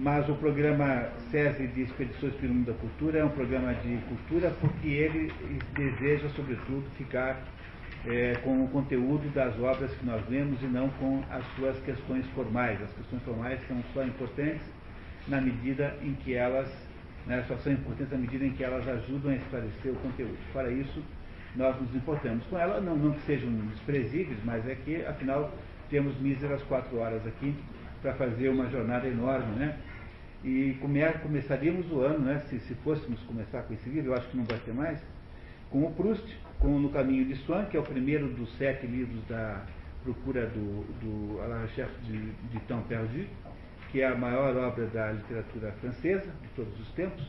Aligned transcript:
mas 0.00 0.26
o 0.30 0.34
programa 0.34 1.10
SESI 1.30 1.66
de 1.68 1.82
Expedições 1.82 2.32
pelo 2.36 2.54
Mundo 2.54 2.72
da 2.72 2.78
Cultura 2.78 3.18
é 3.18 3.24
um 3.24 3.28
programa 3.28 3.74
de 3.74 3.98
cultura 4.08 4.50
porque 4.58 4.88
ele 4.88 5.30
deseja, 5.74 6.26
sobretudo, 6.30 6.82
ficar 6.96 7.38
é, 8.06 8.32
com 8.42 8.64
o 8.64 8.68
conteúdo 8.68 9.30
das 9.34 9.54
obras 9.60 9.92
que 9.92 10.06
nós 10.06 10.26
lemos 10.30 10.62
e 10.62 10.66
não 10.66 10.88
com 10.88 11.22
as 11.30 11.44
suas 11.54 11.78
questões 11.80 12.24
formais. 12.28 12.80
As 12.80 12.90
questões 12.94 13.22
formais 13.24 13.60
são 13.68 13.76
só 13.92 14.02
importantes 14.02 14.62
na 15.28 15.38
medida 15.38 15.94
em 16.02 16.14
que 16.14 16.32
elas, 16.32 16.70
né, 17.26 17.44
só 17.46 17.58
são 17.58 17.70
importantes 17.70 18.10
na 18.10 18.18
medida 18.18 18.46
em 18.46 18.52
que 18.52 18.64
elas 18.64 18.88
ajudam 18.88 19.32
a 19.32 19.36
esclarecer 19.36 19.92
o 19.92 19.96
conteúdo. 19.96 20.38
Para 20.54 20.70
isso, 20.70 21.04
nós 21.54 21.78
nos 21.78 21.94
importamos 21.94 22.42
com 22.46 22.58
ela, 22.58 22.80
não, 22.80 22.96
não 22.96 23.12
que 23.12 23.20
sejam 23.26 23.50
desprezíveis, 23.66 24.38
mas 24.44 24.66
é 24.66 24.74
que, 24.76 25.04
afinal, 25.04 25.52
temos 25.90 26.18
míseras 26.20 26.62
quatro 26.62 26.96
horas 26.96 27.26
aqui 27.26 27.54
para 28.00 28.14
fazer 28.14 28.48
uma 28.48 28.68
jornada 28.68 29.06
enorme, 29.06 29.56
né? 29.56 29.76
E 30.42 30.76
come, 30.80 31.00
começaríamos 31.22 31.90
o 31.92 32.00
ano, 32.00 32.20
né? 32.20 32.40
Se, 32.48 32.58
se 32.60 32.74
fôssemos 32.76 33.20
começar 33.22 33.62
com 33.62 33.74
esse 33.74 33.88
livro, 33.88 34.10
eu 34.10 34.14
acho 34.14 34.28
que 34.28 34.36
não 34.36 34.44
vai 34.44 34.58
ter 34.58 34.72
mais, 34.72 34.98
com 35.70 35.84
o 35.84 35.92
Proust, 35.92 36.24
com 36.58 36.78
No 36.78 36.90
Caminho 36.90 37.24
de 37.26 37.36
Swan, 37.36 37.66
que 37.66 37.76
é 37.76 37.80
o 37.80 37.82
primeiro 37.82 38.28
dos 38.28 38.50
sete 38.56 38.86
livros 38.86 39.22
da 39.28 39.64
procura 40.02 40.46
do, 40.46 40.82
do 41.00 41.40
de, 42.04 42.32
de 42.50 42.60
Temps 42.60 42.86
Perdu, 42.88 43.26
que 43.92 44.00
é 44.00 44.06
a 44.06 44.14
maior 44.14 44.56
obra 44.56 44.86
da 44.86 45.12
literatura 45.12 45.72
francesa 45.80 46.30
de 46.42 46.48
todos 46.56 46.78
os 46.80 46.88
tempos, 46.92 47.26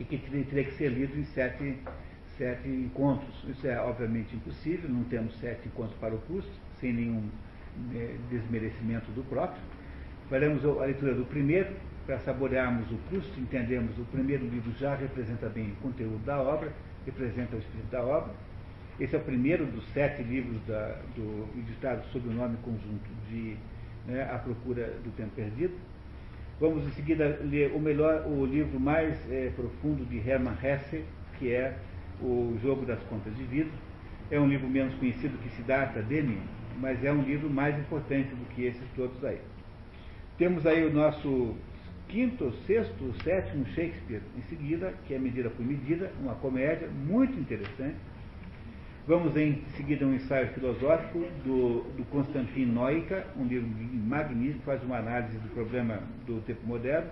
e 0.00 0.04
que 0.04 0.18
teria 0.18 0.64
que 0.64 0.72
ser 0.72 0.88
lido 0.88 1.16
em 1.18 1.24
sete, 1.24 1.78
sete 2.36 2.68
encontros. 2.68 3.44
Isso 3.48 3.66
é 3.66 3.80
obviamente 3.80 4.34
impossível, 4.34 4.90
não 4.90 5.04
temos 5.04 5.38
sete 5.38 5.68
encontros 5.68 5.98
para 5.98 6.14
o 6.14 6.18
Proust, 6.18 6.50
sem 6.80 6.92
nenhum 6.92 7.28
desmerecimento 8.30 9.10
do 9.12 9.22
próprio. 9.28 9.62
Faremos 10.28 10.64
a 10.64 10.84
leitura 10.84 11.14
do 11.14 11.24
primeiro, 11.24 11.74
para 12.06 12.18
saborearmos 12.20 12.90
o 12.90 12.96
Proust, 13.10 13.38
entendemos 13.38 13.98
o 13.98 14.04
primeiro 14.04 14.46
livro 14.46 14.72
já 14.78 14.94
representa 14.94 15.48
bem 15.48 15.72
o 15.72 15.76
conteúdo 15.76 16.24
da 16.24 16.40
obra, 16.40 16.72
representa 17.04 17.56
o 17.56 17.58
espírito 17.58 17.90
da 17.90 18.02
obra. 18.02 18.32
Esse 18.98 19.14
é 19.14 19.18
o 19.18 19.22
primeiro 19.22 19.66
dos 19.66 19.86
sete 19.92 20.22
livros 20.22 20.60
da, 20.66 20.96
do, 21.14 21.46
editados 21.58 22.06
sob 22.10 22.28
o 22.28 22.32
nome 22.32 22.56
conjunto 22.64 23.08
de 23.30 23.56
né, 24.06 24.22
A 24.32 24.38
Procura 24.38 24.86
do 25.04 25.14
Tempo 25.16 25.30
Perdido. 25.36 25.74
Vamos 26.58 26.84
em 26.86 26.90
seguida 26.90 27.38
ler 27.44 27.72
o 27.74 27.78
melhor, 27.78 28.26
o 28.26 28.44
livro 28.44 28.80
mais 28.80 29.16
é, 29.30 29.52
profundo 29.54 30.04
de 30.04 30.18
Hermann 30.18 30.56
Hesse, 30.62 31.04
que 31.38 31.52
é 31.52 31.76
O 32.20 32.58
Jogo 32.60 32.84
das 32.84 33.00
Contas 33.04 33.36
de 33.36 33.44
Vida. 33.44 33.70
É 34.30 34.40
um 34.40 34.48
livro 34.48 34.66
menos 34.66 34.94
conhecido 34.94 35.38
que 35.42 35.48
se 35.50 35.62
data 35.62 36.02
dele, 36.02 36.40
mas 36.80 37.02
é 37.04 37.12
um 37.12 37.22
livro 37.22 37.50
mais 37.50 37.78
importante 37.78 38.28
do 38.30 38.44
que 38.54 38.64
esses 38.64 38.88
todos 38.94 39.22
aí. 39.24 39.40
Temos 40.36 40.66
aí 40.66 40.84
o 40.84 40.92
nosso 40.92 41.54
quinto, 42.08 42.52
sexto, 42.66 43.12
sétimo 43.22 43.66
Shakespeare 43.66 44.22
em 44.36 44.42
seguida, 44.48 44.94
que 45.06 45.14
é 45.14 45.18
Medida 45.18 45.50
por 45.50 45.64
Medida, 45.64 46.10
uma 46.20 46.34
comédia 46.36 46.88
muito 46.88 47.38
interessante. 47.38 47.96
Vamos 49.06 49.36
em 49.36 49.62
seguida 49.76 50.06
um 50.06 50.14
ensaio 50.14 50.48
filosófico 50.48 51.20
do, 51.44 51.82
do 51.96 52.04
Constantin 52.10 52.66
Noica, 52.66 53.26
um 53.36 53.46
livro 53.46 53.68
magnífico, 54.06 54.64
faz 54.64 54.82
uma 54.82 54.98
análise 54.98 55.38
do 55.38 55.48
problema 55.54 56.02
do 56.26 56.40
tempo 56.42 56.66
moderno, 56.66 57.08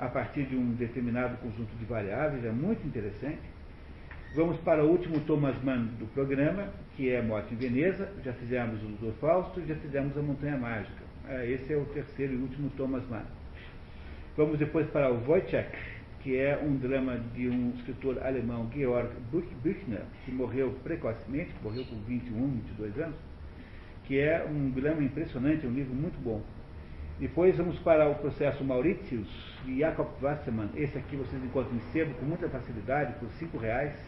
a 0.00 0.08
partir 0.08 0.44
de 0.44 0.56
um 0.56 0.72
determinado 0.72 1.36
conjunto 1.38 1.74
de 1.76 1.84
variáveis, 1.84 2.44
é 2.44 2.50
muito 2.50 2.86
interessante. 2.86 3.38
Vamos 4.34 4.58
para 4.58 4.84
o 4.84 4.90
último 4.90 5.20
Thomas 5.20 5.56
Mann 5.64 5.86
do 5.98 6.06
programa, 6.12 6.68
que 6.94 7.08
é 7.10 7.22
Morte 7.22 7.54
em 7.54 7.56
Veneza. 7.56 8.12
Já 8.22 8.30
fizemos 8.34 8.78
o 8.82 8.86
do 8.86 9.12
Fausto, 9.14 9.64
já 9.66 9.74
fizemos 9.76 10.16
a 10.18 10.20
Montanha 10.20 10.58
Mágica. 10.58 11.02
É, 11.26 11.50
esse 11.50 11.72
é 11.72 11.76
o 11.78 11.86
terceiro 11.86 12.34
e 12.34 12.36
último 12.36 12.68
Thomas 12.76 13.02
Mann. 13.08 13.24
Vamos 14.36 14.58
depois 14.58 14.86
para 14.90 15.10
o 15.10 15.26
Wojciech, 15.26 15.70
que 16.20 16.36
é 16.36 16.58
um 16.62 16.76
drama 16.76 17.18
de 17.34 17.48
um 17.48 17.70
escritor 17.70 18.22
alemão, 18.22 18.70
Georg 18.72 19.08
Büchner, 19.62 20.02
que 20.26 20.30
morreu 20.30 20.78
precocemente, 20.84 21.50
morreu 21.62 21.86
com 21.86 21.96
21, 22.02 22.48
22 22.48 22.98
anos, 22.98 23.16
que 24.04 24.20
é 24.20 24.44
um 24.44 24.68
drama 24.70 25.02
impressionante, 25.02 25.66
um 25.66 25.72
livro 25.72 25.94
muito 25.94 26.22
bom. 26.22 26.42
Depois 27.18 27.56
vamos 27.56 27.78
para 27.78 28.06
o 28.06 28.14
processo 28.14 28.62
Mauritius, 28.62 29.26
de 29.64 29.78
Jakob 29.78 30.08
Wassermann. 30.22 30.68
Esse 30.76 30.98
aqui 30.98 31.16
vocês 31.16 31.42
encontram 31.42 31.74
em 31.74 31.80
sebo 31.92 32.12
com 32.14 32.26
muita 32.26 32.48
facilidade, 32.48 33.14
por 33.18 33.28
cinco 33.30 33.56
reais 33.56 34.07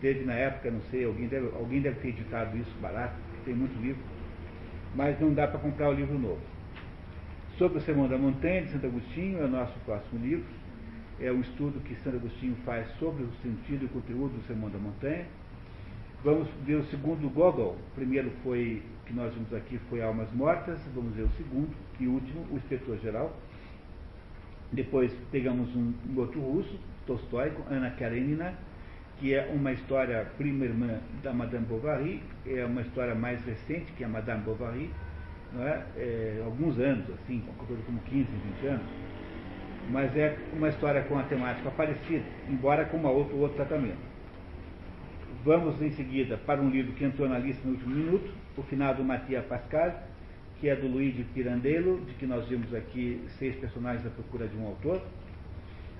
Teve 0.00 0.24
na 0.24 0.34
época, 0.34 0.70
não 0.70 0.80
sei, 0.90 1.04
alguém 1.04 1.26
deve, 1.26 1.48
alguém 1.56 1.80
deve 1.80 1.98
ter 2.00 2.08
editado 2.08 2.56
isso 2.56 2.72
barato, 2.80 3.16
tem 3.44 3.54
muito 3.54 3.80
livro, 3.80 4.00
mas 4.94 5.18
não 5.20 5.34
dá 5.34 5.48
para 5.48 5.58
comprar 5.58 5.88
o 5.88 5.92
livro 5.92 6.16
novo. 6.16 6.40
Sobre 7.56 7.78
o 7.78 7.80
Sermão 7.80 8.06
da 8.06 8.16
Montanha, 8.16 8.62
de 8.62 8.70
Santo 8.70 8.86
Agostinho, 8.86 9.40
é 9.40 9.44
o 9.44 9.48
nosso 9.48 9.76
próximo 9.80 10.24
livro. 10.24 10.46
É 11.20 11.32
um 11.32 11.40
estudo 11.40 11.80
que 11.80 11.96
Santo 11.96 12.18
Agostinho 12.18 12.54
faz 12.64 12.86
sobre 13.00 13.24
o 13.24 13.32
sentido 13.42 13.86
e 13.86 13.88
conteúdo 13.88 14.36
do 14.36 14.46
Sermão 14.46 14.70
da 14.70 14.78
Montanha. 14.78 15.26
Vamos 16.22 16.48
ver 16.64 16.76
o 16.76 16.84
segundo 16.84 17.28
Gogol. 17.28 17.72
O 17.72 17.94
primeiro 17.96 18.30
foi, 18.44 18.80
que 19.04 19.12
nós 19.12 19.34
vimos 19.34 19.52
aqui, 19.52 19.80
foi 19.90 20.00
Almas 20.00 20.32
Mortas. 20.32 20.78
Vamos 20.94 21.16
ver 21.16 21.22
o 21.22 21.30
segundo 21.30 21.74
e 21.98 22.06
último, 22.06 22.46
o 22.52 22.56
Inspetor 22.56 22.96
Geral. 22.98 23.36
Depois 24.70 25.12
pegamos 25.32 25.74
um, 25.74 25.92
um 26.08 26.20
outro 26.20 26.40
russo, 26.40 26.78
Tolstói, 27.04 27.52
Ana 27.68 27.90
Karenina 27.90 28.54
que 29.18 29.34
é 29.34 29.50
uma 29.52 29.72
história 29.72 30.26
prima 30.36 30.64
irmã 30.64 31.00
da 31.22 31.32
Madame 31.32 31.66
Bovary, 31.66 32.22
é 32.46 32.64
uma 32.64 32.82
história 32.82 33.14
mais 33.14 33.44
recente 33.44 33.92
que 33.92 34.04
a 34.04 34.08
Madame 34.08 34.42
Bovary, 34.42 34.90
é? 35.58 35.82
é 35.96 36.42
alguns 36.44 36.78
anos, 36.78 37.04
assim, 37.10 37.42
como 37.84 38.00
15, 38.00 38.28
20 38.60 38.66
anos, 38.66 38.86
mas 39.90 40.16
é 40.16 40.36
uma 40.52 40.68
história 40.68 41.02
com 41.02 41.18
a 41.18 41.22
temática 41.24 41.70
parecida, 41.70 42.24
embora 42.48 42.84
com 42.84 42.96
uma 42.96 43.10
outro, 43.10 43.36
outro 43.38 43.56
tratamento. 43.56 44.08
Vamos 45.44 45.80
em 45.80 45.90
seguida 45.90 46.36
para 46.36 46.60
um 46.60 46.68
livro 46.68 46.92
que 46.92 47.04
entrou 47.04 47.28
na 47.28 47.38
lista 47.38 47.66
no 47.66 47.74
último 47.74 47.94
minuto, 47.94 48.30
o 48.56 48.62
finado 48.62 49.02
Matia 49.02 49.40
Pascal, 49.42 50.08
que 50.60 50.68
é 50.68 50.76
do 50.76 50.86
Luigi 50.86 51.24
Pirandello, 51.34 52.00
de 52.04 52.14
que 52.14 52.26
nós 52.26 52.46
vimos 52.48 52.74
aqui 52.74 53.20
seis 53.38 53.54
personagens 53.56 54.04
à 54.06 54.10
procura 54.10 54.46
de 54.46 54.56
um 54.56 54.66
autor. 54.66 55.00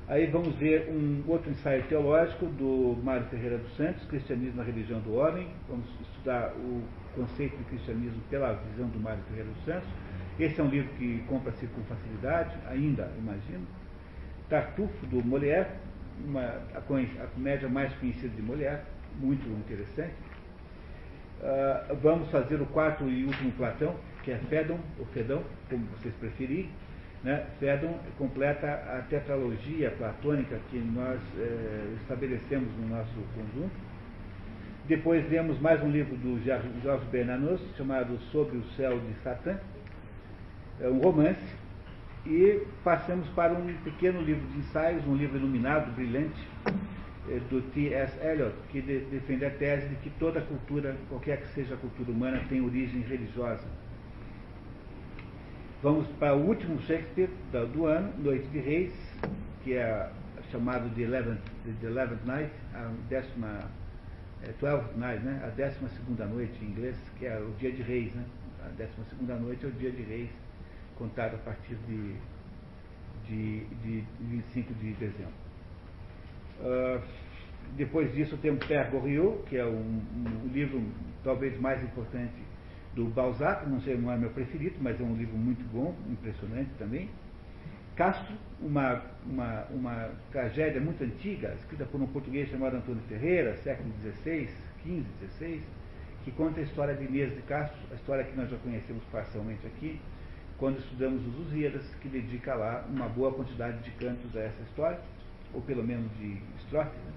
Aí 0.09 0.25
vamos 0.25 0.55
ver 0.55 0.89
um 0.89 1.23
outro 1.29 1.51
ensaio 1.51 1.83
teológico 1.83 2.47
do 2.47 2.99
Mário 3.05 3.27
Ferreira 3.27 3.59
dos 3.59 3.77
Santos, 3.77 4.03
Cristianismo 4.07 4.57
na 4.57 4.63
Religião 4.63 5.01
do 5.01 5.15
Homem. 5.17 5.49
Vamos 5.69 5.85
estudar 6.01 6.51
o 6.57 6.83
conceito 7.15 7.55
de 7.59 7.65
cristianismo 7.65 8.19
pela 8.31 8.55
visão 8.55 8.89
do 8.89 8.99
Mário 8.99 9.23
Ferreira 9.29 9.51
dos 9.51 9.65
Santos. 9.67 9.89
Esse 10.41 10.59
é 10.59 10.65
um 10.65 10.69
livro 10.69 10.89
que 10.95 11.23
compra-se 11.29 11.67
com 11.67 11.83
facilidade, 11.83 12.57
ainda, 12.71 13.13
imagino. 13.19 13.67
Tartufo, 14.49 15.05
do 15.09 15.23
Molière, 15.23 15.69
uma, 16.25 16.41
a, 16.41 16.79
a, 16.79 17.27
comédia 17.27 17.69
mais 17.69 17.93
conhecida 17.97 18.35
de 18.35 18.41
Molière, 18.41 18.81
muito 19.21 19.47
interessante. 19.61 20.15
Uh, 21.43 21.95
vamos 21.97 22.31
fazer 22.31 22.59
o 22.63 22.67
quarto 22.67 23.05
e 23.07 23.27
último 23.27 23.53
Platão, 23.53 23.95
que 24.25 24.31
é 24.31 24.39
Fédon, 24.49 24.79
ou 24.99 25.05
Fedão, 25.13 25.43
como 25.69 25.85
vocês 25.99 26.15
preferirem 26.15 26.71
né, 27.23 27.47
completa 28.17 28.67
a 28.67 29.03
tetralogia 29.09 29.91
platônica 29.93 30.59
que 30.71 30.79
nós 30.79 31.21
é, 31.37 31.95
estabelecemos 32.03 32.69
no 32.79 32.89
nosso 32.89 33.15
conjunto. 33.35 33.89
Depois 34.87 35.29
lemos 35.29 35.61
mais 35.61 35.83
um 35.83 35.91
livro 35.91 36.17
do 36.17 36.43
Jorge 36.45 37.05
Bernanos, 37.11 37.61
chamado 37.77 38.19
Sobre 38.33 38.57
o 38.57 38.65
Céu 38.77 38.99
de 38.99 39.15
Satã, 39.23 39.59
é 40.81 40.89
um 40.89 40.99
romance, 40.99 41.55
e 42.25 42.63
passamos 42.85 43.29
para 43.31 43.53
um 43.53 43.67
pequeno 43.85 44.21
livro 44.23 44.47
de 44.49 44.59
ensaios, 44.59 45.07
um 45.07 45.17
livro 45.17 45.37
iluminado, 45.37 45.95
brilhante, 45.95 46.41
é, 47.29 47.39
do 47.51 47.61
T.S. 47.73 48.19
Eliot, 48.25 48.55
que 48.71 48.81
de, 48.81 49.01
defende 49.01 49.45
a 49.45 49.51
tese 49.51 49.89
de 49.89 49.97
que 49.97 50.11
toda 50.19 50.41
cultura, 50.41 50.97
qualquer 51.09 51.43
que 51.43 51.49
seja 51.49 51.75
a 51.75 51.77
cultura 51.77 52.11
humana, 52.11 52.41
tem 52.49 52.65
origem 52.65 53.03
religiosa 53.03 53.67
Vamos 55.81 56.09
para 56.19 56.35
o 56.35 56.45
último 56.45 56.81
Shakespeare 56.83 57.31
do 57.73 57.87
ano, 57.87 58.13
Noite 58.19 58.49
de 58.49 58.59
Reis, 58.59 58.93
que 59.63 59.75
é 59.75 60.11
chamado 60.51 60.93
de 60.93 61.03
Eleventh, 61.03 61.41
de 61.65 61.87
Eleventh 61.87 62.25
Night, 62.25 62.53
a 62.75 62.93
décima, 63.09 63.71
é, 64.43 64.51
Twelfth 64.59 64.97
Night, 64.97 65.25
né? 65.25 65.41
a 65.45 65.51
décima 65.51 65.89
segunda 65.91 66.27
noite 66.27 66.53
em 66.65 66.71
inglês, 66.71 66.97
que 67.17 67.27
é 67.27 67.39
o 67.39 67.53
dia 67.61 67.71
de 67.71 67.83
reis, 67.83 68.13
né? 68.13 68.25
A 68.67 68.71
décima 68.71 69.05
segunda 69.05 69.37
noite 69.37 69.65
é 69.67 69.69
o 69.69 69.71
dia 69.71 69.93
de 69.93 70.03
reis, 70.03 70.31
contado 70.97 71.37
a 71.37 71.39
partir 71.39 71.77
de, 71.87 72.17
de, 73.29 73.65
de 73.65 74.05
25 74.19 74.75
de 74.75 74.95
dezembro. 74.95 75.33
Uh, 76.59 77.01
depois 77.77 78.13
disso 78.13 78.37
temos 78.39 78.67
Père 78.67 78.91
Goriot, 78.91 79.45
que 79.45 79.57
é 79.57 79.65
um, 79.65 80.03
um 80.45 80.49
livro 80.53 80.83
talvez 81.23 81.57
mais 81.61 81.81
importante 81.85 82.48
do 82.99 83.05
Balzac, 83.05 83.65
não 83.69 83.81
sei, 83.81 83.97
não 83.97 84.11
é 84.11 84.17
meu 84.17 84.31
preferido, 84.31 84.75
mas 84.81 85.01
é 85.01 85.05
um 85.05 85.15
livro 85.15 85.37
muito 85.37 85.63
bom, 85.73 85.95
impressionante 86.11 86.71
também. 86.81 87.09
Castro, 87.95 88.35
uma, 88.61 89.01
uma, 89.25 89.65
uma 89.71 90.11
tragédia 90.33 90.81
muito 90.81 91.05
antiga, 91.05 91.55
escrita 91.61 91.85
por 91.85 92.01
um 92.01 92.09
português 92.09 92.49
chamado 92.49 92.77
Antônio 92.77 93.01
Ferreira, 93.09 93.57
século 93.59 93.93
XVI, 94.03 94.49
XV, 94.83 95.05
XVI, 95.29 95.63
que 96.25 96.33
conta 96.33 96.59
a 96.59 96.63
história 96.65 96.95
de 96.95 97.05
Inês 97.05 97.33
de 97.37 97.43
Castro, 97.43 97.79
a 97.93 97.95
história 97.95 98.25
que 98.25 98.37
nós 98.37 98.51
já 98.51 98.57
conhecemos 98.59 99.03
parcialmente 99.13 99.65
aqui, 99.65 100.01
quando 100.59 100.81
estudamos 100.81 101.25
os 101.25 101.35
Lusíadas, 101.37 101.85
que 102.01 102.09
dedica 102.09 102.55
lá 102.57 102.85
uma 102.89 103.09
boa 103.09 103.33
quantidade 103.33 103.79
de 103.79 103.93
cantos 103.93 104.37
a 104.37 104.41
essa 104.41 104.63
história, 104.63 104.99
ou 105.55 105.63
pelo 105.63 105.85
menos 105.85 106.11
de 106.19 106.37
estrofes. 106.59 106.99
Né? 107.05 107.13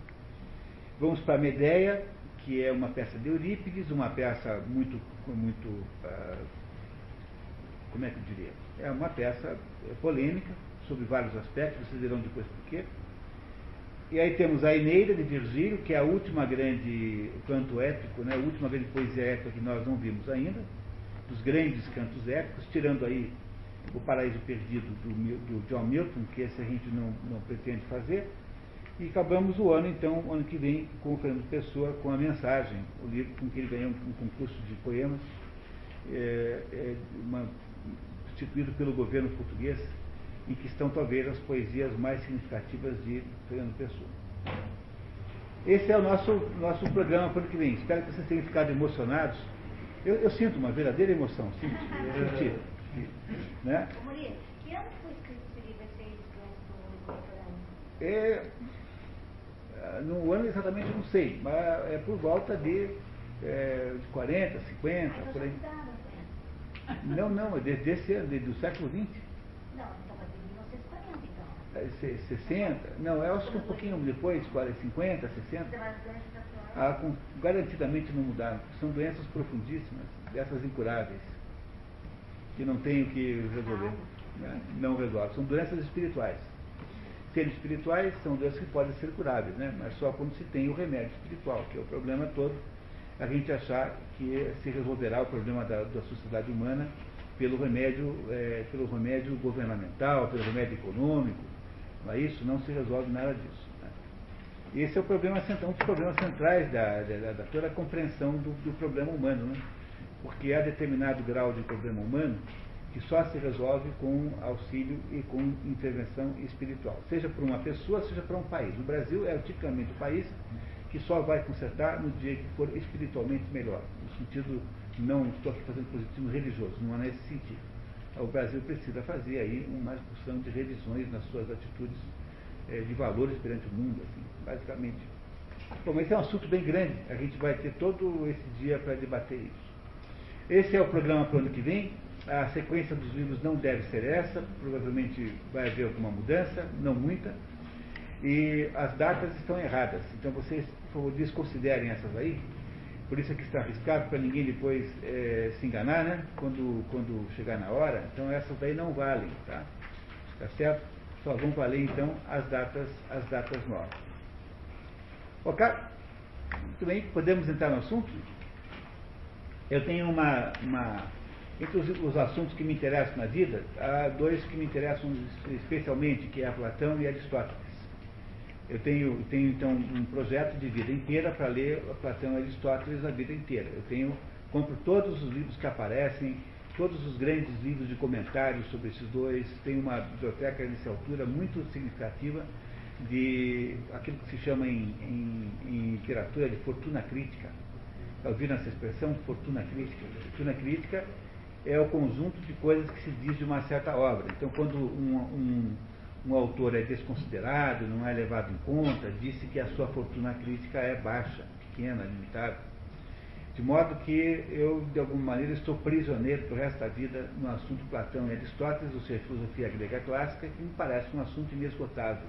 Vamos 1.00 1.20
para 1.22 1.40
Medeia, 1.40 2.06
que 2.44 2.64
é 2.64 2.72
uma 2.72 2.90
peça 2.90 3.18
de 3.18 3.30
Eurípides, 3.30 3.90
uma 3.92 4.10
peça 4.10 4.62
muito, 4.68 5.00
muito 5.28 5.68
uh, 5.68 6.46
como 7.92 8.06
é 8.06 8.10
que 8.10 8.18
eu 8.18 8.24
diria? 8.36 8.52
É 8.80 8.90
uma 8.90 9.10
peça 9.10 9.58
polêmica, 10.02 10.52
sobre 10.88 11.06
vários 11.06 11.36
aspectos, 11.38 11.88
vocês 11.88 12.02
verão 12.02 12.20
depois 12.20 12.46
por 12.46 12.70
quê. 12.70 12.84
E 14.12 14.20
aí 14.20 14.34
temos 14.34 14.64
a 14.64 14.76
Eneida 14.76 15.14
de 15.14 15.24
Virgílio, 15.24 15.78
que 15.80 15.94
é 15.94 15.98
a 15.98 16.04
última 16.04 16.46
grande 16.46 17.32
canto 17.48 17.80
épico, 17.80 18.24
né, 18.24 18.36
a 18.36 18.38
última 18.38 18.68
grande 18.68 18.86
poesia 18.86 19.24
épica 19.24 19.52
que 19.52 19.62
nós 19.62 19.86
não 19.88 19.96
vimos 19.96 20.28
ainda, 20.28 20.60
dos 21.30 21.42
grandes 21.42 21.88
cantos 21.90 22.28
épicos, 22.28 22.66
tirando 22.72 23.06
aí 23.06 23.32
o 23.94 24.00
Paraíso 24.02 24.38
Perdido 24.40 24.88
do, 25.02 25.10
do 25.48 25.68
John 25.70 25.86
Milton, 25.86 26.24
que 26.36 26.42
esse 26.42 26.62
a 26.62 26.66
gente 26.66 26.88
não, 26.90 27.14
não 27.30 27.40
pretende 27.42 27.82
fazer. 27.90 28.28
E 29.02 29.08
acabamos 29.08 29.58
o 29.58 29.74
ano, 29.74 29.88
então, 29.88 30.24
o 30.28 30.32
ano 30.32 30.44
que 30.44 30.58
vem, 30.58 30.88
com 31.02 31.16
o 31.16 31.18
Fernando 31.18 31.50
Pessoa, 31.50 31.92
com 32.04 32.12
a 32.12 32.18
mensagem, 32.18 32.78
o 33.04 33.08
livro 33.08 33.34
com 33.40 33.50
que 33.50 33.58
ele 33.58 33.68
ganhou 33.68 33.90
um 33.90 34.14
concurso 34.14 34.54
de 34.70 34.76
poemas, 34.84 35.20
é, 36.14 36.62
é 36.72 36.96
uma, 37.24 37.50
instituído 38.28 38.72
pelo 38.74 38.94
governo 38.94 39.28
português, 39.30 39.80
em 40.48 40.54
que 40.54 40.68
estão 40.68 40.88
talvez 40.88 41.28
as 41.28 41.40
poesias 41.40 41.92
mais 41.98 42.22
significativas 42.22 42.96
de 43.04 43.24
Fernando 43.50 43.76
Pessoa. 43.76 44.08
Esse 45.66 45.92
é 45.92 45.98
o 45.98 46.04
nosso, 46.04 46.34
nosso 46.60 46.88
programa 46.92 47.34
para 47.34 47.42
o 47.42 47.48
que 47.48 47.58
vem. 47.58 47.74
Espero 47.74 48.04
que 48.04 48.12
vocês 48.12 48.28
tenham 48.28 48.44
ficado 48.44 48.70
emocionados. 48.70 49.40
Eu, 50.06 50.14
eu 50.18 50.30
sinto 50.30 50.60
uma 50.60 50.72
verdadeira 50.72 51.12
emoção, 51.12 51.52
sinto, 51.60 51.74
senti. 52.38 52.54
Né? 53.64 53.90
Maria, 54.06 54.32
que 54.64 54.76
ano 54.76 54.86
foi 55.02 55.12
escrito 55.14 55.42
esse 55.58 55.68
livro, 55.68 55.86
esse 55.86 56.04
é, 58.04 58.44
No 60.04 60.32
ano 60.32 60.48
exatamente 60.48 60.88
eu 60.88 60.96
não 60.96 61.04
sei, 61.06 61.40
mas 61.44 61.56
é 61.92 62.02
por 62.06 62.18
volta 62.18 62.56
de, 62.56 62.90
é, 63.44 63.94
de 64.00 64.08
40, 64.08 64.60
50, 64.60 65.22
por 65.32 65.42
aí. 65.42 65.54
Não, 67.04 67.30
não, 67.30 67.58
é 67.58 67.60
desde 67.60 67.92
esse 67.92 68.14
ano, 68.14 68.28
do 68.28 68.54
século 68.56 68.90
XX. 68.90 68.98
Não, 69.76 69.86
então, 69.86 70.16
mas 70.20 70.28
de 70.32 70.38
1940, 70.54 71.20
então. 71.24 72.38
60? 72.38 72.90
Não, 73.00 73.24
eu 73.24 73.36
acho 73.36 73.52
que 73.52 73.58
um 73.58 73.62
pouquinho 73.62 73.98
depois, 74.00 74.46
40, 74.48 74.80
50, 74.82 75.28
60. 75.28 75.68
Ah, 76.76 76.94
com, 76.94 77.16
garantidamente 77.42 78.12
não 78.14 78.24
mudaram. 78.24 78.60
São 78.80 78.90
doenças 78.92 79.26
profundíssimas, 79.28 80.06
dessas 80.32 80.64
incuráveis, 80.64 81.22
que 82.56 82.64
não 82.64 82.78
tem 82.78 83.04
o 83.04 83.10
que 83.10 83.50
resolver. 83.54 83.92
Né? 84.40 84.62
Não 84.80 84.96
resolve. 84.96 85.34
São 85.36 85.44
doenças 85.44 85.80
espirituais. 85.80 86.51
Seres 87.34 87.54
espirituais 87.54 88.14
são 88.24 88.36
doenças 88.36 88.60
que 88.60 88.66
podem 88.66 88.92
ser 88.94 89.08
curáveis, 89.12 89.56
né? 89.56 89.74
mas 89.80 89.94
só 89.98 90.12
quando 90.12 90.36
se 90.36 90.44
tem 90.46 90.68
o 90.68 90.74
remédio 90.74 91.12
espiritual, 91.24 91.66
que 91.72 91.78
é 91.78 91.82
o 91.82 91.86
problema 91.86 92.26
todo, 92.36 92.54
a 93.18 93.26
gente 93.26 93.50
achar 93.52 93.96
que 94.18 94.52
se 94.62 94.70
resolverá 94.70 95.22
o 95.22 95.26
problema 95.26 95.64
da, 95.64 95.84
da 95.84 96.02
sociedade 96.02 96.52
humana 96.52 96.90
pelo 97.38 97.58
remédio, 97.58 98.16
é, 98.30 98.66
pelo 98.70 98.86
remédio 98.86 99.36
governamental, 99.38 100.28
pelo 100.28 100.44
remédio 100.44 100.74
econômico. 100.74 101.40
Não 102.06 102.14
é 102.14 102.20
isso? 102.20 102.44
Não 102.44 102.60
se 102.60 102.72
resolve 102.72 103.10
nada 103.12 103.34
disso. 103.34 103.70
Né? 103.82 104.84
Esse 104.84 104.98
é 104.98 105.02
o 105.02 105.04
problema 105.04 105.40
central, 105.42 105.70
um 105.70 105.74
dos 105.74 105.86
problemas 105.86 106.16
centrais 106.18 106.72
da, 106.72 107.02
da, 107.02 107.32
da 107.32 107.44
toda 107.46 107.68
a 107.68 107.70
compreensão 107.70 108.32
do, 108.34 108.52
do 108.64 108.78
problema 108.78 109.12
humano. 109.12 109.46
Né? 109.46 109.62
Porque 110.22 110.54
há 110.54 110.62
determinado 110.62 111.24
grau 111.24 111.54
de 111.54 111.62
problema 111.62 112.02
humano 112.02 112.38
que 112.94 113.00
só 113.02 113.24
se 113.26 113.38
resolve 113.38 113.90
com 114.00 114.32
auxílio 114.42 115.00
e 115.12 115.22
com 115.24 115.42
intervenção 115.66 116.34
espiritual, 116.40 117.00
seja 117.10 117.30
por 117.30 117.44
uma 117.44 117.60
pessoa, 117.60 118.02
seja 118.02 118.22
por 118.22 118.36
um 118.36 118.44
país. 118.44 118.78
O 118.78 118.84
Brasil 118.84 119.28
é 119.28 119.38
tipicamente 119.38 119.92
o 119.92 119.96
país 119.96 120.28
que 120.90 121.00
só 121.00 121.22
vai 121.22 121.42
consertar 121.44 122.02
no 122.02 122.12
dia 122.20 122.36
que 122.36 122.46
for 122.58 122.70
espiritualmente 122.76 123.46
melhor. 123.52 123.82
No 124.04 124.18
sentido, 124.18 124.62
não 125.00 125.26
estou 125.30 125.52
aqui 125.54 125.62
fazendo 125.62 125.90
positivo 125.92 126.30
religioso, 126.30 126.76
não 126.82 126.96
é 126.96 127.06
nesse 127.06 127.24
sentido. 127.30 127.60
O 128.18 128.28
Brasil 128.28 128.60
precisa 128.62 129.02
fazer 129.04 129.40
aí 129.40 129.66
uma 129.70 129.96
discussão 129.96 130.40
de 130.40 130.50
revisões 130.50 131.10
nas 131.12 131.24
suas 131.32 131.50
atitudes 131.50 131.98
é, 132.70 132.82
de 132.82 132.94
valores 132.94 133.38
perante 133.40 133.66
o 133.68 133.74
mundo, 133.74 134.02
assim, 134.02 134.22
basicamente. 134.46 135.00
Bom, 135.86 135.94
mas 135.94 136.04
esse 136.04 136.14
é 136.14 136.18
um 136.18 136.20
assunto 136.20 136.48
bem 136.50 136.64
grande, 136.64 136.96
a 137.10 137.16
gente 137.16 137.38
vai 137.38 137.54
ter 137.54 137.72
todo 137.80 138.28
esse 138.28 138.44
dia 138.60 138.78
para 138.80 138.96
debater 138.96 139.38
isso. 139.38 139.72
Esse 140.50 140.76
é 140.76 140.82
o 140.82 140.88
programa 140.90 141.26
para 141.26 141.38
o 141.38 141.40
ano 141.40 141.50
que 141.50 141.62
vem. 141.62 141.94
A 142.28 142.48
sequência 142.50 142.96
dos 142.96 143.14
livros 143.14 143.42
não 143.42 143.56
deve 143.56 143.84
ser 143.84 144.04
essa, 144.04 144.44
provavelmente 144.60 145.34
vai 145.52 145.70
haver 145.70 145.86
alguma 145.86 146.12
mudança, 146.12 146.68
não 146.80 146.94
muita. 146.94 147.34
E 148.24 148.70
as 148.76 148.94
datas 148.96 149.36
estão 149.38 149.60
erradas. 149.60 150.02
Então 150.20 150.32
vocês, 150.32 150.64
por 150.92 150.94
favor, 150.94 151.12
desconsiderem 151.14 151.90
essas 151.90 152.16
aí. 152.16 152.40
Por 153.10 153.18
isso 153.18 153.32
é 153.32 153.36
que 153.36 153.42
está 153.42 153.60
arriscado 153.60 154.08
para 154.10 154.20
ninguém 154.20 154.46
depois 154.46 154.90
é, 155.04 155.52
se 155.60 155.66
enganar, 155.66 156.04
né? 156.04 156.24
Quando, 156.36 156.86
quando 156.92 157.28
chegar 157.36 157.58
na 157.58 157.70
hora. 157.70 158.04
Então 158.14 158.32
essas 158.32 158.58
daí 158.60 158.74
não 158.74 158.94
valem, 158.94 159.30
tá? 159.48 159.64
Tá 160.40 160.48
certo? 160.50 160.86
Só 161.24 161.34
vão 161.36 161.52
valer 161.52 161.82
então 161.82 162.16
as 162.30 162.48
datas, 162.50 162.88
as 163.10 163.26
datas 163.26 163.68
novas. 163.68 163.90
Ok? 165.44 165.66
Muito 166.54 166.86
bem, 166.86 167.02
podemos 167.14 167.50
entrar 167.50 167.70
no 167.70 167.78
assunto? 167.78 168.10
Eu 169.70 169.84
tenho 169.86 170.10
uma, 170.10 170.54
uma 170.62 171.04
entre 171.62 171.78
os, 171.78 171.90
os, 172.04 172.18
assuntos 172.18 172.54
que 172.56 172.64
me 172.64 172.74
interessam 172.74 173.18
na 173.18 173.28
vida, 173.28 173.62
há 173.80 174.10
dois 174.10 174.44
que 174.46 174.58
me 174.58 174.66
interessam 174.66 175.14
especialmente, 175.52 176.26
que 176.28 176.42
é 176.42 176.50
Platão 176.50 177.00
e 177.00 177.08
Aristóteles. 177.08 177.56
Eu 178.68 178.80
tenho, 178.80 179.24
tenho 179.30 179.50
então 179.50 179.70
um 179.70 180.04
projeto 180.06 180.58
de 180.58 180.68
vida 180.70 180.92
inteira 180.92 181.30
para 181.30 181.48
ler 181.48 181.84
Platão 182.02 182.34
e 182.34 182.38
Aristóteles 182.38 183.06
a 183.06 183.12
vida 183.12 183.32
inteira. 183.32 183.70
Eu 183.76 183.84
tenho, 183.88 184.18
compro 184.52 184.76
todos 184.84 185.22
os 185.22 185.32
livros 185.32 185.56
que 185.58 185.68
aparecem, 185.68 186.38
todos 186.76 187.06
os 187.06 187.18
grandes 187.18 187.52
livros 187.62 187.88
de 187.88 187.96
comentários 187.96 188.66
sobre 188.72 188.90
esses 188.90 189.08
dois. 189.10 189.46
Tenho 189.64 189.82
uma 189.82 190.00
biblioteca 190.02 190.64
nessa 190.64 190.90
altura 190.90 191.26
muito 191.26 191.64
significativa 191.72 192.44
de 193.08 193.76
aquilo 193.94 194.18
que 194.18 194.32
se 194.32 194.38
chama 194.38 194.66
em, 194.66 194.96
em, 195.02 195.52
em 195.68 195.92
literatura 195.92 196.50
de 196.50 196.56
fortuna 196.58 197.04
crítica. 197.04 197.50
Já 198.24 198.30
ouviram 198.30 198.56
essa 198.56 198.70
expressão, 198.70 199.14
fortuna 199.26 199.64
crítica? 199.64 200.06
Fortuna 200.24 200.54
crítica 200.54 201.04
é 201.66 201.80
o 201.80 201.88
conjunto 201.90 202.40
de 202.42 202.54
coisas 202.54 202.90
que 202.92 203.02
se 203.02 203.12
diz 203.12 203.38
de 203.38 203.44
uma 203.44 203.62
certa 203.64 203.96
obra. 203.96 204.26
Então, 204.38 204.50
quando 204.50 204.76
um, 204.76 205.16
um 205.16 205.76
um 206.26 206.36
autor 206.36 206.76
é 206.76 206.82
desconsiderado, 206.82 207.88
não 207.88 208.08
é 208.08 208.14
levado 208.14 208.52
em 208.52 208.58
conta, 208.58 209.12
disse 209.20 209.46
que 209.48 209.60
a 209.60 209.66
sua 209.68 209.88
fortuna 209.88 210.34
crítica 210.36 210.78
é 210.78 210.96
baixa, 210.96 211.46
pequena, 211.60 212.04
limitada. 212.04 212.58
De 213.56 213.62
modo 213.62 213.96
que 214.06 214.46
eu, 214.50 214.86
de 214.94 215.00
alguma 215.00 215.34
maneira, 215.34 215.54
estou 215.54 215.76
prisioneiro 215.78 216.44
para 216.44 216.56
o 216.56 216.58
resto 216.58 216.80
da 216.80 216.88
vida 216.88 217.30
no 217.38 217.50
assunto 217.50 217.84
Platão 217.90 218.28
e 218.28 218.32
Aristóteles, 218.32 218.94
ou 218.94 219.02
seja, 219.02 219.20
filosofia 219.28 219.68
grega 219.70 220.00
clássica, 220.02 220.48
que 220.48 220.62
me 220.62 220.70
parece 220.78 221.08
um 221.16 221.22
assunto 221.22 221.54
inesgotável. 221.54 222.28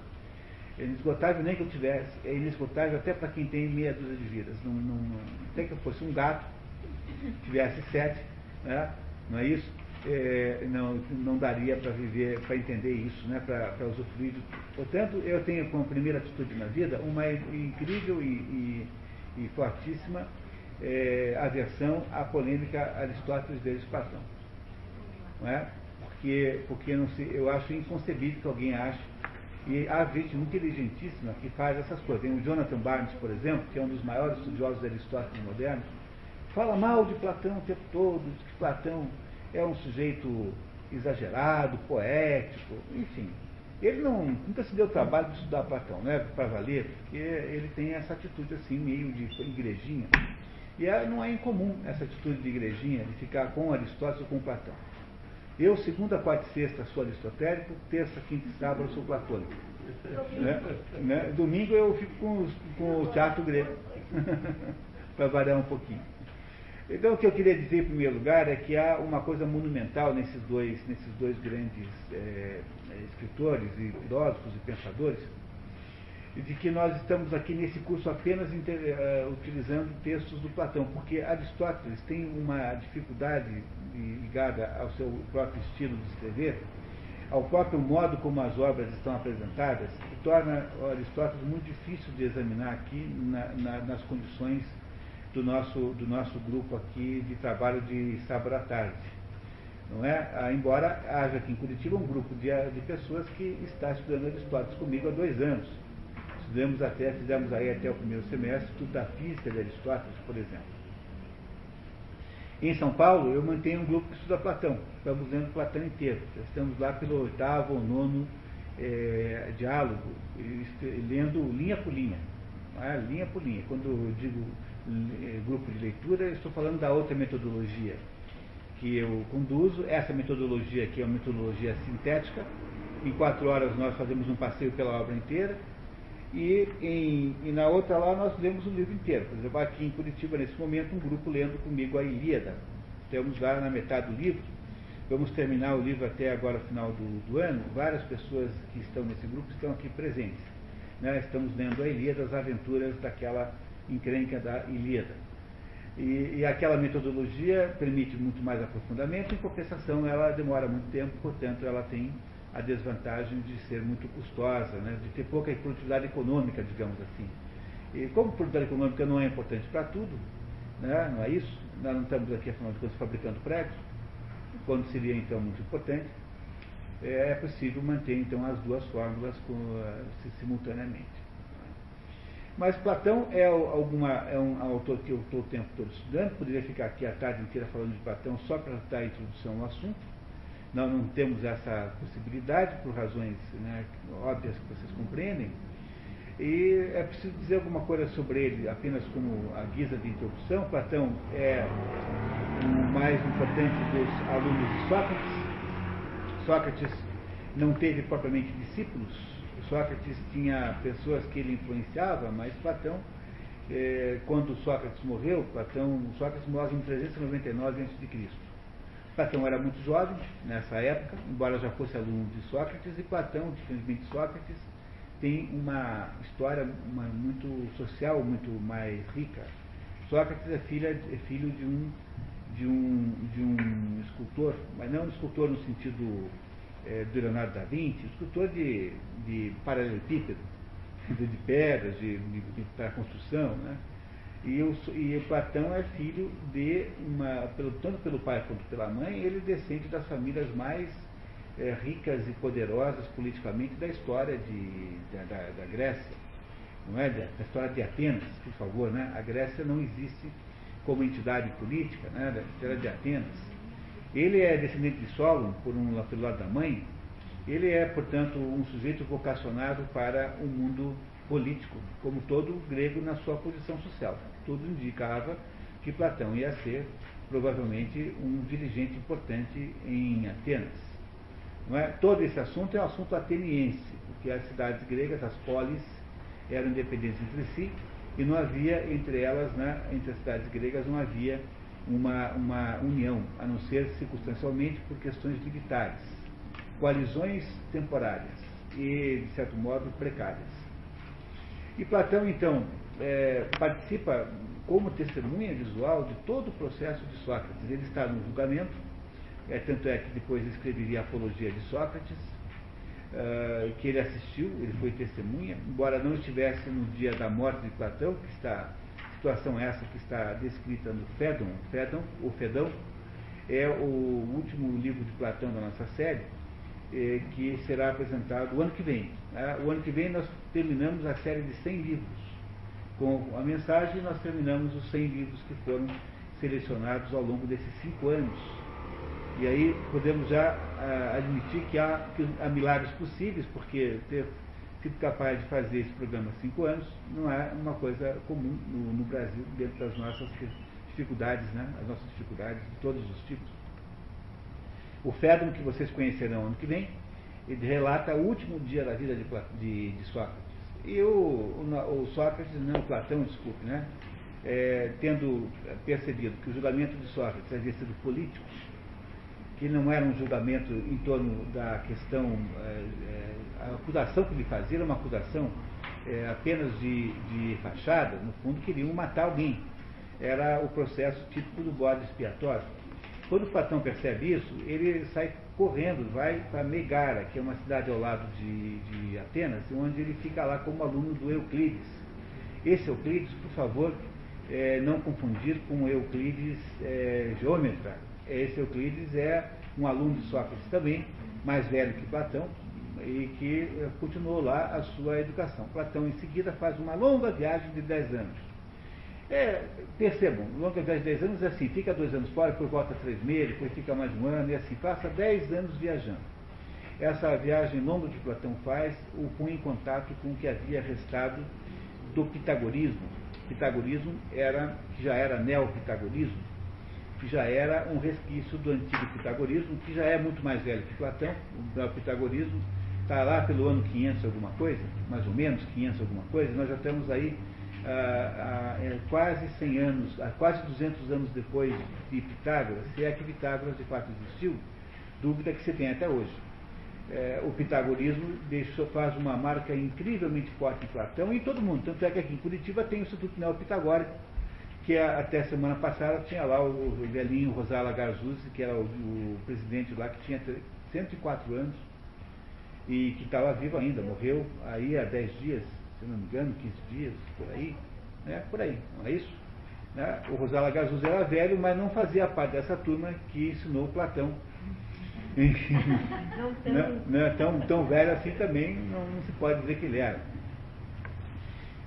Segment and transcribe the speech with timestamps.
[0.77, 4.23] É inesgotável nem que eu tivesse, é inesgotável até para quem tem meia dúzia de
[4.23, 4.55] vidas.
[4.65, 5.19] Não, não, não,
[5.51, 6.43] até que eu fosse um gato,
[7.45, 8.19] tivesse sete,
[8.65, 8.91] né?
[9.29, 9.71] Não é isso?
[10.05, 14.33] é, não, não daria para viver, para entender isso, né, para usufruir.
[14.75, 18.87] Portanto, eu tenho como primeira atitude na vida uma incrível e, e,
[19.37, 20.27] e fortíssima
[20.81, 24.19] é, aversão à polêmica Aristóteles versus Platão.
[25.41, 25.67] Não é?
[26.01, 28.99] Porque, porque não se, eu acho inconcebível que alguém ache
[29.65, 32.21] e há gente inteligentíssima que faz essas coisas.
[32.21, 35.85] Tem o Jonathan Barnes, por exemplo, que é um dos maiores estudiosos de Aristóteles modernos,
[36.53, 39.07] fala mal de Platão o tempo todo, diz que Platão
[39.53, 40.53] é um sujeito
[40.91, 43.29] exagerado, poético, enfim.
[43.81, 47.93] Ele não, nunca se deu trabalho de estudar Platão, né, para valer, porque ele tem
[47.93, 50.07] essa atitude assim, meio de igrejinha.
[50.79, 54.39] E é, não é incomum essa atitude de igrejinha, de ficar com Aristóteles ou com
[54.39, 54.73] Platão.
[55.59, 59.53] Eu, segunda, quarta e sexta, sou aristotélico, terça, quinta e sábado, sou platônico.
[60.31, 60.61] Né?
[60.99, 61.33] Né?
[61.35, 63.71] Domingo eu fico com, com o teatro grego,
[65.15, 66.01] para variar um pouquinho.
[66.89, 70.13] Então, o que eu queria dizer, em primeiro lugar, é que há uma coisa monumental
[70.13, 72.59] nesses dois, nesses dois grandes é,
[73.05, 75.19] escritores e filósofos e pensadores,
[76.35, 81.21] de que nós estamos aqui nesse curso apenas inter, uh, utilizando textos do Platão, porque
[81.21, 83.63] Aristóteles tem uma dificuldade
[83.93, 86.59] ligada ao seu próprio estilo de escrever,
[87.29, 92.73] ao próprio modo como as obras estão apresentadas, que torna Aristóteles muito difícil de examinar
[92.73, 94.63] aqui na, na, nas condições
[95.33, 98.93] do nosso, do nosso grupo aqui de trabalho de sábado à tarde.
[99.91, 100.29] Não é?
[100.35, 104.77] Ah, embora haja aqui em Curitiba um grupo de, de pessoas que está estudando Aristóteles
[104.77, 105.67] comigo há dois anos.
[106.41, 110.73] Estudamos até, fizemos aí até o primeiro semestre, tudo da física de Aristóteles, por exemplo.
[112.61, 114.77] Em São Paulo, eu mantenho um grupo que estuda Platão.
[114.97, 116.21] Estamos lendo Platão inteiro.
[116.47, 118.27] Estamos lá pelo oitavo ou nono
[118.79, 120.13] é, diálogo,
[121.09, 122.17] lendo linha por linha.
[122.81, 122.97] É?
[123.09, 123.63] Linha por linha.
[123.67, 124.45] Quando eu digo
[125.45, 127.95] grupo de leitura, estou falando da outra metodologia
[128.79, 129.85] que eu conduzo.
[129.87, 132.45] Essa metodologia aqui é uma metodologia sintética.
[133.05, 135.57] Em quatro horas nós fazemos um passeio pela obra inteira.
[136.33, 139.25] E, em, e, na outra lá nós lemos o livro inteiro.
[139.25, 142.55] Por exemplo, aqui em Curitiba, nesse momento, um grupo lendo comigo a Ilíada.
[143.05, 144.41] Estamos lá na metade do livro.
[145.09, 147.61] Vamos terminar o livro até agora, final do, do ano.
[147.75, 150.43] Várias pessoas que estão nesse grupo estão aqui presentes.
[150.99, 151.19] Né?
[151.19, 153.53] Estamos lendo a Ilíada, as aventuras daquela
[153.89, 155.13] encrenca da Ilíada.
[155.97, 161.63] E, e, aquela metodologia permite muito mais aprofundamento, em compensação ela demora muito tempo, portanto
[161.65, 162.11] ela tem
[162.51, 167.27] a desvantagem de ser muito custosa, né, de ter pouca produtividade econômica, digamos assim.
[167.93, 170.17] E como produtividade econômica não é importante para tudo,
[170.81, 171.61] né, não é isso?
[171.83, 173.73] Nós não estamos aqui, afinal de contas, fabricando pregos,
[174.65, 176.07] quando seria então muito importante,
[177.03, 180.05] é, possível manter então as duas fórmulas uh,
[180.39, 181.22] simultaneamente.
[182.57, 186.61] Mas Platão é, alguma, é um autor que eu estou o tempo todo estudando, poderia
[186.61, 189.99] ficar aqui a tarde inteira falando de Platão só para dar introdução ao assunto,
[190.73, 193.83] nós não temos essa possibilidade, por razões né,
[194.23, 195.49] óbvias que vocês compreendem.
[196.39, 200.63] E é preciso dizer alguma coisa sobre ele, apenas como a guisa de introdução.
[200.69, 201.63] Platão é
[202.63, 206.45] o mais importante dos alunos de Sócrates.
[206.45, 206.91] Sócrates
[207.55, 209.32] não teve propriamente discípulos.
[209.73, 212.99] Sócrates tinha pessoas que ele influenciava, mas Platão,
[213.71, 218.29] é, quando Sócrates morreu, Platão, Sócrates morre em 399 a.C.
[219.15, 220.15] Platão era muito jovem
[220.45, 224.57] nessa época, embora já fosse aluno de Sócrates, e Platão, diferentemente de Sócrates,
[225.19, 229.41] tem uma história uma, muito social, muito mais rica.
[230.07, 231.91] Sócrates é, filha, é filho de um,
[232.55, 236.29] de, um, de um escultor, mas não um escultor no sentido
[236.85, 238.91] é, do Leonardo da Vinci, escultor de,
[239.25, 240.39] de paralelepípedo,
[241.09, 243.77] de pedras, de, de, de para construção, né?
[244.45, 249.19] E, o, e Platão é filho de uma, pelo, tanto pelo pai quanto pela mãe,
[249.19, 250.89] ele descende das famílias mais
[251.57, 256.17] é, ricas e poderosas politicamente da história de, da, da, da, Grécia.
[256.89, 257.09] Não é?
[257.09, 259.13] Da, história de Atenas, por favor, né?
[259.15, 260.29] A Grécia não existe
[260.85, 262.43] como entidade política, né?
[262.55, 263.52] História de Atenas.
[264.13, 266.83] Ele é descendente de Solon, por um, pelo lado da mãe,
[267.47, 270.95] ele é, portanto, um sujeito vocacionado para o mundo
[271.27, 274.17] político, como todo grego na sua posição social.
[274.45, 275.35] Tudo indicava
[275.81, 276.85] que Platão ia ser
[277.29, 280.93] provavelmente um dirigente importante em Atenas.
[281.67, 281.87] Não é?
[281.87, 285.81] Todo esse assunto é um assunto ateniense, porque as cidades gregas, as polis,
[286.51, 287.71] eram independentes entre si
[288.17, 291.41] e não havia entre elas, né, entre as cidades gregas, não havia
[291.87, 295.99] uma, uma união, a não ser circunstancialmente por questões militares,
[296.79, 298.43] coalizões temporárias
[298.77, 300.47] e, de certo modo, precárias.
[301.77, 302.63] E Platão, então,
[302.99, 304.27] é, participa
[304.67, 307.69] como testemunha visual de todo o processo de Sócrates.
[307.69, 308.73] Ele está no julgamento,
[309.49, 312.17] é, tanto é que depois escreveria a Apologia de Sócrates,
[313.13, 317.69] uh, que ele assistiu, ele foi testemunha, embora não estivesse no dia da morte de
[317.71, 318.73] Platão, que está,
[319.23, 322.69] situação essa que está descrita no Fédon, Fédon, o Fedão,
[323.49, 323.85] é o
[324.35, 326.23] último livro de Platão da nossa série,
[326.93, 329.11] eh, que será apresentado o ano que vem.
[329.31, 329.57] Né?
[329.65, 332.23] O ano que vem nós terminamos a série de 100 livros.
[332.99, 335.87] Com a mensagem, nós terminamos os 100 livros que foram
[336.41, 338.37] selecionados ao longo desses cinco anos.
[339.39, 344.25] E aí podemos já ah, admitir que há, que há milagres possíveis, porque ter
[344.83, 346.85] sido capaz de fazer esse programa há cinco anos
[347.15, 350.29] não é uma coisa comum no, no Brasil, dentro das nossas
[350.89, 351.67] dificuldades, né?
[351.81, 353.47] as nossas dificuldades de todos os tipos.
[355.03, 356.89] O Fédon, que vocês conhecerão ano que vem,
[357.47, 359.25] ele relata o último dia da vida de,
[359.59, 360.43] de, de Sócrates.
[360.85, 363.85] E o, o, o, Sócrates, não, Platão, desculpe, né?
[364.45, 365.49] é, tendo
[365.85, 368.45] percebido que o julgamento de Sócrates havia sido político,
[369.57, 373.35] que não era um julgamento em torno da questão, é, é,
[373.71, 375.49] a acusação que ele fazia era uma acusação
[376.07, 379.59] é, apenas de, de fachada, no fundo queriam matar alguém.
[380.19, 382.63] Era o processo típico do bode expiatório.
[383.29, 387.99] Quando Platão percebe isso, ele sai correndo, vai para Megara, que é uma cidade ao
[387.99, 391.87] lado de, de Atenas, onde ele fica lá como aluno do Euclides.
[392.65, 393.93] Esse Euclides, por favor,
[394.49, 397.97] é, não confundir com Euclides é, geômetra.
[398.27, 401.05] Esse Euclides é um aluno de Sócrates também,
[401.43, 402.47] mais velho que Platão,
[403.01, 405.65] e que é, continuou lá a sua educação.
[405.73, 408.37] Platão, em seguida, faz uma longa viagem de 10 anos.
[409.29, 409.63] É,
[409.97, 413.21] percebam, longa viagem de 10 anos é assim, fica dois anos fora, depois volta três
[413.23, 416.33] meses, depois fica mais um ano, e assim, passa 10 anos viajando.
[416.99, 421.43] Essa viagem longa que Platão faz o põe em contato com o que havia restado
[422.13, 423.01] do pitagorismo,
[423.47, 426.37] pitagorismo era, que já era neopitagorismo,
[427.19, 430.93] que já era um resquício do antigo pitagorismo, que já é muito mais velho que
[430.95, 432.61] Platão, o neopitagorismo
[433.03, 436.75] está lá pelo ano 500 alguma coisa, mais ou menos 500 alguma coisa, nós já
[436.75, 437.37] estamos aí
[437.85, 441.73] ah, ah, é, quase 100 anos, ah, quase 200 anos depois
[442.11, 444.55] de Pitágoras, se é que Pitágoras de fato existiu,
[445.21, 446.33] dúvida que se tem até hoje
[447.11, 451.83] é, o pitagorismo deixou, faz uma marca incrivelmente forte em Platão e em todo mundo.
[451.85, 454.11] Tanto é que aqui em Curitiba tem o Instituto Neopitagórico,
[454.85, 459.93] que até semana passada tinha lá o, velhinho Rosala Garzuzzi, que era o, o, presidente
[459.95, 460.41] lá, que tinha
[460.91, 461.75] 104 anos
[462.87, 465.63] e que estava vivo ainda, morreu aí há 10 dias,
[465.99, 467.75] se não me engano, 15 dias, por aí,
[468.25, 468.43] né?
[468.49, 469.33] Por aí, não é isso?
[469.95, 470.21] Né?
[470.29, 474.33] O Rosala Garzuzzi era velho, mas não fazia parte dessa turma que ensinou Platão
[476.37, 476.73] não, tão...
[476.73, 479.97] Não, não é tão, tão velho assim também, não, não, se pode dizer que ele
[479.97, 480.19] era.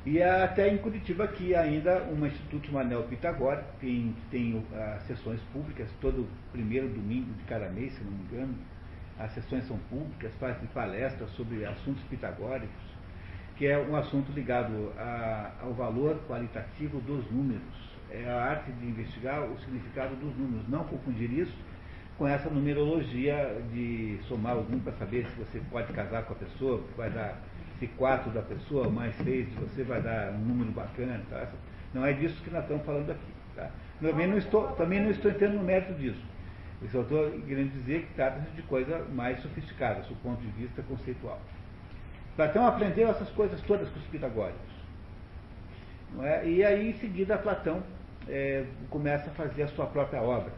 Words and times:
E 0.04 0.22
até 0.22 0.68
em 0.68 0.78
Curitiba 0.78 1.24
aqui 1.24 1.54
ainda 1.54 2.02
um 2.04 2.24
Instituto 2.26 2.72
Manel 2.72 3.04
Pitagórico, 3.04 3.68
tem, 3.80 4.14
tem 4.30 4.54
uh, 4.54 5.00
sessões 5.06 5.40
públicas, 5.52 5.88
todo 6.00 6.28
primeiro 6.52 6.88
domingo 6.88 7.32
de 7.34 7.44
cada 7.44 7.68
mês, 7.68 7.92
se 7.92 8.04
não 8.04 8.12
me 8.12 8.24
engano, 8.24 8.54
as 9.18 9.32
sessões 9.32 9.66
são 9.66 9.78
públicas, 9.90 10.32
fazem 10.38 10.66
palestras 10.68 11.30
sobre 11.30 11.64
assuntos 11.64 12.02
pitagóricos, 12.04 12.96
que 13.56 13.66
é 13.66 13.78
um 13.78 13.96
assunto 13.96 14.30
ligado 14.32 14.92
a, 14.98 15.52
ao 15.62 15.72
valor 15.72 16.20
qualitativo 16.28 17.00
dos 17.00 17.30
números. 17.30 17.62
É 18.10 18.28
a 18.28 18.42
arte 18.42 18.70
de 18.72 18.86
investigar 18.86 19.42
o 19.42 19.58
significado 19.60 20.14
dos 20.16 20.36
números, 20.36 20.68
não 20.68 20.84
confundir 20.84 21.30
isso 21.32 21.56
com 22.18 22.26
essa 22.26 22.48
numerologia 22.48 23.60
de 23.72 24.18
somar 24.26 24.52
algum 24.52 24.78
para 24.78 24.92
saber 24.94 25.26
se 25.26 25.38
você 25.38 25.60
pode 25.70 25.92
casar 25.92 26.24
com 26.24 26.32
a 26.32 26.36
pessoa, 26.36 26.82
vai 26.96 27.10
dar, 27.10 27.38
se 27.78 27.86
quatro 27.88 28.30
da 28.30 28.42
pessoa 28.42 28.88
mais 28.88 29.14
seis 29.16 29.48
de 29.50 29.54
você 29.56 29.82
vai 29.82 30.00
dar 30.00 30.32
um 30.32 30.38
número 30.38 30.70
bacana. 30.72 31.20
Tá? 31.28 31.48
Não 31.92 32.04
é 32.06 32.12
disso 32.12 32.42
que 32.42 32.50
nós 32.50 32.62
estamos 32.62 32.84
falando 32.86 33.10
aqui. 33.10 33.32
Tá? 33.54 33.70
Também, 34.00 34.26
não 34.26 34.38
estou, 34.38 34.68
também 34.72 35.00
não 35.00 35.10
estou 35.10 35.30
entrando 35.30 35.54
no 35.54 35.62
mérito 35.62 35.94
disso. 35.94 36.22
Só 36.92 37.00
estou 37.00 37.30
querendo 37.46 37.72
dizer 37.72 38.02
que 38.02 38.14
trata-se 38.14 38.50
de 38.50 38.62
coisa 38.62 39.04
mais 39.12 39.40
sofisticada, 39.40 40.02
do 40.02 40.14
ponto 40.16 40.40
de 40.40 40.48
vista 40.48 40.82
conceitual. 40.82 41.40
Platão 42.36 42.66
aprendeu 42.66 43.08
essas 43.08 43.30
coisas 43.30 43.60
todas 43.62 43.88
com 43.88 43.98
os 43.98 44.06
pitagóricos. 44.06 44.76
É? 46.20 46.46
E 46.46 46.64
aí, 46.64 46.90
em 46.90 46.92
seguida, 46.94 47.38
Platão 47.38 47.82
é, 48.28 48.64
começa 48.90 49.30
a 49.30 49.32
fazer 49.32 49.62
a 49.62 49.68
sua 49.68 49.86
própria 49.86 50.22
obra 50.22 50.52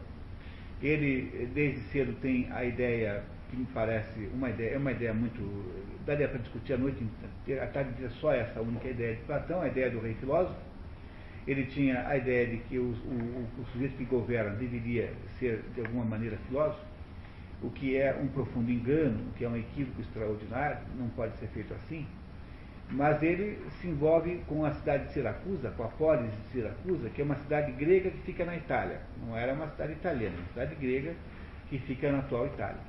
ele, 0.83 1.49
desde 1.55 1.81
cedo, 1.89 2.13
tem 2.21 2.51
a 2.53 2.65
ideia 2.65 3.23
que 3.51 3.57
me 3.57 3.67
parece 3.67 4.29
uma 4.33 4.51
ideia, 4.51 4.75
é 4.75 4.79
uma 4.79 4.93
ideia 4.93 5.13
muito. 5.13 5.43
daria 6.07 6.29
para 6.29 6.39
discutir 6.39 6.75
a 6.75 6.79
noite, 6.79 7.05
a 7.61 7.67
tarde 7.67 7.91
inteira 7.91 8.13
só 8.21 8.33
essa 8.33 8.61
única 8.61 8.89
ideia 8.89 9.17
de 9.17 9.23
Platão, 9.23 9.61
a 9.61 9.69
ideia 9.69 9.91
do 9.91 10.01
rei 10.01 10.15
filósofo. 10.15 10.68
Ele 11.49 11.65
tinha 11.65 12.07
a 12.07 12.17
ideia 12.17 12.47
de 12.47 12.59
que 12.59 12.79
o, 12.79 12.91
o, 12.91 13.49
o 13.61 13.67
sujeito 13.73 13.97
que 13.97 14.05
governa 14.05 14.51
deveria 14.51 15.13
ser, 15.39 15.65
de 15.75 15.81
alguma 15.81 16.05
maneira, 16.05 16.37
filósofo, 16.47 16.85
o 17.63 17.71
que 17.71 17.97
é 17.97 18.15
um 18.15 18.29
profundo 18.29 18.71
engano, 18.71 19.19
o 19.31 19.33
que 19.33 19.45
é 19.45 19.49
um 19.49 19.57
equívoco 19.57 20.01
extraordinário, 20.01 20.79
não 20.97 21.09
pode 21.09 21.37
ser 21.39 21.49
feito 21.49 21.75
assim 21.75 22.07
mas 22.91 23.23
ele 23.23 23.59
se 23.81 23.87
envolve 23.87 24.41
com 24.47 24.65
a 24.65 24.73
cidade 24.73 25.07
de 25.07 25.13
Siracusa, 25.13 25.71
com 25.71 25.85
a 25.85 25.89
polis 25.89 26.31
de 26.31 26.53
Siracusa, 26.53 27.11
que 27.11 27.21
é 27.21 27.25
uma 27.25 27.37
cidade 27.37 27.73
grega 27.73 28.11
que 28.11 28.19
fica 28.23 28.45
na 28.45 28.57
Itália. 28.57 29.01
Não 29.25 29.37
era 29.37 29.53
uma 29.53 29.69
cidade 29.69 29.93
italiana, 29.93 30.35
uma 30.39 30.49
cidade 30.49 30.75
grega 30.77 31.15
que 31.69 31.79
fica 31.81 32.11
na 32.11 32.21
atual 32.21 32.47
Itália. 32.47 32.81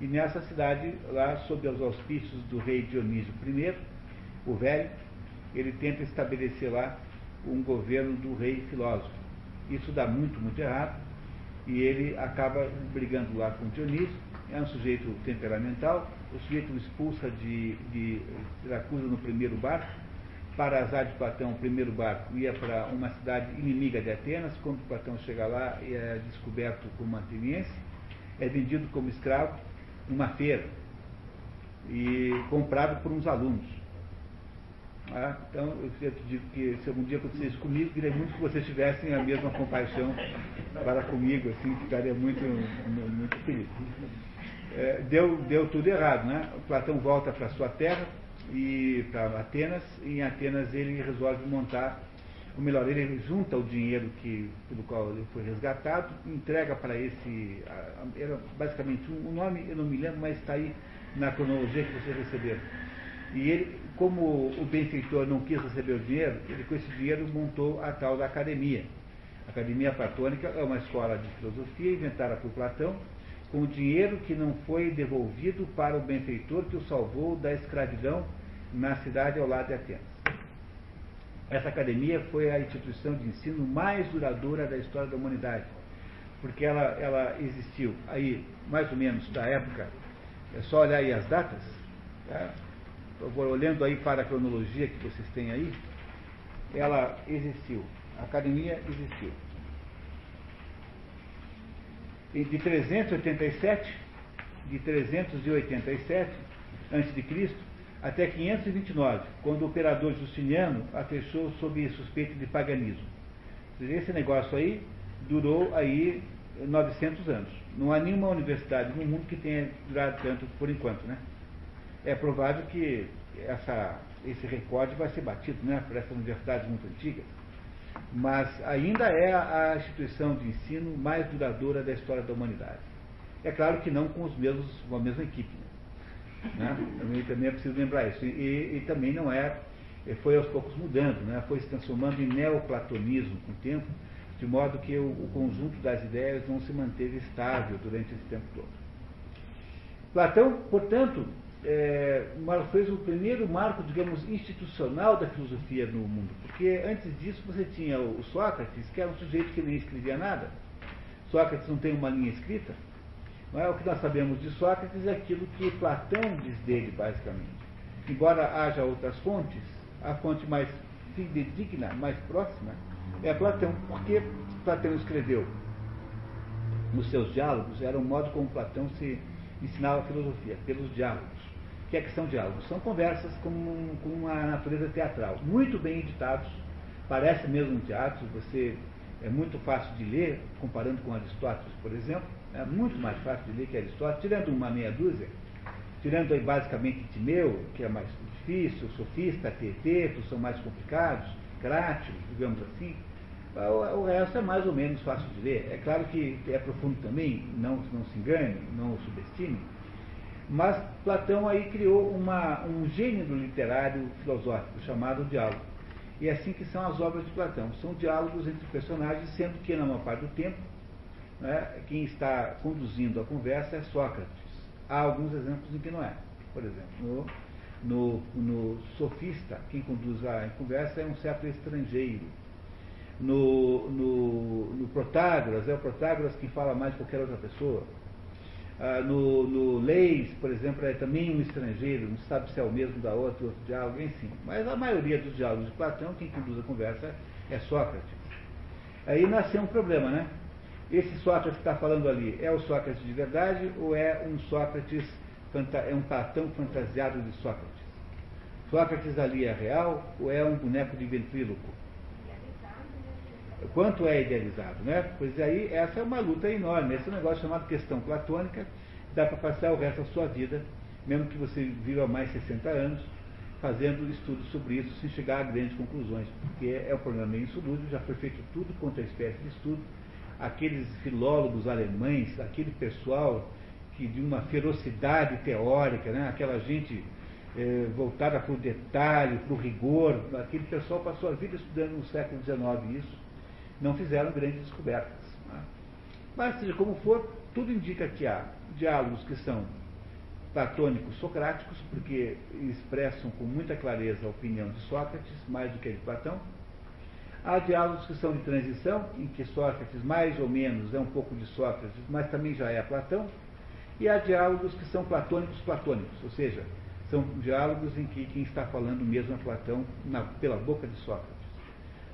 E 0.00 0.06
nessa 0.06 0.42
cidade, 0.42 0.94
lá 1.10 1.36
sob 1.36 1.66
os 1.66 1.80
auspícios 1.80 2.42
do 2.50 2.58
rei 2.58 2.82
Dionísio 2.82 3.32
I, 3.46 3.74
o 4.46 4.54
velho, 4.54 4.90
ele 5.54 5.72
tenta 5.72 6.02
estabelecer 6.02 6.70
lá 6.70 6.98
um 7.46 7.62
governo 7.62 8.16
do 8.16 8.34
rei 8.34 8.64
filósofo. 8.70 9.14
Isso 9.70 9.92
dá 9.92 10.06
muito, 10.06 10.40
muito 10.40 10.58
errado, 10.60 11.00
e 11.66 11.80
ele 11.80 12.16
acaba 12.18 12.68
brigando 12.92 13.36
lá 13.38 13.50
com 13.52 13.68
Dionísio, 13.70 14.16
é 14.52 14.60
um 14.60 14.66
sujeito 14.66 15.10
temperamental, 15.24 16.10
o 16.32 16.38
sujeito 16.40 16.72
o 16.72 16.76
expulsa 16.76 17.30
de, 17.30 17.74
de 17.92 18.20
Siracusa 18.62 19.06
no 19.06 19.16
primeiro 19.16 19.56
barco, 19.56 19.86
para 20.56 20.82
azar 20.82 21.06
de 21.06 21.12
Platão, 21.14 21.50
o 21.50 21.58
primeiro 21.58 21.90
barco 21.90 22.36
ia 22.36 22.52
para 22.52 22.86
uma 22.86 23.08
cidade 23.10 23.58
inimiga 23.58 24.00
de 24.00 24.10
Atenas, 24.10 24.52
quando 24.62 24.86
Platão 24.86 25.18
chega 25.18 25.46
lá 25.46 25.78
é 25.82 26.20
descoberto 26.30 26.86
como 26.96 27.16
ateniense, 27.16 27.72
é 28.38 28.48
vendido 28.48 28.86
como 28.92 29.08
escravo 29.08 29.58
numa 30.08 30.28
feira 30.28 30.64
e 31.88 32.30
comprado 32.50 33.02
por 33.02 33.10
uns 33.10 33.26
alunos. 33.26 33.66
Ah, 35.12 35.36
então, 35.50 35.76
eu 36.00 36.10
te 36.10 36.22
digo 36.28 36.42
que 36.54 36.78
se 36.82 36.88
algum 36.88 37.04
dia 37.04 37.18
acontecer 37.18 37.46
isso 37.46 37.58
comigo, 37.58 37.90
queria 37.90 38.10
muito 38.10 38.32
que 38.34 38.40
vocês 38.40 38.64
tivessem 38.64 39.14
a 39.14 39.22
mesma 39.22 39.50
compaixão 39.50 40.14
para 40.72 41.02
comigo, 41.02 41.50
assim, 41.50 41.76
ficaria 41.76 42.14
muito, 42.14 42.42
muito 42.42 43.36
feliz 43.44 43.68
é, 44.76 45.00
deu, 45.08 45.36
deu 45.48 45.68
tudo 45.68 45.86
errado. 45.88 46.26
Né? 46.26 46.48
O 46.56 46.60
Platão 46.62 46.98
volta 46.98 47.32
para 47.32 47.48
sua 47.50 47.68
terra 47.68 48.06
e 48.52 49.04
para 49.10 49.40
Atenas, 49.40 49.82
e 50.02 50.18
em 50.18 50.22
Atenas 50.22 50.74
ele 50.74 51.00
resolve 51.00 51.46
montar, 51.46 52.00
ou 52.56 52.62
melhor, 52.62 52.86
ele 52.88 53.20
junta 53.26 53.56
o 53.56 53.62
dinheiro 53.62 54.10
que, 54.20 54.50
pelo 54.68 54.82
qual 54.82 55.10
ele 55.10 55.26
foi 55.32 55.42
resgatado, 55.44 56.12
entrega 56.26 56.74
para 56.74 56.96
esse, 56.96 57.62
era 58.16 58.38
basicamente 58.58 59.02
um, 59.10 59.32
nome, 59.32 59.64
eu 59.68 59.76
não 59.76 59.84
me 59.84 59.96
lembro, 59.96 60.20
mas 60.20 60.38
está 60.38 60.52
aí 60.52 60.74
na 61.16 61.32
cronologia 61.32 61.84
que 61.84 61.92
vocês 61.92 62.16
receberam. 62.16 62.60
E 63.32 63.50
ele, 63.50 63.80
como 63.96 64.48
o 64.48 64.68
benfeitor 64.70 65.26
não 65.26 65.40
quis 65.40 65.60
receber 65.62 65.92
o 65.92 65.98
dinheiro, 66.00 66.36
ele 66.48 66.64
com 66.64 66.74
esse 66.74 66.90
dinheiro 66.92 67.26
montou 67.32 67.82
a 67.82 67.92
tal 67.92 68.16
da 68.16 68.26
academia. 68.26 68.84
A 69.46 69.50
Academia 69.50 69.92
Platônica 69.92 70.48
é 70.48 70.62
uma 70.62 70.78
escola 70.78 71.18
de 71.18 71.28
filosofia 71.38 71.92
inventada 71.92 72.36
por 72.36 72.50
Platão, 72.50 72.96
com 73.52 73.66
dinheiro 73.66 74.16
que 74.26 74.34
não 74.34 74.54
foi 74.66 74.90
devolvido 74.90 75.66
para 75.76 75.96
o 75.96 76.00
benfeitor 76.00 76.64
que 76.64 76.76
o 76.76 76.80
salvou 76.82 77.36
da 77.36 77.52
escravidão 77.52 78.26
na 78.72 78.96
cidade 78.96 79.38
ao 79.38 79.46
lado 79.46 79.68
de 79.68 79.74
Atenas. 79.74 80.02
Essa 81.50 81.68
academia 81.68 82.20
foi 82.32 82.50
a 82.50 82.58
instituição 82.58 83.14
de 83.14 83.28
ensino 83.28 83.64
mais 83.64 84.08
duradoura 84.08 84.66
da 84.66 84.76
história 84.76 85.08
da 85.08 85.16
humanidade, 85.16 85.64
porque 86.40 86.64
ela, 86.64 86.82
ela 86.98 87.36
existiu 87.40 87.94
aí, 88.08 88.44
mais 88.68 88.90
ou 88.90 88.96
menos, 88.96 89.30
da 89.30 89.46
época, 89.46 89.86
é 90.56 90.62
só 90.62 90.80
olhar 90.80 90.96
aí 90.98 91.12
as 91.12 91.26
datas, 91.28 91.62
tá? 92.28 92.52
Olhando 93.36 93.84
aí 93.84 93.96
para 93.96 94.22
a 94.22 94.24
cronologia 94.24 94.86
que 94.86 94.96
vocês 95.02 95.28
têm 95.34 95.50
aí, 95.50 95.72
ela 96.74 97.18
existiu 97.28 97.84
A 98.18 98.24
academia 98.24 98.80
existiu. 98.88 99.30
E 102.34 102.44
de 102.44 102.58
387, 102.58 103.94
de 104.70 104.78
387 104.80 106.30
a.C., 106.92 107.50
até 108.02 108.26
529, 108.26 109.24
quando 109.42 109.62
o 109.62 109.66
operador 109.66 110.12
Justiniano 110.14 110.84
a 110.92 111.02
fechou 111.04 111.50
sob 111.58 111.88
suspeita 111.90 112.34
de 112.34 112.46
paganismo. 112.46 113.02
Esse 113.80 114.12
negócio 114.12 114.58
aí 114.58 114.82
durou 115.28 115.74
aí 115.74 116.22
900 116.60 117.28
anos. 117.28 117.48
Não 117.78 117.92
há 117.92 117.98
nenhuma 117.98 118.28
universidade 118.28 118.92
no 118.96 119.04
mundo 119.06 119.26
que 119.26 119.36
tenha 119.36 119.70
durado 119.88 120.22
tanto 120.22 120.46
por 120.58 120.68
enquanto, 120.68 121.02
né? 121.06 121.16
É 122.04 122.14
provável 122.14 122.64
que 122.66 123.08
essa, 123.46 123.98
esse 124.24 124.46
recorde 124.46 124.94
vai 124.94 125.08
ser 125.08 125.22
batido, 125.22 125.58
né, 125.62 125.82
por 125.86 125.96
essas 125.96 126.10
universidades 126.10 126.68
muito 126.68 126.86
antigas. 126.86 127.24
Mas 128.12 128.48
ainda 128.64 129.04
é 129.06 129.32
a 129.32 129.76
instituição 129.76 130.34
de 130.36 130.48
ensino 130.48 130.96
mais 130.96 131.26
duradoura 131.28 131.82
da 131.82 131.92
história 131.92 132.22
da 132.22 132.32
humanidade. 132.32 132.78
É 133.42 133.50
claro 133.50 133.80
que 133.80 133.90
não 133.90 134.08
com 134.08 134.24
os 134.24 134.36
mesmos, 134.36 134.66
com 134.88 134.96
a 134.96 135.00
mesma 135.00 135.22
equipe. 135.22 135.50
Né? 136.56 136.76
Também, 136.98 137.22
também 137.24 137.48
é 137.48 137.52
preciso 137.52 137.74
lembrar 137.76 138.06
isso. 138.08 138.24
E, 138.24 138.76
e, 138.76 138.84
também 138.86 139.12
não 139.12 139.32
é, 139.32 139.56
foi 140.22 140.36
aos 140.36 140.46
poucos 140.48 140.76
mudando, 140.76 141.20
né? 141.26 141.42
foi 141.48 141.60
se 141.60 141.68
transformando 141.68 142.20
em 142.20 142.26
neoplatonismo 142.26 143.36
com 143.46 143.52
o 143.52 143.54
tempo, 143.56 143.86
de 144.38 144.46
modo 144.46 144.78
que 144.78 144.96
o, 144.98 145.06
o 145.06 145.30
conjunto 145.32 145.76
das 145.82 146.02
ideias 146.04 146.46
não 146.48 146.60
se 146.60 146.72
manteve 146.72 147.16
estável 147.16 147.78
durante 147.82 148.12
esse 148.12 148.24
tempo 148.24 148.44
todo. 148.54 148.68
Platão, 150.12 150.52
portanto, 150.70 151.26
é, 151.64 152.26
fez 152.70 152.90
o 152.90 152.96
primeiro 152.96 153.48
marco, 153.48 153.82
digamos, 153.82 154.28
institucional 154.28 155.16
da 155.16 155.26
filosofia 155.28 155.86
no 155.86 156.00
mundo, 156.00 156.30
porque 156.42 156.82
antes 156.86 157.10
disso 157.18 157.42
você 157.46 157.64
tinha 157.64 157.98
o 157.98 158.22
Sócrates, 158.24 158.88
que 158.90 159.00
era 159.00 159.10
um 159.10 159.14
sujeito 159.14 159.52
que 159.52 159.62
nem 159.62 159.76
escrevia 159.76 160.16
nada. 160.16 160.48
Sócrates 161.30 161.66
não 161.68 161.76
tem 161.76 161.94
uma 161.94 162.10
linha 162.10 162.30
escrita. 162.30 162.74
Não 163.52 163.60
é? 163.60 163.68
O 163.68 163.74
que 163.74 163.86
nós 163.86 164.00
sabemos 164.00 164.40
de 164.42 164.50
Sócrates 164.50 165.06
é 165.06 165.12
aquilo 165.12 165.46
que 165.58 165.70
Platão 165.72 166.36
diz 166.42 166.56
dele, 166.66 166.92
basicamente. 166.96 167.64
Embora 168.08 168.62
haja 168.62 168.82
outras 168.82 169.18
fontes, 169.20 169.62
a 170.02 170.14
fonte 170.14 170.46
mais 170.46 170.68
fidedigna, 171.14 171.92
mais 171.94 172.16
próxima, 172.28 172.72
é 173.22 173.32
Platão, 173.32 173.72
porque 173.88 174.22
Platão 174.64 174.94
escreveu 174.96 175.46
nos 176.92 177.10
seus 177.10 177.32
diálogos, 177.32 177.80
era 177.80 177.98
um 177.98 178.04
modo 178.04 178.30
como 178.30 178.48
Platão 178.48 178.88
se 178.98 179.18
ensinava 179.62 180.00
a 180.00 180.02
filosofia, 180.04 180.56
pelos 180.66 180.94
diálogos. 180.94 181.33
Que 181.94 181.98
é 181.98 182.02
que 182.02 182.10
são 182.10 182.26
diálogos? 182.26 182.66
São 182.66 182.80
conversas 182.80 183.32
com, 183.36 183.50
com 184.02 184.08
uma 184.08 184.34
natureza 184.34 184.88
teatral, 184.88 185.38
muito 185.44 185.78
bem 185.78 186.00
editados, 186.00 186.50
parece 187.08 187.46
mesmo 187.46 187.76
um 187.76 187.78
teatro, 187.78 188.26
você 188.34 188.76
é 189.22 189.28
muito 189.28 189.56
fácil 189.60 189.94
de 189.94 190.02
ler, 190.02 190.40
comparando 190.60 191.00
com 191.02 191.14
Aristóteles, 191.14 191.72
por 191.80 191.92
exemplo, 191.92 192.26
é 192.52 192.64
muito 192.64 192.98
mais 192.98 193.16
fácil 193.18 193.44
de 193.44 193.60
ler 193.60 193.68
que 193.68 193.76
Aristóteles, 193.76 194.22
tirando 194.22 194.48
uma 194.48 194.70
meia 194.70 194.90
dúzia, 194.90 195.28
tirando 196.02 196.34
aí 196.34 196.40
basicamente 196.40 197.04
Timeu, 197.12 197.64
que 197.76 197.84
é 197.84 197.88
mais 197.88 198.08
difícil, 198.40 198.88
Sofista, 198.96 199.52
Teteto, 199.52 200.20
são 200.28 200.36
mais 200.36 200.58
complicados, 200.62 201.30
Crátios, 201.60 202.16
digamos 202.30 202.58
assim, 202.60 202.96
o 203.96 204.04
resto 204.04 204.38
é 204.38 204.42
mais 204.42 204.66
ou 204.66 204.72
menos 204.72 205.00
fácil 205.02 205.28
de 205.36 205.42
ler. 205.42 205.68
É 205.70 205.76
claro 205.76 206.02
que 206.06 206.40
é 206.48 206.58
profundo 206.58 207.00
também, 207.02 207.44
não, 207.56 207.76
não 207.92 208.04
se 208.06 208.18
engane, 208.18 208.56
não 208.76 208.94
o 208.94 208.98
subestime, 209.04 209.60
mas 210.48 210.76
Platão 211.02 211.48
aí 211.48 211.70
criou 211.70 212.10
uma, 212.10 212.64
um 212.64 212.86
gênero 212.88 213.34
literário 213.34 214.08
filosófico 214.22 214.80
chamado 214.80 215.24
diálogo. 215.24 215.60
E 216.20 216.28
é 216.28 216.32
assim 216.32 216.52
que 216.52 216.64
são 216.64 216.86
as 216.86 217.00
obras 217.00 217.24
de 217.24 217.30
Platão. 217.32 217.72
São 217.80 217.94
diálogos 217.94 218.46
entre 218.46 218.66
personagens, 218.68 219.28
sendo 219.30 219.60
que 219.62 219.74
na 219.74 219.84
maior 219.84 220.04
parte 220.04 220.20
do 220.20 220.28
tempo 220.34 220.56
né, 221.40 221.82
quem 221.88 222.04
está 222.04 222.56
conduzindo 222.62 223.20
a 223.20 223.24
conversa 223.24 223.76
é 223.76 223.82
Sócrates. 223.82 224.44
Há 224.88 225.00
alguns 225.00 225.32
exemplos 225.32 225.74
em 225.74 225.78
que 225.78 225.90
não 225.90 226.02
é. 226.02 226.12
Por 226.52 226.62
exemplo, 226.62 226.90
no, 227.00 227.26
no, 227.82 228.22
no 228.34 228.82
sofista, 228.96 229.58
quem 229.70 229.82
conduz 229.82 230.24
a 230.24 230.48
conversa 230.56 231.00
é 231.00 231.06
um 231.06 231.16
certo 231.16 231.46
estrangeiro 231.46 232.24
no, 233.20 233.90
no, 233.90 234.74
no, 234.74 234.88
Protágoras, 234.88 235.68
é 235.68 235.74
o 235.74 235.78
Protágoras 235.78 236.34
quem 236.36 236.48
fala 236.50 236.74
mais 236.74 236.94
que 236.94 236.98
qualquer 236.98 237.20
outra 237.20 237.36
pessoa. 237.36 237.82
Ah, 238.86 239.00
no, 239.00 239.44
no 239.44 239.78
Leis, 239.78 240.30
por 240.42 240.50
exemplo, 240.50 240.84
é 240.84 240.92
também 240.92 241.34
um 241.34 241.40
estrangeiro, 241.40 242.06
não 242.06 242.18
sabe 242.28 242.50
se 242.50 242.60
é 242.60 242.62
o 242.62 242.70
mesmo 242.70 243.00
da 243.00 243.14
outra, 243.14 243.46
outro 243.46 243.64
diálogo, 243.64 243.98
enfim. 243.98 244.30
Mas 244.44 244.68
a 244.68 244.76
maioria 244.76 245.16
dos 245.16 245.34
diálogos 245.34 245.64
de 245.64 245.72
Platão, 245.72 246.12
quem 246.18 246.28
conduz 246.28 246.58
a 246.58 246.62
conversa 246.64 247.14
é 247.50 247.58
Sócrates. 247.60 248.10
Aí 249.06 249.26
nasceu 249.26 249.62
um 249.62 249.66
problema, 249.66 250.10
né? 250.10 250.26
Esse 250.92 251.16
Sócrates 251.20 251.54
que 251.54 251.60
está 251.60 251.74
falando 251.76 252.10
ali 252.10 252.38
é 252.42 252.50
o 252.50 252.58
Sócrates 252.58 253.02
de 253.02 253.12
verdade 253.14 253.72
ou 253.80 253.96
é 253.96 254.22
um 254.28 254.38
Sócrates, 254.38 255.08
é 255.54 255.94
um 255.94 256.02
Platão 256.02 256.50
fantasiado 256.50 257.22
de 257.22 257.32
Sócrates? 257.36 257.82
Sócrates 258.70 259.18
ali 259.18 259.46
é 259.46 259.52
real 259.54 260.14
ou 260.20 260.30
é 260.30 260.44
um 260.44 260.56
boneco 260.56 260.94
de 260.94 261.06
ventríloco? 261.06 261.70
Quanto 263.68 264.06
é 264.06 264.22
idealizado, 264.22 264.82
né? 264.84 265.12
Pois 265.18 265.38
aí 265.40 265.72
essa 265.72 266.00
é 266.00 266.02
uma 266.02 266.20
luta 266.20 266.50
enorme, 266.50 266.94
esse 266.94 267.08
é 267.08 267.12
um 267.12 267.16
negócio 267.16 267.42
chamado 267.42 267.66
questão 267.66 268.00
platônica, 268.00 268.66
dá 269.14 269.26
para 269.26 269.36
passar 269.36 269.72
o 269.72 269.76
resto 269.76 270.02
da 270.02 270.06
sua 270.08 270.26
vida, 270.26 270.62
mesmo 271.06 271.26
que 271.26 271.38
você 271.38 271.62
viva 271.84 272.06
mais 272.06 272.30
60 272.32 272.68
anos, 272.68 273.00
fazendo 273.60 274.10
estudos 274.10 274.46
sobre 274.50 274.74
isso 274.74 274.92
sem 275.00 275.08
chegar 275.10 275.40
a 275.40 275.42
grandes 275.44 275.76
conclusões, 275.76 276.28
porque 276.42 276.82
é 276.86 276.94
um 276.94 276.98
problema 276.98 277.26
meio 277.26 277.44
insolúvel, 277.44 277.84
já 277.90 277.98
foi 278.00 278.14
feito 278.16 278.42
tudo 278.52 278.74
quanto 278.78 279.00
é 279.00 279.04
espécie 279.04 279.38
de 279.38 279.48
estudo, 279.48 279.78
aqueles 280.38 280.86
filólogos 281.02 281.66
alemães, 281.66 282.38
aquele 282.38 282.70
pessoal 282.72 283.50
que 283.96 284.06
de 284.06 284.20
uma 284.20 284.42
ferocidade 284.42 285.36
teórica, 285.44 286.10
né? 286.10 286.28
aquela 286.28 286.58
gente 286.58 287.02
eh, 287.56 287.86
voltada 287.96 288.40
para 288.40 288.52
o 288.52 288.56
detalhe, 288.56 289.38
para 289.38 289.54
o 289.54 289.56
rigor, 289.56 290.20
aquele 290.34 290.64
pessoal 290.64 291.00
passou 291.00 291.30
a 291.30 291.32
vida 291.32 291.56
estudando 291.56 291.92
no 291.92 292.04
século 292.06 292.42
XIX 292.42 292.98
isso, 292.98 293.23
não 293.84 293.94
fizeram 293.94 294.32
grandes 294.32 294.60
descobertas. 294.60 295.12
Né? 295.52 295.60
Mas, 296.34 296.58
seja 296.58 296.72
como 296.72 296.94
for, 297.04 297.30
tudo 297.54 297.70
indica 297.70 298.08
que 298.08 298.26
há 298.26 298.46
diálogos 298.76 299.22
que 299.24 299.36
são 299.36 299.62
platônicos 300.54 301.14
socráticos, 301.16 301.76
porque 301.90 302.38
expressam 302.70 303.30
com 303.32 303.44
muita 303.44 303.76
clareza 303.76 304.26
a 304.26 304.30
opinião 304.30 304.70
de 304.70 304.80
Sócrates, 304.82 305.32
mais 305.48 305.70
do 305.70 305.78
que 305.78 305.90
a 305.90 305.92
de 305.92 305.98
Platão. 305.98 306.40
Há 307.44 307.58
diálogos 307.58 308.06
que 308.06 308.14
são 308.14 308.32
de 308.32 308.38
transição, 308.38 309.06
em 309.18 309.26
que 309.26 309.44
Sócrates, 309.44 310.02
mais 310.02 310.40
ou 310.40 310.48
menos, 310.48 310.94
é 310.94 310.98
um 310.98 311.06
pouco 311.06 311.34
de 311.34 311.44
Sócrates, 311.48 312.02
mas 312.08 312.30
também 312.30 312.54
já 312.54 312.70
é 312.70 312.80
Platão. 312.80 313.28
E 314.00 314.08
há 314.08 314.16
diálogos 314.16 314.72
que 314.74 314.84
são 314.86 315.04
platônicos 315.04 315.60
platônicos, 315.60 316.16
ou 316.22 316.30
seja, 316.30 316.64
são 317.10 317.22
diálogos 317.40 317.96
em 317.98 318.06
que 318.06 318.24
quem 318.26 318.44
está 318.44 318.64
falando 318.66 319.04
mesmo 319.04 319.34
é 319.34 319.38
Platão 319.38 319.84
na, 320.06 320.22
pela 320.40 320.56
boca 320.56 320.86
de 320.86 320.96
Sócrates. 321.00 321.34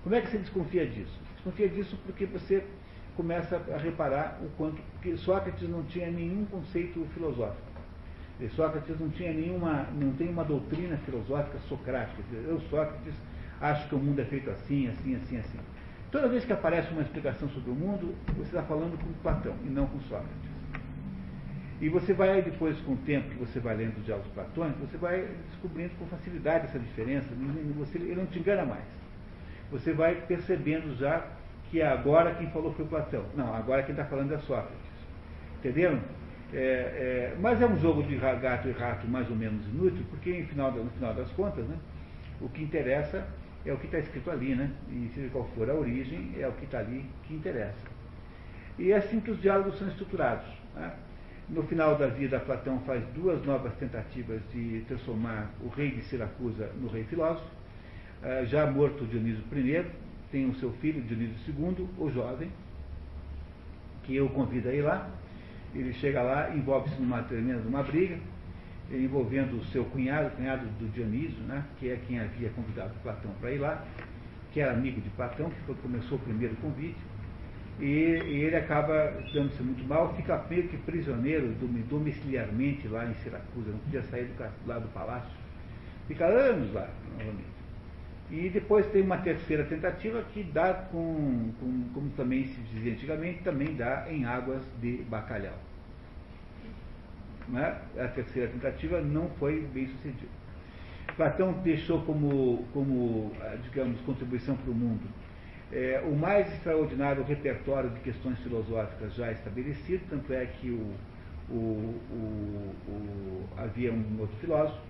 Como 0.02 0.14
é 0.16 0.20
que 0.20 0.30
você 0.30 0.38
desconfia 0.38 0.84
disso? 0.86 1.29
Desconfia 1.40 1.70
disso 1.70 1.98
porque 2.04 2.26
você 2.26 2.62
começa 3.16 3.56
a 3.72 3.78
reparar 3.78 4.38
o 4.42 4.50
quanto 4.58 4.82
que 5.00 5.16
Sócrates 5.16 5.66
não 5.66 5.82
tinha 5.84 6.10
nenhum 6.10 6.44
conceito 6.44 7.02
filosófico. 7.14 7.70
E 8.38 8.48
Sócrates 8.50 9.00
não 9.00 9.08
tinha 9.08 9.32
nenhuma, 9.32 9.86
não 9.98 10.12
tem 10.12 10.28
uma 10.28 10.44
doutrina 10.44 10.98
filosófica 10.98 11.58
socrática. 11.60 12.22
Eu, 12.44 12.60
Sócrates, 12.68 13.14
acho 13.58 13.88
que 13.88 13.94
o 13.94 13.98
mundo 13.98 14.20
é 14.20 14.24
feito 14.26 14.50
assim, 14.50 14.88
assim, 14.88 15.16
assim, 15.16 15.38
assim. 15.38 15.58
Toda 16.12 16.28
vez 16.28 16.44
que 16.44 16.52
aparece 16.52 16.92
uma 16.92 17.02
explicação 17.02 17.48
sobre 17.48 17.70
o 17.70 17.74
mundo, 17.74 18.14
você 18.36 18.42
está 18.42 18.62
falando 18.62 18.98
com 19.02 19.10
Platão 19.22 19.54
e 19.64 19.70
não 19.70 19.86
com 19.86 19.98
Sócrates. 20.00 20.50
E 21.80 21.88
você 21.88 22.12
vai 22.12 22.42
depois, 22.42 22.78
com 22.80 22.92
o 22.92 22.96
tempo 22.98 23.30
que 23.30 23.36
você 23.36 23.58
vai 23.58 23.76
lendo 23.76 23.96
os 23.96 24.04
diálogos 24.04 24.30
platônicos, 24.32 24.90
você 24.90 24.98
vai 24.98 25.26
descobrindo 25.48 25.94
com 25.98 26.04
facilidade 26.04 26.66
essa 26.66 26.78
diferença. 26.78 27.28
Você, 27.78 27.96
ele 27.96 28.16
não 28.16 28.26
te 28.26 28.38
engana 28.38 28.66
mais 28.66 28.99
você 29.70 29.92
vai 29.92 30.14
percebendo 30.14 30.96
já 30.96 31.26
que 31.70 31.80
agora 31.80 32.34
quem 32.34 32.50
falou 32.50 32.72
foi 32.74 32.84
Platão. 32.86 33.24
Não, 33.36 33.54
agora 33.54 33.82
quem 33.82 33.92
está 33.92 34.04
falando 34.04 34.32
é 34.32 34.38
Sócrates. 34.38 34.76
Entenderam? 35.58 36.00
É, 36.52 36.56
é, 36.56 37.36
mas 37.40 37.62
é 37.62 37.66
um 37.66 37.78
jogo 37.78 38.02
de 38.02 38.16
gato 38.16 38.68
e 38.68 38.72
rato 38.72 39.06
mais 39.06 39.30
ou 39.30 39.36
menos 39.36 39.64
inútil, 39.66 40.04
porque 40.10 40.40
no 40.40 40.48
final, 40.48 40.72
no 40.72 40.90
final 40.90 41.14
das 41.14 41.30
contas, 41.30 41.64
né, 41.64 41.76
o 42.40 42.48
que 42.48 42.62
interessa 42.62 43.24
é 43.64 43.72
o 43.72 43.76
que 43.76 43.86
está 43.86 43.98
escrito 43.98 44.30
ali, 44.30 44.54
né? 44.54 44.70
E 44.88 45.10
seja 45.14 45.28
qual 45.30 45.44
for 45.54 45.68
a 45.70 45.74
origem, 45.74 46.34
é 46.38 46.48
o 46.48 46.52
que 46.52 46.64
está 46.64 46.78
ali 46.78 47.04
que 47.24 47.34
interessa. 47.34 47.86
E 48.78 48.92
é 48.92 48.96
assim 48.96 49.20
que 49.20 49.30
os 49.30 49.40
diálogos 49.40 49.78
são 49.78 49.88
estruturados. 49.88 50.46
Né? 50.74 50.92
No 51.48 51.62
final 51.64 51.96
da 51.96 52.06
vida, 52.06 52.40
Platão 52.40 52.80
faz 52.80 53.04
duas 53.14 53.44
novas 53.44 53.74
tentativas 53.74 54.40
de 54.52 54.84
transformar 54.88 55.50
o 55.62 55.68
rei 55.68 55.90
de 55.90 56.02
Siracusa 56.04 56.70
no 56.80 56.88
rei 56.88 57.04
filósofo. 57.04 57.46
Ah, 58.22 58.44
já 58.44 58.70
morto 58.70 59.06
Dionísio 59.06 59.42
I, 59.52 59.86
tem 60.30 60.46
o 60.46 60.54
seu 60.56 60.70
filho, 60.74 61.00
Dionísio 61.02 61.36
II, 61.48 61.88
o 61.98 62.10
jovem, 62.10 62.50
que 64.04 64.20
o 64.20 64.28
convida 64.28 64.70
a 64.70 64.74
ir 64.74 64.82
lá. 64.82 65.08
Ele 65.74 65.92
chega 65.94 66.20
lá, 66.20 66.54
envolve-se 66.54 67.00
numa 67.00 67.22
tremenda 67.22 67.66
uma 67.66 67.82
briga, 67.82 68.18
envolvendo 68.92 69.56
o 69.56 69.64
seu 69.66 69.84
cunhado, 69.86 70.30
cunhado 70.36 70.66
do 70.78 70.92
Dionísio, 70.92 71.42
né, 71.44 71.64
que 71.78 71.88
é 71.90 71.98
quem 72.06 72.18
havia 72.18 72.50
convidado 72.50 72.92
Platão 73.02 73.30
para 73.40 73.52
ir 73.52 73.58
lá. 73.58 73.84
que 74.52 74.60
era 74.60 74.72
amigo 74.72 75.00
de 75.00 75.08
Platão, 75.10 75.48
que 75.48 75.60
foi, 75.60 75.76
começou 75.76 76.18
o 76.18 76.20
primeiro 76.20 76.56
convite, 76.56 76.98
e, 77.78 77.84
e 77.84 78.42
ele 78.42 78.56
acaba 78.56 79.14
dando-se 79.32 79.62
muito 79.62 79.86
mal, 79.86 80.12
fica 80.16 80.44
meio 80.50 80.68
que 80.68 80.76
prisioneiro 80.78 81.54
domiciliarmente 81.88 82.88
lá 82.88 83.06
em 83.06 83.14
Siracusa, 83.14 83.70
não 83.70 83.78
podia 83.78 84.02
sair 84.02 84.24
do, 84.24 84.66
lá 84.66 84.78
do 84.78 84.88
palácio, 84.88 85.30
fica 86.08 86.26
anos 86.26 86.72
lá, 86.72 86.88
novamente. 87.16 87.59
E 88.30 88.48
depois 88.48 88.86
tem 88.86 89.02
uma 89.02 89.18
terceira 89.18 89.64
tentativa 89.64 90.22
que 90.32 90.42
dá, 90.42 90.72
com, 90.72 91.52
com, 91.58 91.84
como 91.92 92.10
também 92.10 92.46
se 92.46 92.60
dizia 92.72 92.92
antigamente, 92.92 93.42
também 93.42 93.74
dá 93.74 94.06
em 94.08 94.24
águas 94.24 94.62
de 94.80 94.98
bacalhau. 95.08 95.58
Né? 97.48 97.76
A 97.98 98.06
terceira 98.08 98.48
tentativa 98.48 99.00
não 99.00 99.28
foi 99.30 99.62
bem 99.74 99.88
sucedida. 99.88 100.28
Platão 101.16 101.52
deixou 101.64 102.02
como, 102.02 102.64
como 102.72 103.32
digamos, 103.64 104.00
contribuição 104.02 104.56
para 104.56 104.70
o 104.70 104.74
mundo 104.74 105.08
é, 105.72 106.02
o 106.04 106.14
mais 106.14 106.52
extraordinário 106.52 107.22
repertório 107.22 107.90
de 107.90 108.00
questões 108.00 108.38
filosóficas 108.40 109.14
já 109.14 109.30
estabelecido, 109.30 110.02
tanto 110.10 110.32
é 110.32 110.46
que 110.46 110.70
o, 110.70 110.94
o, 111.48 111.94
o, 112.10 113.44
havia 113.56 113.92
um 113.92 114.16
outro 114.18 114.36
filósofo 114.38 114.80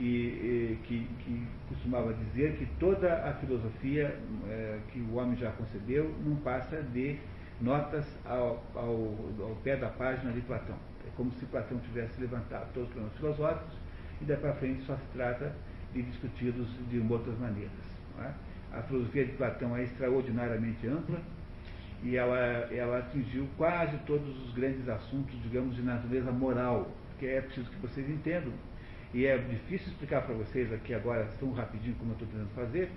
que, 0.00 0.78
eh, 0.80 0.86
que, 0.86 1.06
que, 1.22 1.46
costumava 1.68 2.14
dizer 2.14 2.56
que 2.56 2.64
toda 2.78 3.22
a 3.28 3.34
filosofia 3.34 4.16
é, 4.48 4.78
que 4.90 4.98
o 4.98 5.16
homem 5.16 5.36
já 5.36 5.50
concebeu 5.52 6.14
não 6.24 6.36
passa 6.36 6.82
de 6.82 7.18
notas 7.60 8.06
ao, 8.24 8.64
ao, 8.74 9.14
ao, 9.40 9.58
pé 9.62 9.76
da 9.76 9.90
página 9.90 10.32
de 10.32 10.40
Platão. 10.40 10.76
É 11.06 11.10
como 11.16 11.30
se 11.32 11.44
Platão 11.44 11.78
tivesse 11.80 12.18
levantado 12.18 12.72
todos 12.72 12.88
os 12.88 12.94
problemas 12.94 13.16
filosóficos 13.18 13.74
e 14.22 14.24
daí 14.24 14.38
para 14.38 14.54
frente 14.54 14.82
só 14.86 14.96
se 14.96 15.06
trata 15.12 15.54
de 15.92 16.02
discuti-los 16.02 16.68
de 16.88 16.98
outras 17.00 17.38
maneiras. 17.38 17.70
É? 18.20 18.78
A 18.78 18.82
filosofia 18.84 19.26
de 19.26 19.32
Platão 19.32 19.76
é 19.76 19.82
extraordinariamente 19.82 20.86
ampla 20.86 21.20
e 22.02 22.16
ela, 22.16 22.38
ela 22.72 22.98
atingiu 23.00 23.46
quase 23.58 23.98
todos 24.06 24.46
os 24.46 24.54
grandes 24.54 24.88
assuntos, 24.88 25.34
digamos, 25.42 25.76
de 25.76 25.82
natureza 25.82 26.32
moral, 26.32 26.90
que 27.18 27.26
é 27.26 27.42
preciso 27.42 27.70
que 27.70 27.76
vocês 27.76 28.08
entendam 28.08 28.54
e 29.12 29.26
é 29.26 29.36
difícil 29.38 29.88
explicar 29.88 30.22
para 30.22 30.34
vocês 30.34 30.72
aqui 30.72 30.94
agora 30.94 31.28
tão 31.38 31.50
rapidinho 31.52 31.96
como 31.96 32.12
eu 32.12 32.14
estou 32.14 32.28
tentando 32.28 32.50
fazer, 32.54 32.90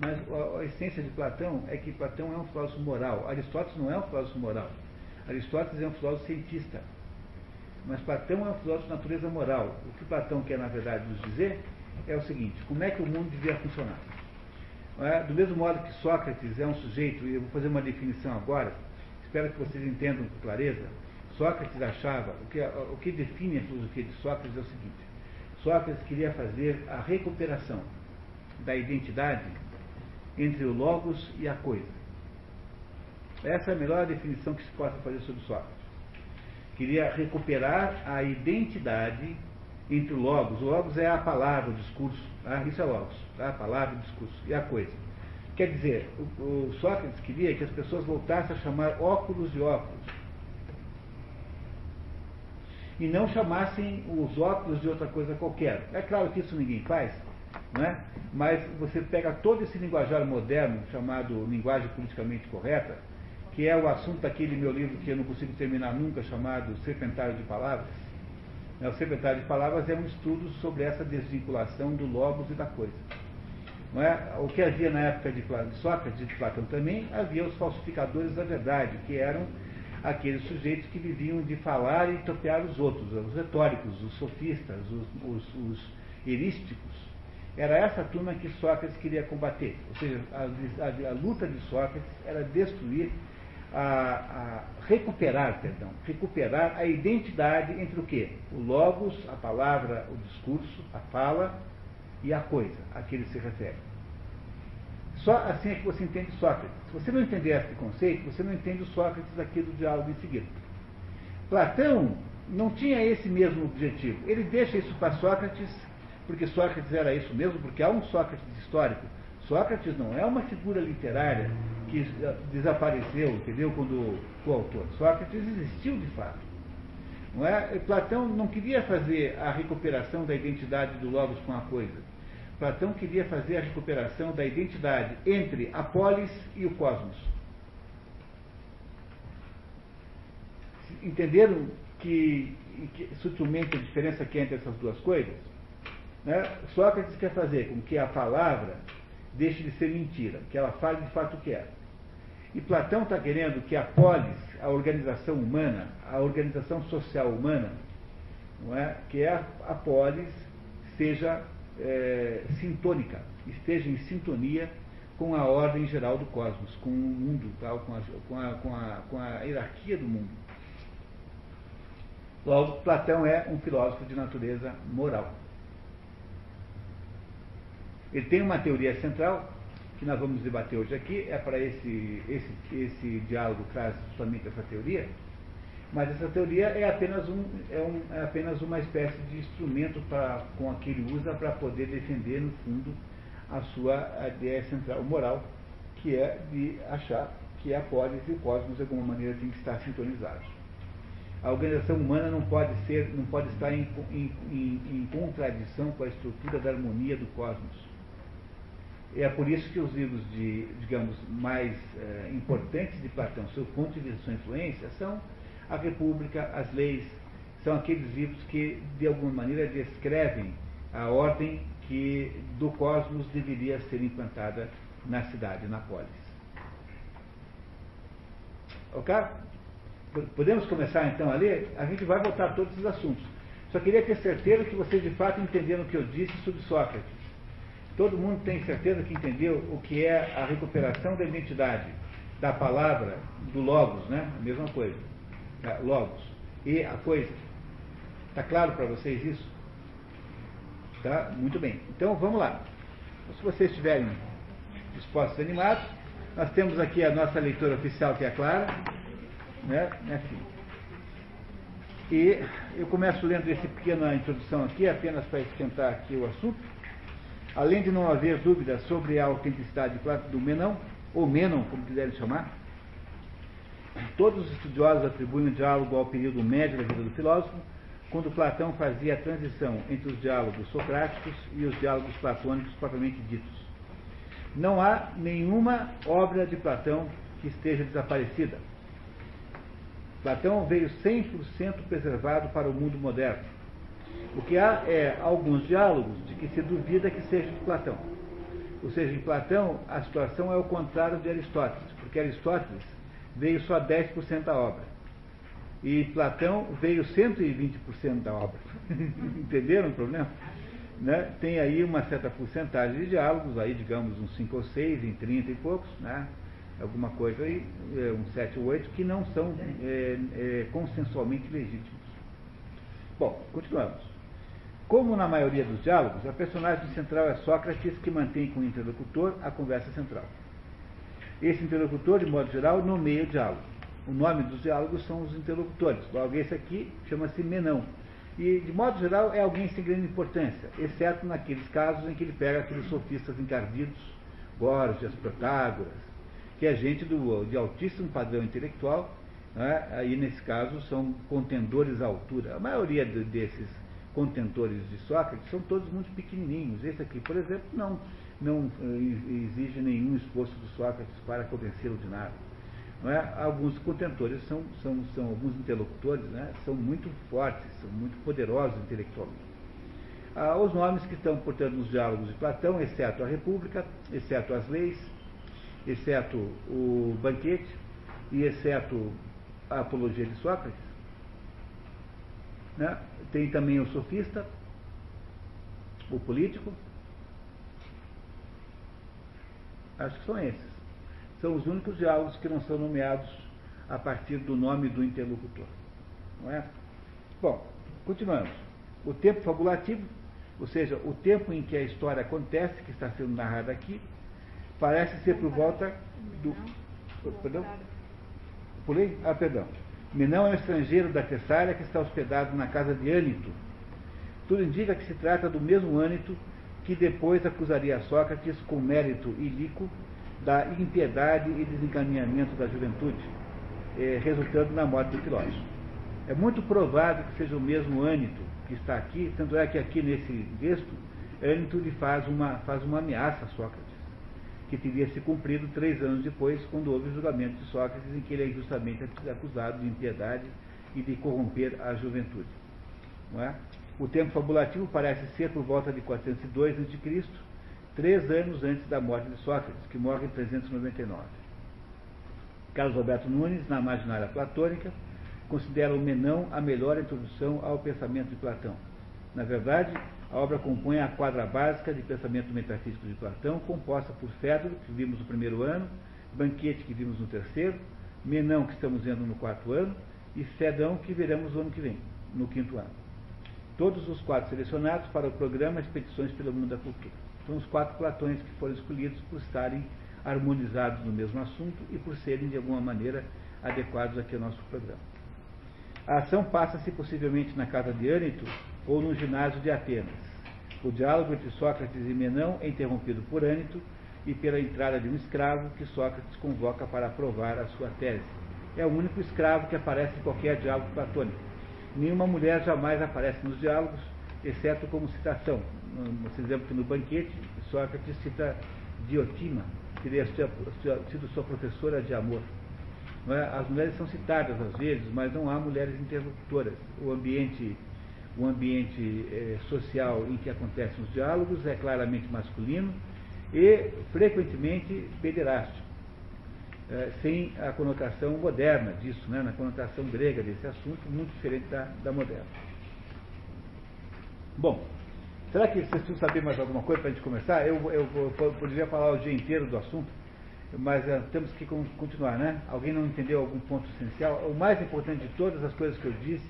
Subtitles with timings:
[0.00, 3.28] mas a, a, essência de Platão é que Platão é um filósofo moral.
[3.28, 4.70] Aristóteles não é um filósofo moral.
[5.28, 6.80] Aristóteles é um filósofo cientista.
[7.86, 9.76] Mas Platão é um filósofo de natureza moral.
[9.86, 11.60] O que Platão quer, na verdade, nos dizer
[12.08, 13.98] é o seguinte: como é que o mundo devia funcionar?
[15.00, 15.22] É?
[15.22, 18.72] Do mesmo modo que Sócrates é um sujeito, e eu vou fazer uma definição agora,
[19.22, 20.86] espero que vocês entendam com clareza.
[21.38, 25.09] Sócrates achava, o que, o que define a filosofia de Sócrates é o seguinte:
[25.62, 27.80] Sócrates queria fazer a recuperação
[28.64, 29.44] da identidade
[30.38, 32.00] entre o Logos e a coisa.
[33.44, 35.80] Essa é a melhor definição que se possa fazer sobre Sócrates.
[36.76, 39.36] Queria recuperar a identidade
[39.90, 40.62] entre o Logos.
[40.62, 42.22] O Logos é a palavra, o discurso.
[42.42, 42.62] Tá?
[42.64, 43.16] Isso é Logos.
[43.36, 43.50] Tá?
[43.50, 44.34] A palavra, o discurso.
[44.46, 44.92] E a coisa.
[45.56, 50.19] Quer dizer, o Sócrates queria que as pessoas voltassem a chamar óculos de óculos
[53.00, 55.88] e não chamassem os óculos de outra coisa qualquer.
[55.92, 57.12] É claro que isso ninguém faz,
[57.72, 57.96] não é?
[58.32, 62.96] mas você pega todo esse linguajar moderno, chamado linguagem politicamente correta,
[63.52, 67.34] que é o assunto daquele meu livro que eu não consigo terminar nunca, chamado Serpentário
[67.34, 67.88] de Palavras.
[68.80, 72.66] É, o Serpentário de Palavras é um estudo sobre essa desvinculação do logos e da
[72.66, 72.92] coisa.
[73.96, 74.38] É?
[74.38, 75.42] O que havia na época de
[75.78, 79.44] Sócrates e de Platão também, havia os falsificadores da verdade, que eram
[80.02, 85.06] aqueles sujeitos que viviam de falar e topear os outros, os retóricos, os sofistas, os,
[85.24, 85.92] os, os
[86.26, 87.10] erísticos.
[87.56, 89.76] Era essa turma que Sócrates queria combater.
[89.88, 90.48] Ou seja, a,
[90.84, 93.10] a, a luta de Sócrates era destruir,
[93.72, 98.30] a, a, recuperar, perdão, recuperar a identidade entre o quê?
[98.52, 101.54] O logos, a palavra, o discurso, a fala
[102.22, 103.89] e a coisa a que ele se refere.
[105.24, 106.70] Só assim é que você entende Sócrates.
[106.86, 110.14] Se você não entender esse conceito, você não entende o Sócrates aqui do diálogo em
[110.14, 110.46] seguida.
[111.48, 112.16] Platão
[112.48, 114.18] não tinha esse mesmo objetivo.
[114.26, 115.68] Ele deixa isso para Sócrates,
[116.26, 119.04] porque Sócrates era isso mesmo, porque há um Sócrates histórico.
[119.42, 121.50] Sócrates não é uma figura literária
[121.88, 122.08] que
[122.52, 124.86] desapareceu, entendeu, quando o autor.
[124.96, 126.38] Sócrates existiu de fato.
[127.34, 127.60] Não é?
[127.86, 132.09] Platão não queria fazer a recuperação da identidade do Logos com a coisa.
[132.60, 137.16] Platão queria fazer a recuperação da identidade entre a polis e o cosmos.
[141.02, 141.68] Entenderam
[141.98, 142.54] que,
[142.94, 145.34] que sutilmente a diferença que é entre essas duas coisas?
[146.22, 146.42] Né?
[146.74, 148.76] Sócrates quer fazer com que a palavra
[149.32, 151.66] deixe de ser mentira, que ela fale de fato o que é.
[152.54, 157.72] E Platão está querendo que a polis, a organização humana, a organização social humana,
[158.62, 158.98] não é?
[159.08, 160.28] que é a, a polis,
[160.98, 161.42] seja
[161.82, 164.70] é, sintônica, esteja em sintonia
[165.18, 168.74] com a ordem geral do cosmos, com o mundo, tal, com, a, com, a, com,
[168.74, 170.30] a, com a hierarquia do mundo.
[172.46, 175.34] Logo, Platão é um filósofo de natureza moral.
[178.12, 179.52] Ele tem uma teoria central,
[179.98, 184.62] que nós vamos debater hoje aqui, é para esse, esse, esse diálogo traz justamente essa
[184.62, 185.06] teoria,
[185.92, 190.44] mas essa teoria é apenas, um, é, um, é apenas uma espécie de instrumento pra,
[190.56, 192.94] com que ele usa para poder defender, no fundo,
[193.50, 195.44] a sua ideia central moral,
[195.96, 199.58] que é de achar que a polis e o cosmos, de alguma maneira, têm que
[199.58, 200.46] estar sintonizados.
[201.42, 206.04] A organização humana não pode, ser, não pode estar em, em, em, em contradição com
[206.04, 207.90] a estrutura da harmonia do cosmos.
[209.16, 213.92] É por isso que os livros de, digamos, mais eh, importantes de Platão, seu ponto
[213.92, 215.20] de vista, sua influência, são
[215.70, 217.04] a República, as leis,
[217.62, 220.52] são aqueles livros que, de alguma maneira, descrevem
[220.92, 224.68] a ordem que do cosmos deveria ser implantada
[225.06, 226.08] na cidade, na polis.
[228.92, 229.14] Ok?
[230.34, 231.72] Podemos começar então a ler?
[231.78, 233.22] A gente vai voltar a todos os assuntos.
[233.70, 237.20] Só queria ter certeza que vocês de fato entenderam o que eu disse sobre Sócrates.
[237.96, 241.90] Todo mundo tem certeza que entendeu o que é a recuperação da identidade,
[242.40, 243.18] da palavra,
[243.52, 244.28] do logos, né?
[244.38, 245.09] A mesma coisa.
[245.82, 246.20] Logos.
[246.64, 247.30] E a coisa.
[248.28, 249.44] Está claro para vocês isso?
[251.02, 251.32] Tá?
[251.36, 251.80] Muito bem.
[251.90, 252.60] Então vamos lá.
[253.36, 254.08] Se vocês estiverem
[254.94, 255.84] dispostos e animados,
[256.36, 258.66] nós temos aqui a nossa leitura oficial que é clara.
[259.64, 259.90] Né?
[260.12, 260.38] Assim.
[262.10, 262.44] E
[262.76, 266.58] eu começo lendo essa pequena introdução aqui, apenas para esquentar aqui o assunto.
[267.54, 269.98] Além de não haver dúvida sobre a autenticidade
[270.30, 270.76] do Menão,
[271.14, 272.48] ou Menon, como quiserem chamar,
[274.16, 277.56] todos os estudiosos atribuem o diálogo ao período médio da vida do filósofo,
[278.10, 283.60] quando Platão fazia a transição entre os diálogos socráticos e os diálogos platônicos propriamente ditos.
[284.56, 287.08] Não há nenhuma obra de Platão
[287.40, 288.58] que esteja desaparecida.
[290.22, 293.44] Platão veio 100% preservado para o mundo moderno.
[294.36, 297.96] O que há é alguns diálogos de que se duvida que seja de Platão.
[298.82, 302.84] Ou seja, em Platão a situação é o contrário de Aristóteles, porque Aristóteles
[303.36, 304.82] veio só 10% da obra.
[305.82, 308.58] E Platão veio 120% da obra.
[308.90, 310.28] Entenderam o problema?
[311.00, 311.30] Né?
[311.40, 315.50] Tem aí uma certa porcentagem de diálogos, aí digamos uns 5 ou 6, em 30
[315.50, 316.26] e poucos, né?
[316.80, 317.64] alguma coisa aí,
[317.96, 322.00] é, uns 7 ou 8, que não são é, é, consensualmente legítimos.
[323.18, 324.10] Bom, continuamos.
[324.88, 329.34] Como na maioria dos diálogos, a personagem central é Sócrates, que mantém com o interlocutor
[329.42, 330.24] a conversa central.
[331.42, 333.62] Esse interlocutor, de modo geral, nomeia o diálogo.
[334.06, 336.00] O nome dos diálogos são os interlocutores.
[336.12, 337.82] Logo, esse aqui chama-se Menão.
[338.38, 342.32] E, de modo geral, é alguém sem grande importância, exceto naqueles casos em que ele
[342.32, 343.98] pega aqueles sofistas encardidos,
[344.58, 345.92] Gorgias, Protágoras,
[346.58, 349.14] que é gente do, de altíssimo padrão intelectual,
[349.54, 349.88] né?
[349.92, 352.56] aí, nesse caso, são contendores à altura.
[352.56, 353.68] A maioria de, desses
[354.14, 356.84] contentores de Sócrates são todos muito pequenininhos.
[356.84, 357.98] Esse aqui, por exemplo, não
[358.40, 362.32] não eh, exige nenhum esforço do Sócrates para convencê-lo de nada.
[363.04, 363.42] É?
[363.42, 366.52] Alguns contentores são, são, são alguns interlocutores, né?
[366.64, 369.50] são muito fortes, são muito poderosos intelectualmente.
[370.36, 374.68] Ah, os nomes que estão, portanto, nos diálogos de Platão, exceto a República, exceto as
[374.68, 374.98] leis,
[375.86, 376.36] exceto
[376.68, 377.74] o banquete
[378.30, 379.10] e exceto
[379.70, 380.78] a apologia de Sócrates.
[382.76, 382.96] Né?
[383.32, 384.46] Tem também o sofista,
[386.10, 386.72] o político,
[390.00, 390.70] Acho que são esses.
[391.42, 393.28] São os únicos diálogos que não são nomeados
[393.88, 395.66] a partir do nome do interlocutor.
[396.42, 396.64] Não é?
[397.40, 397.66] Bom,
[398.06, 398.50] continuamos.
[399.04, 400.02] O tempo fabulativo,
[400.58, 404.00] ou seja, o tempo em que a história acontece, que está sendo narrada aqui,
[404.78, 405.94] parece ser por volta
[406.42, 406.56] do.
[407.42, 407.64] Perdão?
[408.86, 409.18] Pulei?
[409.22, 409.66] Ah, perdão.
[410.14, 413.50] Menão é um estrangeiro da Tessália que está hospedado na casa de Ânito.
[414.48, 416.36] Tudo indica que se trata do mesmo Ânito
[416.84, 419.88] que depois acusaria Sócrates com mérito ilíquo
[420.44, 423.22] da impiedade e desencaminhamento da juventude,
[423.98, 425.62] eh, resultando na morte do filósofo.
[426.26, 428.40] É muito provável que seja o mesmo Ânito
[428.70, 430.88] que está aqui, tanto é que aqui nesse texto,
[431.42, 433.94] Ânito lhe faz uma, faz uma ameaça a Sócrates,
[434.68, 438.34] que teria se cumprido três anos depois, quando houve o julgamento de Sócrates, em que
[438.34, 440.44] ele é injustamente acusado de impiedade
[440.94, 442.46] e de corromper a juventude.
[443.32, 443.54] Não é?
[444.00, 447.22] O tempo fabulativo parece ser por volta de 402 a.C.,
[447.94, 451.20] três anos antes da morte de Sócrates, que morre em 399.
[452.72, 454.90] Carlos Alberto Nunes, na Imaginária Platônica,
[455.50, 458.74] considera o Menão a melhor introdução ao pensamento de Platão.
[459.34, 459.92] Na verdade,
[460.32, 464.92] a obra compõe a quadra básica de pensamento metafísico de Platão, composta por Fédoro, que
[464.92, 465.86] vimos no primeiro ano,
[466.32, 467.74] Banquete, que vimos no terceiro,
[468.24, 469.94] Menão, que estamos vendo no quarto ano,
[470.34, 471.98] e Fedão, que veremos no ano que vem,
[472.34, 473.09] no quinto ano
[473.80, 477.14] todos os quatro selecionados para o programa Expedições pelo Mundo da Cultura.
[477.46, 479.86] São os quatro platões que foram escolhidos por estarem
[480.22, 483.24] harmonizados no mesmo assunto e por serem, de alguma maneira,
[483.62, 485.00] adequados aqui ao nosso programa.
[486.06, 488.44] A ação passa-se possivelmente na casa de Ânito
[488.86, 490.28] ou no ginásio de Atenas.
[490.84, 493.80] O diálogo entre Sócrates e Menão é interrompido por Ânito
[494.26, 498.20] e pela entrada de um escravo que Sócrates convoca para aprovar a sua tese.
[498.76, 501.49] É o único escravo que aparece em qualquer diálogo platônico
[501.96, 504.00] Nenhuma mulher jamais aparece nos diálogos,
[504.44, 505.60] exceto como citação.
[506.34, 507.32] Por exemplo, que no banquete,
[507.70, 508.56] Sócrates cita
[509.08, 509.62] Diotima,
[509.96, 512.40] que teria sido sua professora de amor.
[513.28, 513.58] É?
[513.58, 516.72] As mulheres são citadas às vezes, mas não há mulheres interlocutoras.
[517.02, 517.76] O ambiente,
[518.36, 522.92] o ambiente eh, social em que acontecem os diálogos é claramente masculino
[523.52, 525.86] e frequentemente pederástico,
[526.90, 531.88] é, sem a conotação moderna disso, né, na conotação grega desse assunto, muito diferente da,
[532.02, 532.46] da moderna.
[534.56, 534.84] Bom,
[535.52, 537.66] será que vocês precisam saber mais alguma coisa para a gente começar?
[537.66, 540.08] Eu, eu, eu, eu poderia falar o dia inteiro do assunto,
[540.76, 542.60] mas uh, temos que continuar, né?
[542.68, 544.36] Alguém não entendeu algum ponto essencial?
[544.48, 546.48] O mais importante de todas as coisas que eu disse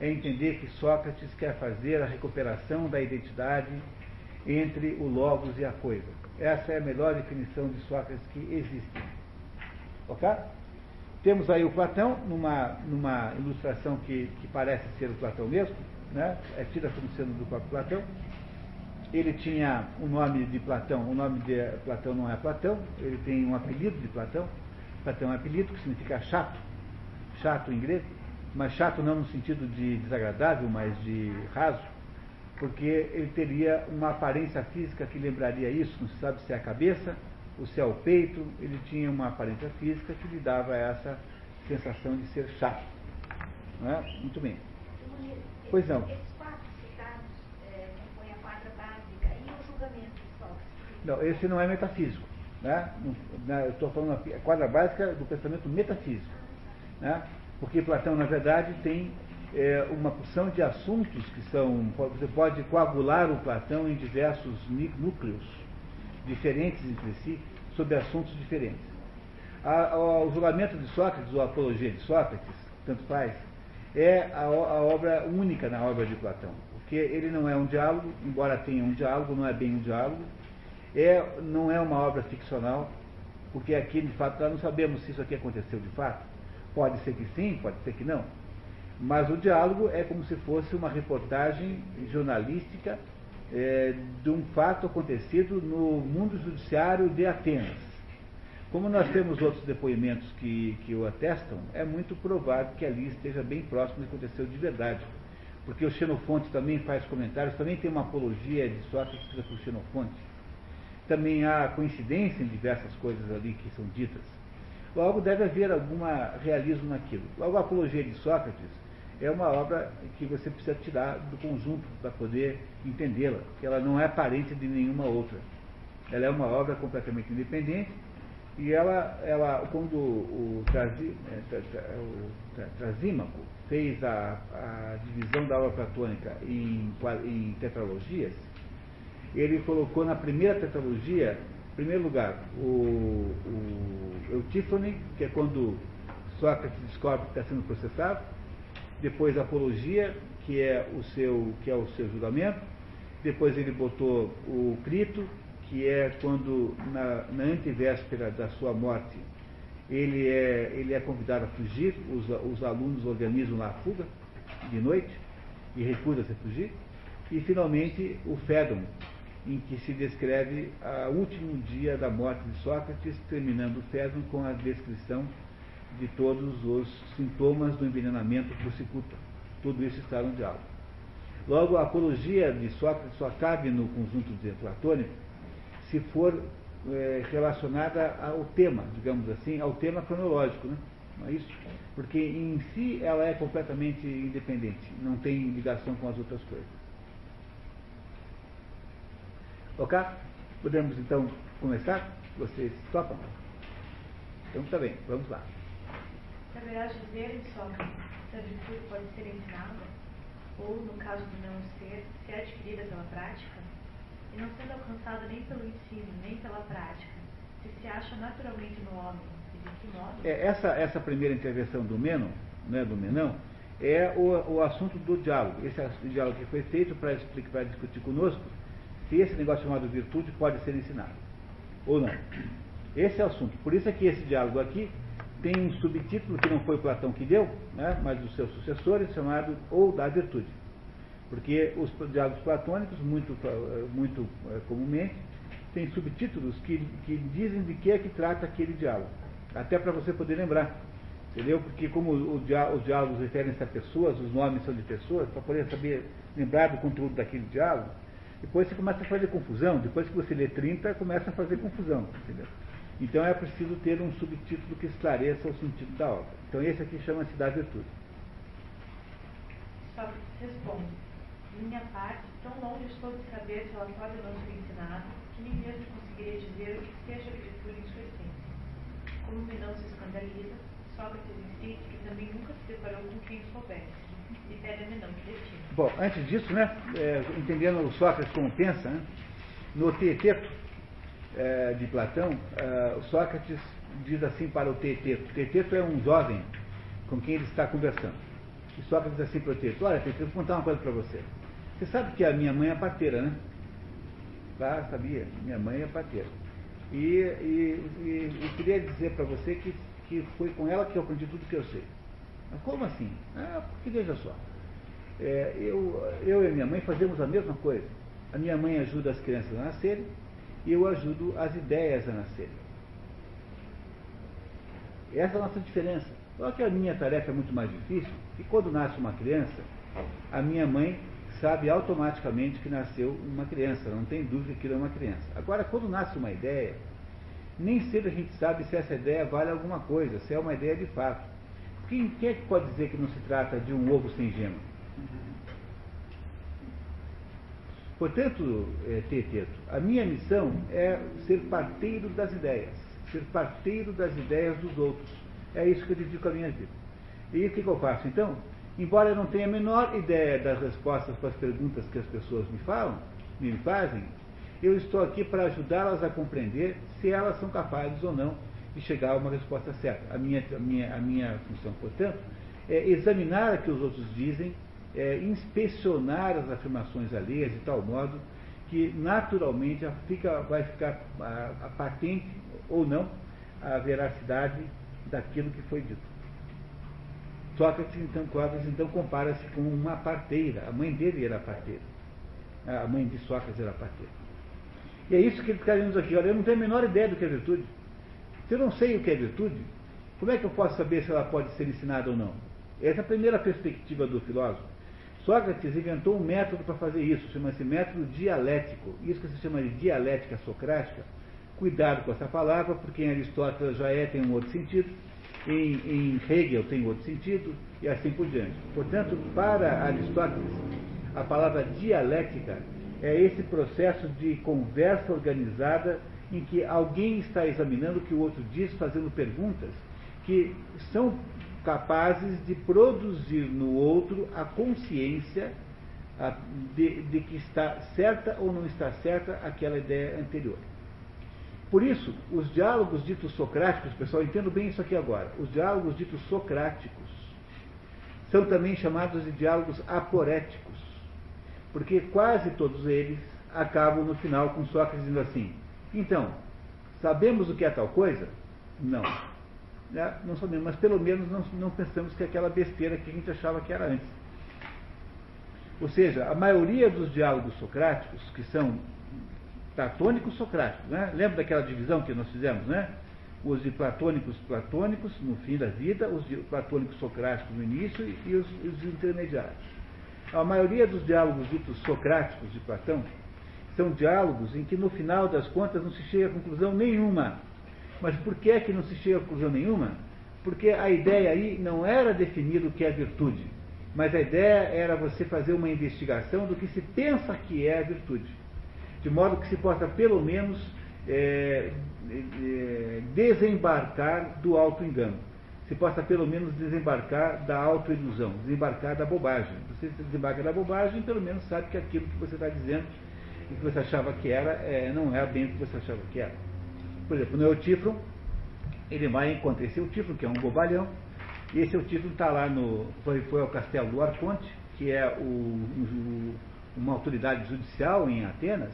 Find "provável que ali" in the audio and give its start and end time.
102.16-103.08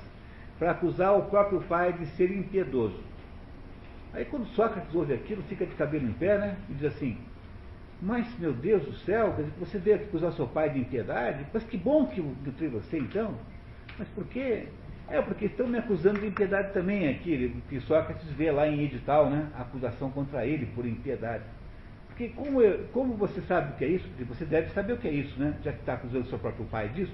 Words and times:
para 0.56 0.70
acusar 0.70 1.18
o 1.18 1.22
próprio 1.22 1.60
pai 1.62 1.92
de 1.94 2.06
ser 2.10 2.30
impiedoso. 2.30 3.00
Aí 4.14 4.24
quando 4.24 4.46
Sócrates 4.50 4.94
ouve 4.94 5.14
aquilo, 5.14 5.42
fica 5.48 5.66
de 5.66 5.74
cabelo 5.74 6.08
em 6.08 6.12
pé, 6.12 6.38
né? 6.38 6.56
E 6.70 6.74
diz 6.74 6.84
assim, 6.84 7.18
mas 8.00 8.38
meu 8.38 8.52
Deus 8.52 8.84
do 8.84 8.94
céu, 8.98 9.34
você 9.58 9.78
veio 9.78 9.96
acusar 9.96 10.30
seu 10.34 10.46
pai 10.46 10.70
de 10.70 10.78
impiedade? 10.78 11.44
Mas 11.52 11.64
que 11.64 11.76
bom 11.76 12.06
que 12.06 12.20
eu 12.20 12.24
encontrei 12.24 12.68
você 12.68 13.00
então. 13.00 13.34
Mas 13.98 14.06
por 14.10 14.24
quê? 14.26 14.68
É, 15.10 15.22
porque 15.22 15.46
estão 15.46 15.66
me 15.66 15.78
acusando 15.78 16.20
de 16.20 16.26
impiedade 16.26 16.72
também 16.72 17.08
aqui, 17.08 17.56
que 17.68 17.80
Sócrates 17.80 18.28
vê 18.32 18.50
lá 18.50 18.68
em 18.68 18.84
edital, 18.84 19.30
né? 19.30 19.48
A 19.56 19.62
acusação 19.62 20.10
contra 20.10 20.44
ele 20.46 20.66
por 20.66 20.86
impiedade. 20.86 21.44
Porque 22.08 22.28
como, 22.28 22.60
eu, 22.60 22.86
como 22.92 23.14
você 23.14 23.40
sabe 23.42 23.72
o 23.72 23.76
que 23.76 23.84
é 23.84 23.88
isso? 23.88 24.06
Porque 24.08 24.24
você 24.24 24.44
deve 24.44 24.70
saber 24.70 24.92
o 24.92 24.98
que 24.98 25.08
é 25.08 25.12
isso, 25.12 25.38
né? 25.38 25.54
Já 25.64 25.72
que 25.72 25.80
está 25.80 25.94
acusando 25.94 26.26
seu 26.26 26.38
próprio 26.38 26.66
pai 26.66 26.88
disso. 26.88 27.12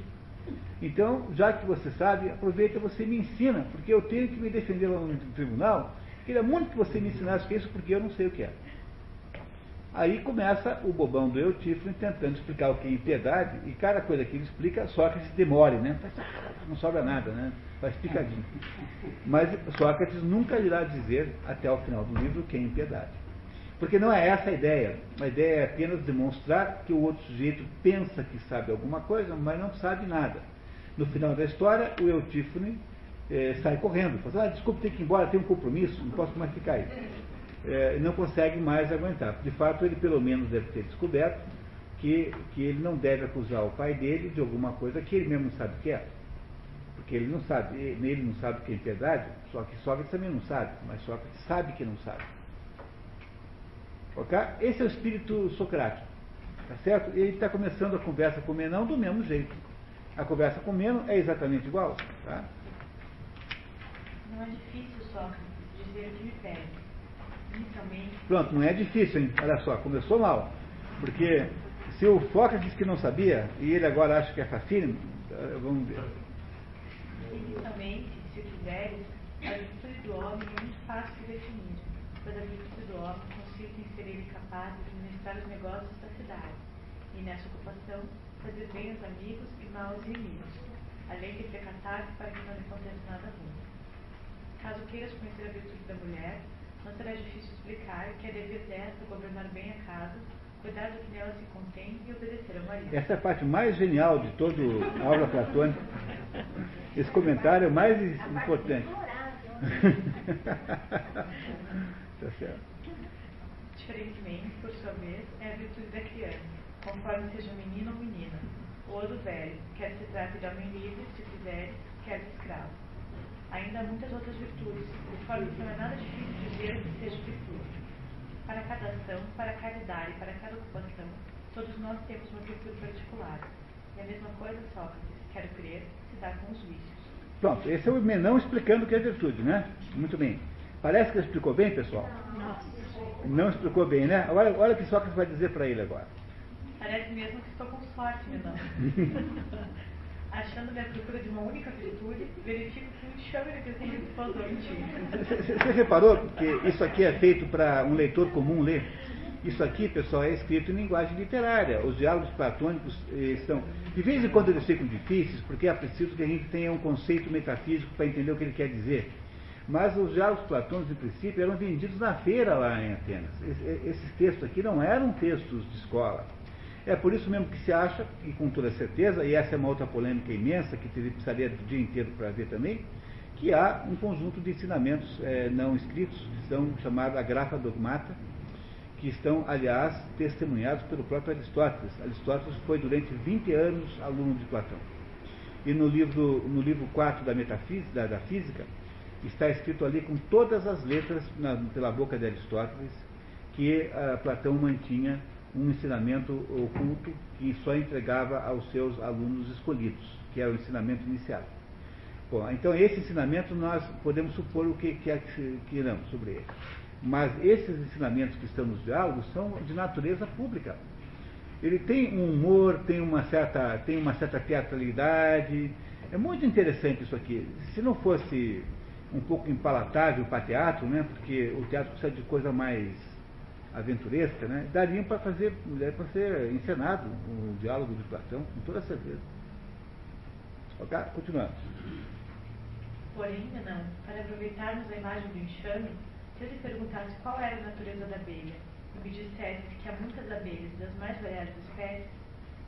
Então, 0.82 1.28
já 1.34 1.52
que 1.52 1.64
você 1.64 1.90
sabe, 1.92 2.30
aproveita 2.30 2.78
você 2.78 3.06
me 3.06 3.18
ensina, 3.18 3.64
porque 3.70 3.94
eu 3.94 4.02
tenho 4.02 4.28
que 4.28 4.40
me 4.40 4.50
defender 4.50 4.88
lá 4.88 5.00
no 5.00 5.16
tribunal 5.34 5.94
Queria 6.24 6.42
muito 6.42 6.70
que 6.70 6.76
você 6.76 7.00
me 7.00 7.08
ensinasse 7.08 7.44
o 7.44 7.48
que 7.48 7.54
é 7.54 7.56
isso, 7.58 7.68
porque 7.68 7.94
eu 7.94 8.00
não 8.00 8.10
sei 8.10 8.26
o 8.26 8.30
que 8.30 8.42
é. 8.42 8.50
Aí 9.94 10.18
começa 10.22 10.80
o 10.82 10.92
bobão 10.92 11.28
do 11.28 11.38
Eutífone 11.38 11.94
tentando 11.94 12.34
explicar 12.34 12.70
o 12.70 12.74
que 12.74 12.88
é 12.88 12.90
impiedade, 12.90 13.60
e 13.64 13.70
cada 13.70 14.00
coisa 14.00 14.24
que 14.24 14.36
ele 14.36 14.42
explica, 14.42 14.88
Sócrates 14.88 15.30
demore, 15.36 15.76
né? 15.76 15.96
Não 16.68 16.74
sobra 16.74 17.00
nada, 17.00 17.30
né? 17.30 17.52
Faz 17.80 17.94
picadinho. 17.96 18.44
Mas 19.24 19.56
Sócrates 19.78 20.20
nunca 20.20 20.58
irá 20.58 20.82
dizer, 20.82 21.36
até 21.46 21.70
o 21.70 21.78
final 21.78 22.02
do 22.04 22.20
livro, 22.20 22.40
o 22.40 22.42
que 22.42 22.56
é 22.56 22.60
impiedade. 22.60 23.12
Porque 23.78 23.96
não 23.96 24.12
é 24.12 24.26
essa 24.26 24.50
a 24.50 24.52
ideia. 24.52 24.96
A 25.20 25.28
ideia 25.28 25.60
é 25.60 25.64
apenas 25.64 26.00
demonstrar 26.02 26.82
que 26.84 26.92
o 26.92 27.00
outro 27.00 27.22
sujeito 27.26 27.64
pensa 27.80 28.24
que 28.24 28.38
sabe 28.48 28.72
alguma 28.72 29.00
coisa, 29.00 29.36
mas 29.36 29.60
não 29.60 29.72
sabe 29.74 30.06
nada. 30.06 30.40
No 30.98 31.06
final 31.06 31.36
da 31.36 31.44
história, 31.44 31.92
o 32.00 32.08
Eutífone 32.08 32.80
eh, 33.30 33.54
sai 33.62 33.76
correndo. 33.76 34.18
Fala, 34.24 34.46
ah, 34.46 34.48
desculpe, 34.48 34.80
tem 34.80 34.90
que 34.90 35.02
ir 35.02 35.04
embora, 35.04 35.28
tem 35.28 35.38
um 35.38 35.44
compromisso, 35.44 36.02
não 36.02 36.10
posso 36.10 36.36
mais 36.36 36.50
ficar 36.52 36.72
aí 36.72 36.88
é, 37.66 37.98
não 37.98 38.12
consegue 38.12 38.58
mais 38.60 38.92
aguentar. 38.92 39.40
De 39.42 39.50
fato, 39.52 39.84
ele 39.84 39.96
pelo 39.96 40.20
menos 40.20 40.48
deve 40.48 40.70
ter 40.72 40.82
descoberto 40.84 41.40
que, 41.98 42.32
que 42.54 42.62
ele 42.62 42.82
não 42.82 42.96
deve 42.96 43.24
acusar 43.24 43.64
o 43.64 43.70
pai 43.70 43.94
dele 43.94 44.28
de 44.28 44.40
alguma 44.40 44.72
coisa 44.72 45.00
que 45.00 45.16
ele 45.16 45.28
mesmo 45.28 45.44
não 45.44 45.52
sabe 45.52 45.74
o 45.74 45.82
que 45.82 45.90
é. 45.90 46.06
Porque 46.96 47.16
ele 47.16 47.26
não 47.26 47.40
sabe, 47.40 47.78
ele 47.78 48.22
não 48.22 48.34
sabe 48.34 48.58
o 48.58 48.62
que 48.62 48.74
é 48.74 48.76
piedade, 48.76 49.26
só 49.50 49.62
que 49.62 49.76
Sócrates 49.78 50.10
também 50.10 50.30
não 50.30 50.40
sabe, 50.42 50.72
mas 50.86 51.00
Sócrates 51.02 51.40
sabe 51.46 51.72
que 51.72 51.84
não 51.84 51.96
sabe. 51.98 52.22
Ok? 54.16 54.38
Esse 54.60 54.82
é 54.82 54.84
o 54.84 54.88
espírito 54.88 55.50
socrático. 55.50 56.06
Tá 56.68 56.76
certo? 56.82 57.10
Ele 57.10 57.30
está 57.30 57.48
começando 57.48 57.96
a 57.96 57.98
conversa 57.98 58.40
com 58.40 58.54
Menão 58.54 58.86
do 58.86 58.96
mesmo 58.96 59.22
jeito. 59.22 59.54
A 60.16 60.24
conversa 60.24 60.60
com 60.60 60.70
o 60.70 60.74
Meno 60.74 61.04
é 61.08 61.18
exatamente 61.18 61.66
igual. 61.66 61.96
Tá? 62.24 62.44
Não 64.30 64.42
é 64.42 64.46
difícil, 64.46 65.04
Sócrates, 65.12 65.44
dizer 65.76 66.08
o 66.08 66.18
que 66.18 66.24
me 66.24 66.30
pede 66.42 66.73
Pronto, 68.26 68.54
não 68.54 68.62
é 68.62 68.72
difícil, 68.72 69.20
hein? 69.20 69.32
Olha 69.42 69.58
só, 69.58 69.76
começou 69.78 70.18
mal. 70.18 70.50
Porque 71.00 71.46
se 71.98 72.06
o 72.06 72.20
Foca 72.30 72.58
disse 72.58 72.76
que 72.76 72.84
não 72.84 72.96
sabia, 72.96 73.48
e 73.60 73.72
ele 73.72 73.86
agora 73.86 74.18
acha 74.18 74.32
que 74.32 74.40
é 74.40 74.44
facílimo, 74.46 74.98
eh, 75.30 75.58
vamos 75.60 75.88
ver. 75.88 76.02
Inicialmente, 77.32 78.08
se 78.34 78.40
quiseres, 78.40 79.06
a 79.44 79.50
virtude 79.58 80.00
do 80.04 80.16
homem 80.16 80.48
é 80.56 80.60
muito 80.60 80.86
fácil 80.86 81.14
de 81.20 81.32
definir, 81.32 81.76
pois 82.24 82.36
a 82.36 82.40
virtude 82.40 82.86
do 82.86 82.96
homem 82.96 83.22
consiste 83.36 83.80
em 83.80 83.96
ser 83.96 84.02
ele 84.02 84.26
capaz 84.32 84.72
de 84.74 84.80
administrar 84.88 85.36
os 85.36 85.46
negócios 85.48 85.92
da 86.00 86.08
cidade, 86.16 86.54
e 87.16 87.22
nessa 87.22 87.46
ocupação 87.48 88.00
fazer 88.42 88.68
bem 88.72 88.90
aos 88.92 89.04
amigos 89.04 89.48
e 89.60 89.64
mal 89.72 89.94
aos 89.94 90.04
inimigos, 90.04 90.52
além 91.10 91.36
de 91.36 91.44
precatar 91.44 92.08
para 92.18 92.30
que 92.30 92.38
não 92.46 92.54
lhe 92.54 92.60
aconteça 92.60 93.10
nada 93.10 93.28
ruim. 93.38 93.54
Caso 94.62 94.80
queiras 94.86 95.12
conhecer 95.12 95.48
a 95.48 95.52
virtude 95.52 95.84
da 95.86 95.94
mulher, 95.94 96.40
não 96.84 96.92
será 96.96 97.12
difícil 97.12 97.50
explicar 97.54 98.08
que 98.20 98.26
é 98.28 98.32
dever 98.32 98.60
desta 98.68 99.04
governar 99.08 99.48
bem 99.48 99.72
a 99.72 99.84
casa, 99.90 100.14
cuidar 100.60 100.90
do 100.90 100.98
que 100.98 101.12
nela 101.12 101.32
se 101.32 101.44
contém 101.46 101.98
e 102.06 102.12
obedecer 102.12 102.56
ao 102.58 102.64
marido. 102.64 102.94
Essa 102.94 103.14
é 103.14 103.16
a 103.16 103.20
parte 103.20 103.44
mais 103.44 103.76
genial 103.76 104.18
de 104.18 104.30
toda 104.32 104.62
a 105.02 105.06
aula 105.06 105.26
platônica. 105.26 105.80
Esse 106.96 107.10
comentário 107.10 107.64
é 107.64 107.68
o 107.68 107.72
mais 107.72 108.00
importante. 108.02 108.86
tá 112.20 112.30
certo. 112.38 112.60
Diferentemente, 113.76 114.50
por 114.60 114.70
sua 114.70 114.92
vez, 114.92 115.24
é 115.40 115.52
a 115.52 115.56
virtude 115.56 115.86
da 115.88 116.00
criança, 116.00 116.38
conforme 116.84 117.30
seja 117.34 117.52
menino 117.54 117.92
ou 117.92 117.98
menina, 117.98 118.38
ou 118.88 119.06
do 119.08 119.22
velho, 119.24 119.56
quer 119.76 119.90
se 119.98 120.04
trate 120.12 120.38
de 120.38 120.46
homem 120.46 120.68
livre, 120.70 121.04
se 121.16 121.22
quiseres, 121.22 121.74
quer 122.04 122.20
de 122.20 122.26
escravo 122.36 122.70
ainda 123.54 123.80
há 123.80 123.82
muitas 123.84 124.12
outras 124.12 124.34
virtudes, 124.36 124.73
de 125.24 125.28
forma 125.28 125.46
que 125.46 125.62
não 125.62 125.70
é 125.70 125.76
nada 125.76 125.96
difícil 125.96 126.34
dizer 126.50 126.82
que 126.82 127.00
seja 127.00 127.16
virtude. 127.24 127.64
Para 128.46 128.60
cada 128.60 128.88
ação, 128.88 129.20
para 129.38 129.52
cada 129.54 129.78
idade, 129.78 130.12
para 130.18 130.32
cada 130.34 130.54
ocupação, 130.54 131.06
todos 131.54 131.78
nós 131.78 131.98
temos 132.06 132.30
uma 132.30 132.40
virtude 132.42 132.76
particular. 132.76 133.38
E 133.96 134.00
a 134.02 134.04
mesma 134.04 134.28
coisa, 134.38 134.58
Sócrates, 134.74 135.00
quero 135.32 135.48
crer, 135.56 135.82
se 136.10 136.20
dá 136.20 136.30
com 136.30 136.52
os 136.52 136.60
vícios. 136.60 136.94
Pronto, 137.40 137.70
esse 137.70 137.88
é 137.88 137.92
o 137.92 138.02
Menão 138.02 138.36
explicando 138.36 138.84
o 138.84 138.86
que 138.86 138.94
é 138.96 138.98
virtude, 138.98 139.40
né? 139.42 139.66
Muito 139.94 140.18
bem. 140.18 140.38
Parece 140.82 141.10
que 141.10 141.18
ele 141.18 141.26
explicou 141.26 141.54
bem, 141.54 141.74
pessoal? 141.74 142.06
Não. 142.36 142.58
Não 143.24 143.48
explicou 143.48 143.86
bem, 143.86 144.06
né? 144.06 144.28
Olha, 144.28 144.54
olha 144.58 144.74
o 144.74 144.76
que 144.76 144.84
Sócrates 144.84 145.16
vai 145.16 145.24
dizer 145.24 145.50
para 145.52 145.66
ele 145.66 145.80
agora. 145.80 146.06
Parece 146.78 147.10
mesmo 147.12 147.40
que 147.40 147.48
estou 147.48 147.66
com 147.68 147.80
sorte, 147.96 148.28
Menão. 148.28 148.54
achando 150.34 150.72
minha 150.72 150.84
procura 150.84 151.18
de 151.20 151.28
uma 151.28 151.42
única 151.42 151.70
virtude, 151.70 152.26
verifico 152.44 152.86
que 153.00 153.06
um 153.06 153.10
enxame 153.18 153.52
de 153.52 153.72
desenvolvimento 153.72 154.64
Você 155.64 155.72
reparou 155.72 156.18
que 156.36 156.68
isso 156.68 156.82
aqui 156.82 157.04
é 157.04 157.12
feito 157.18 157.46
para 157.46 157.84
um 157.84 157.94
leitor 157.94 158.30
comum 158.30 158.60
ler? 158.60 158.82
Isso 159.44 159.62
aqui, 159.62 159.88
pessoal, 159.88 160.24
é 160.24 160.30
escrito 160.30 160.72
em 160.72 160.74
linguagem 160.74 161.16
literária. 161.18 161.84
Os 161.84 161.98
diálogos 161.98 162.30
platônicos 162.30 162.98
eh, 163.12 163.32
estão. 163.32 163.62
De 163.94 164.00
vez 164.00 164.24
em 164.24 164.28
quando 164.28 164.48
eles 164.48 164.64
ficam 164.64 164.86
difíceis, 164.86 165.40
porque 165.42 165.68
é 165.68 165.74
preciso 165.74 166.16
que 166.16 166.22
a 166.22 166.26
gente 166.26 166.44
tenha 166.48 166.72
um 166.72 166.78
conceito 166.78 167.30
metafísico 167.30 167.94
para 167.94 168.06
entender 168.06 168.32
o 168.32 168.36
que 168.36 168.44
ele 168.44 168.54
quer 168.54 168.68
dizer. 168.68 169.10
Mas 169.68 169.96
os 169.96 170.14
diálogos 170.14 170.44
platônicos, 170.46 170.92
em 170.92 170.94
princípio, 170.94 171.42
eram 171.42 171.56
vendidos 171.56 171.98
na 171.98 172.14
feira 172.14 172.54
lá 172.54 172.82
em 172.82 172.94
Atenas. 172.94 173.30
Esses 173.84 174.12
textos 174.12 174.44
aqui 174.44 174.62
não 174.62 174.82
eram 174.82 175.12
textos 175.12 175.62
de 175.70 175.76
escola. 175.76 176.26
É 176.86 176.94
por 176.94 177.14
isso 177.14 177.30
mesmo 177.30 177.46
que 177.46 177.58
se 177.58 177.72
acha, 177.72 178.06
e 178.24 178.32
com 178.32 178.50
toda 178.50 178.70
certeza, 178.72 179.24
e 179.24 179.34
essa 179.34 179.54
é 179.54 179.58
uma 179.58 179.68
outra 179.68 179.86
polêmica 179.86 180.30
imensa 180.32 180.76
que 180.76 180.86
precisaria 180.88 181.48
do 181.48 181.66
dia 181.66 181.80
inteiro 181.80 182.10
para 182.18 182.30
ver 182.30 182.46
também, 182.46 182.80
que 183.36 183.54
há 183.54 183.84
um 183.88 183.96
conjunto 183.96 184.38
de 184.40 184.50
ensinamentos 184.50 185.18
é, 185.22 185.48
não 185.48 185.74
escritos, 185.74 186.18
que 186.18 186.48
são 186.48 186.76
chamados 186.82 187.26
grafa 187.26 187.56
dogmata, 187.56 188.14
que 188.98 189.08
estão, 189.08 189.44
aliás, 189.48 189.96
testemunhados 190.18 190.84
pelo 190.84 191.02
próprio 191.04 191.34
Aristóteles. 191.34 191.92
Aristóteles 192.02 192.54
foi 192.66 192.78
durante 192.78 193.12
20 193.14 193.52
anos 193.52 194.02
aluno 194.02 194.34
de 194.34 194.44
Platão. 194.44 194.78
E 195.64 195.72
no 195.72 195.86
livro, 195.86 196.46
no 196.46 196.60
livro 196.60 196.86
4 196.92 197.24
da 197.24 197.34
Metafísica, 197.34 197.88
da, 197.94 198.06
da 198.06 198.18
Física, 198.20 198.64
está 199.24 199.48
escrito 199.48 199.86
ali 199.86 200.02
com 200.02 200.16
todas 200.30 200.66
as 200.66 200.84
letras 200.84 201.24
na, 201.38 201.56
pela 201.72 201.90
boca 201.90 202.18
de 202.18 202.26
Aristóteles 202.26 202.92
que 203.54 203.90
uh, 203.92 204.18
Platão 204.22 204.52
mantinha 204.52 205.18
um 205.54 205.70
ensinamento 205.70 206.32
oculto 206.32 207.12
que 207.38 207.54
só 207.64 207.76
entregava 207.76 208.40
aos 208.42 208.70
seus 208.72 209.00
alunos 209.02 209.48
escolhidos, 209.50 210.04
que 210.32 210.40
era 210.40 210.50
o 210.50 210.54
ensinamento 210.54 211.04
inicial. 211.04 211.42
Bom, 212.30 212.50
então 212.50 212.74
esse 212.74 213.00
ensinamento 213.00 213.54
nós 213.54 213.84
podemos 214.02 214.34
supor 214.34 214.66
o 214.66 214.74
que, 214.74 214.94
que, 214.94 215.10
é 215.10 215.18
que 215.18 215.58
queiramos 215.68 216.08
sobre 216.10 216.32
ele. 216.32 216.46
Mas 217.02 217.30
esses 217.44 217.78
ensinamentos 217.78 218.36
que 218.36 218.46
estão 218.46 218.64
nos 218.64 218.82
diálogos 218.84 219.24
são 219.32 219.50
de 219.66 219.74
natureza 219.74 220.26
pública. 220.26 220.74
Ele 221.62 221.78
tem 221.78 222.18
um 222.18 222.32
humor, 222.32 222.80
tem 222.86 223.00
uma 223.00 223.22
certa, 223.24 223.78
tem 223.86 223.98
uma 223.98 224.14
certa 224.14 224.40
teatralidade. 224.40 225.70
É 226.10 226.16
muito 226.16 226.44
interessante 226.44 227.04
isso 227.04 227.14
aqui. 227.14 227.46
Se 227.74 227.80
não 227.80 227.94
fosse 227.94 228.62
um 229.12 229.20
pouco 229.20 229.50
impalatável 229.50 230.24
para 230.24 230.40
teatro, 230.40 230.86
né, 230.86 231.06
porque 231.08 231.54
o 231.56 231.64
teatro 231.66 231.92
precisa 231.92 232.10
de 232.10 232.22
coisa 232.22 232.52
mais 232.52 233.13
aventuresca, 233.74 234.46
né, 234.46 234.68
dariam 234.72 235.04
para 235.04 235.18
fazer, 235.18 235.52
para 235.96 236.06
ser 236.06 236.52
encenado 236.52 237.08
o 237.08 237.56
diálogo 237.60 237.94
de 237.94 238.02
Platão, 238.04 238.42
com 238.42 238.60
toda 238.60 238.80
certeza. 238.82 239.20
Ok? 240.78 240.98
Continuamos. 241.14 241.56
Porém, 243.14 243.50
não, 243.52 243.84
para 244.06 244.20
aproveitarmos 244.20 244.90
a 244.90 244.96
imagem 244.96 245.28
do 245.28 245.38
enxame, 245.38 245.90
se 246.38 246.44
eu 246.44 246.50
lhe 246.50 246.58
perguntasse 246.58 247.14
qual 247.22 247.38
era 247.40 247.56
a 247.56 247.60
natureza 247.60 248.06
da 248.06 248.16
abelha, 248.16 248.54
e 248.94 248.98
me 249.04 249.10
dissesse 249.10 249.62
que 249.82 249.88
há 249.88 249.92
muitas 250.00 250.30
abelhas 250.30 250.72
das 250.78 250.94
mais 250.96 251.20
variadas 251.20 251.54
espécies, 251.68 252.10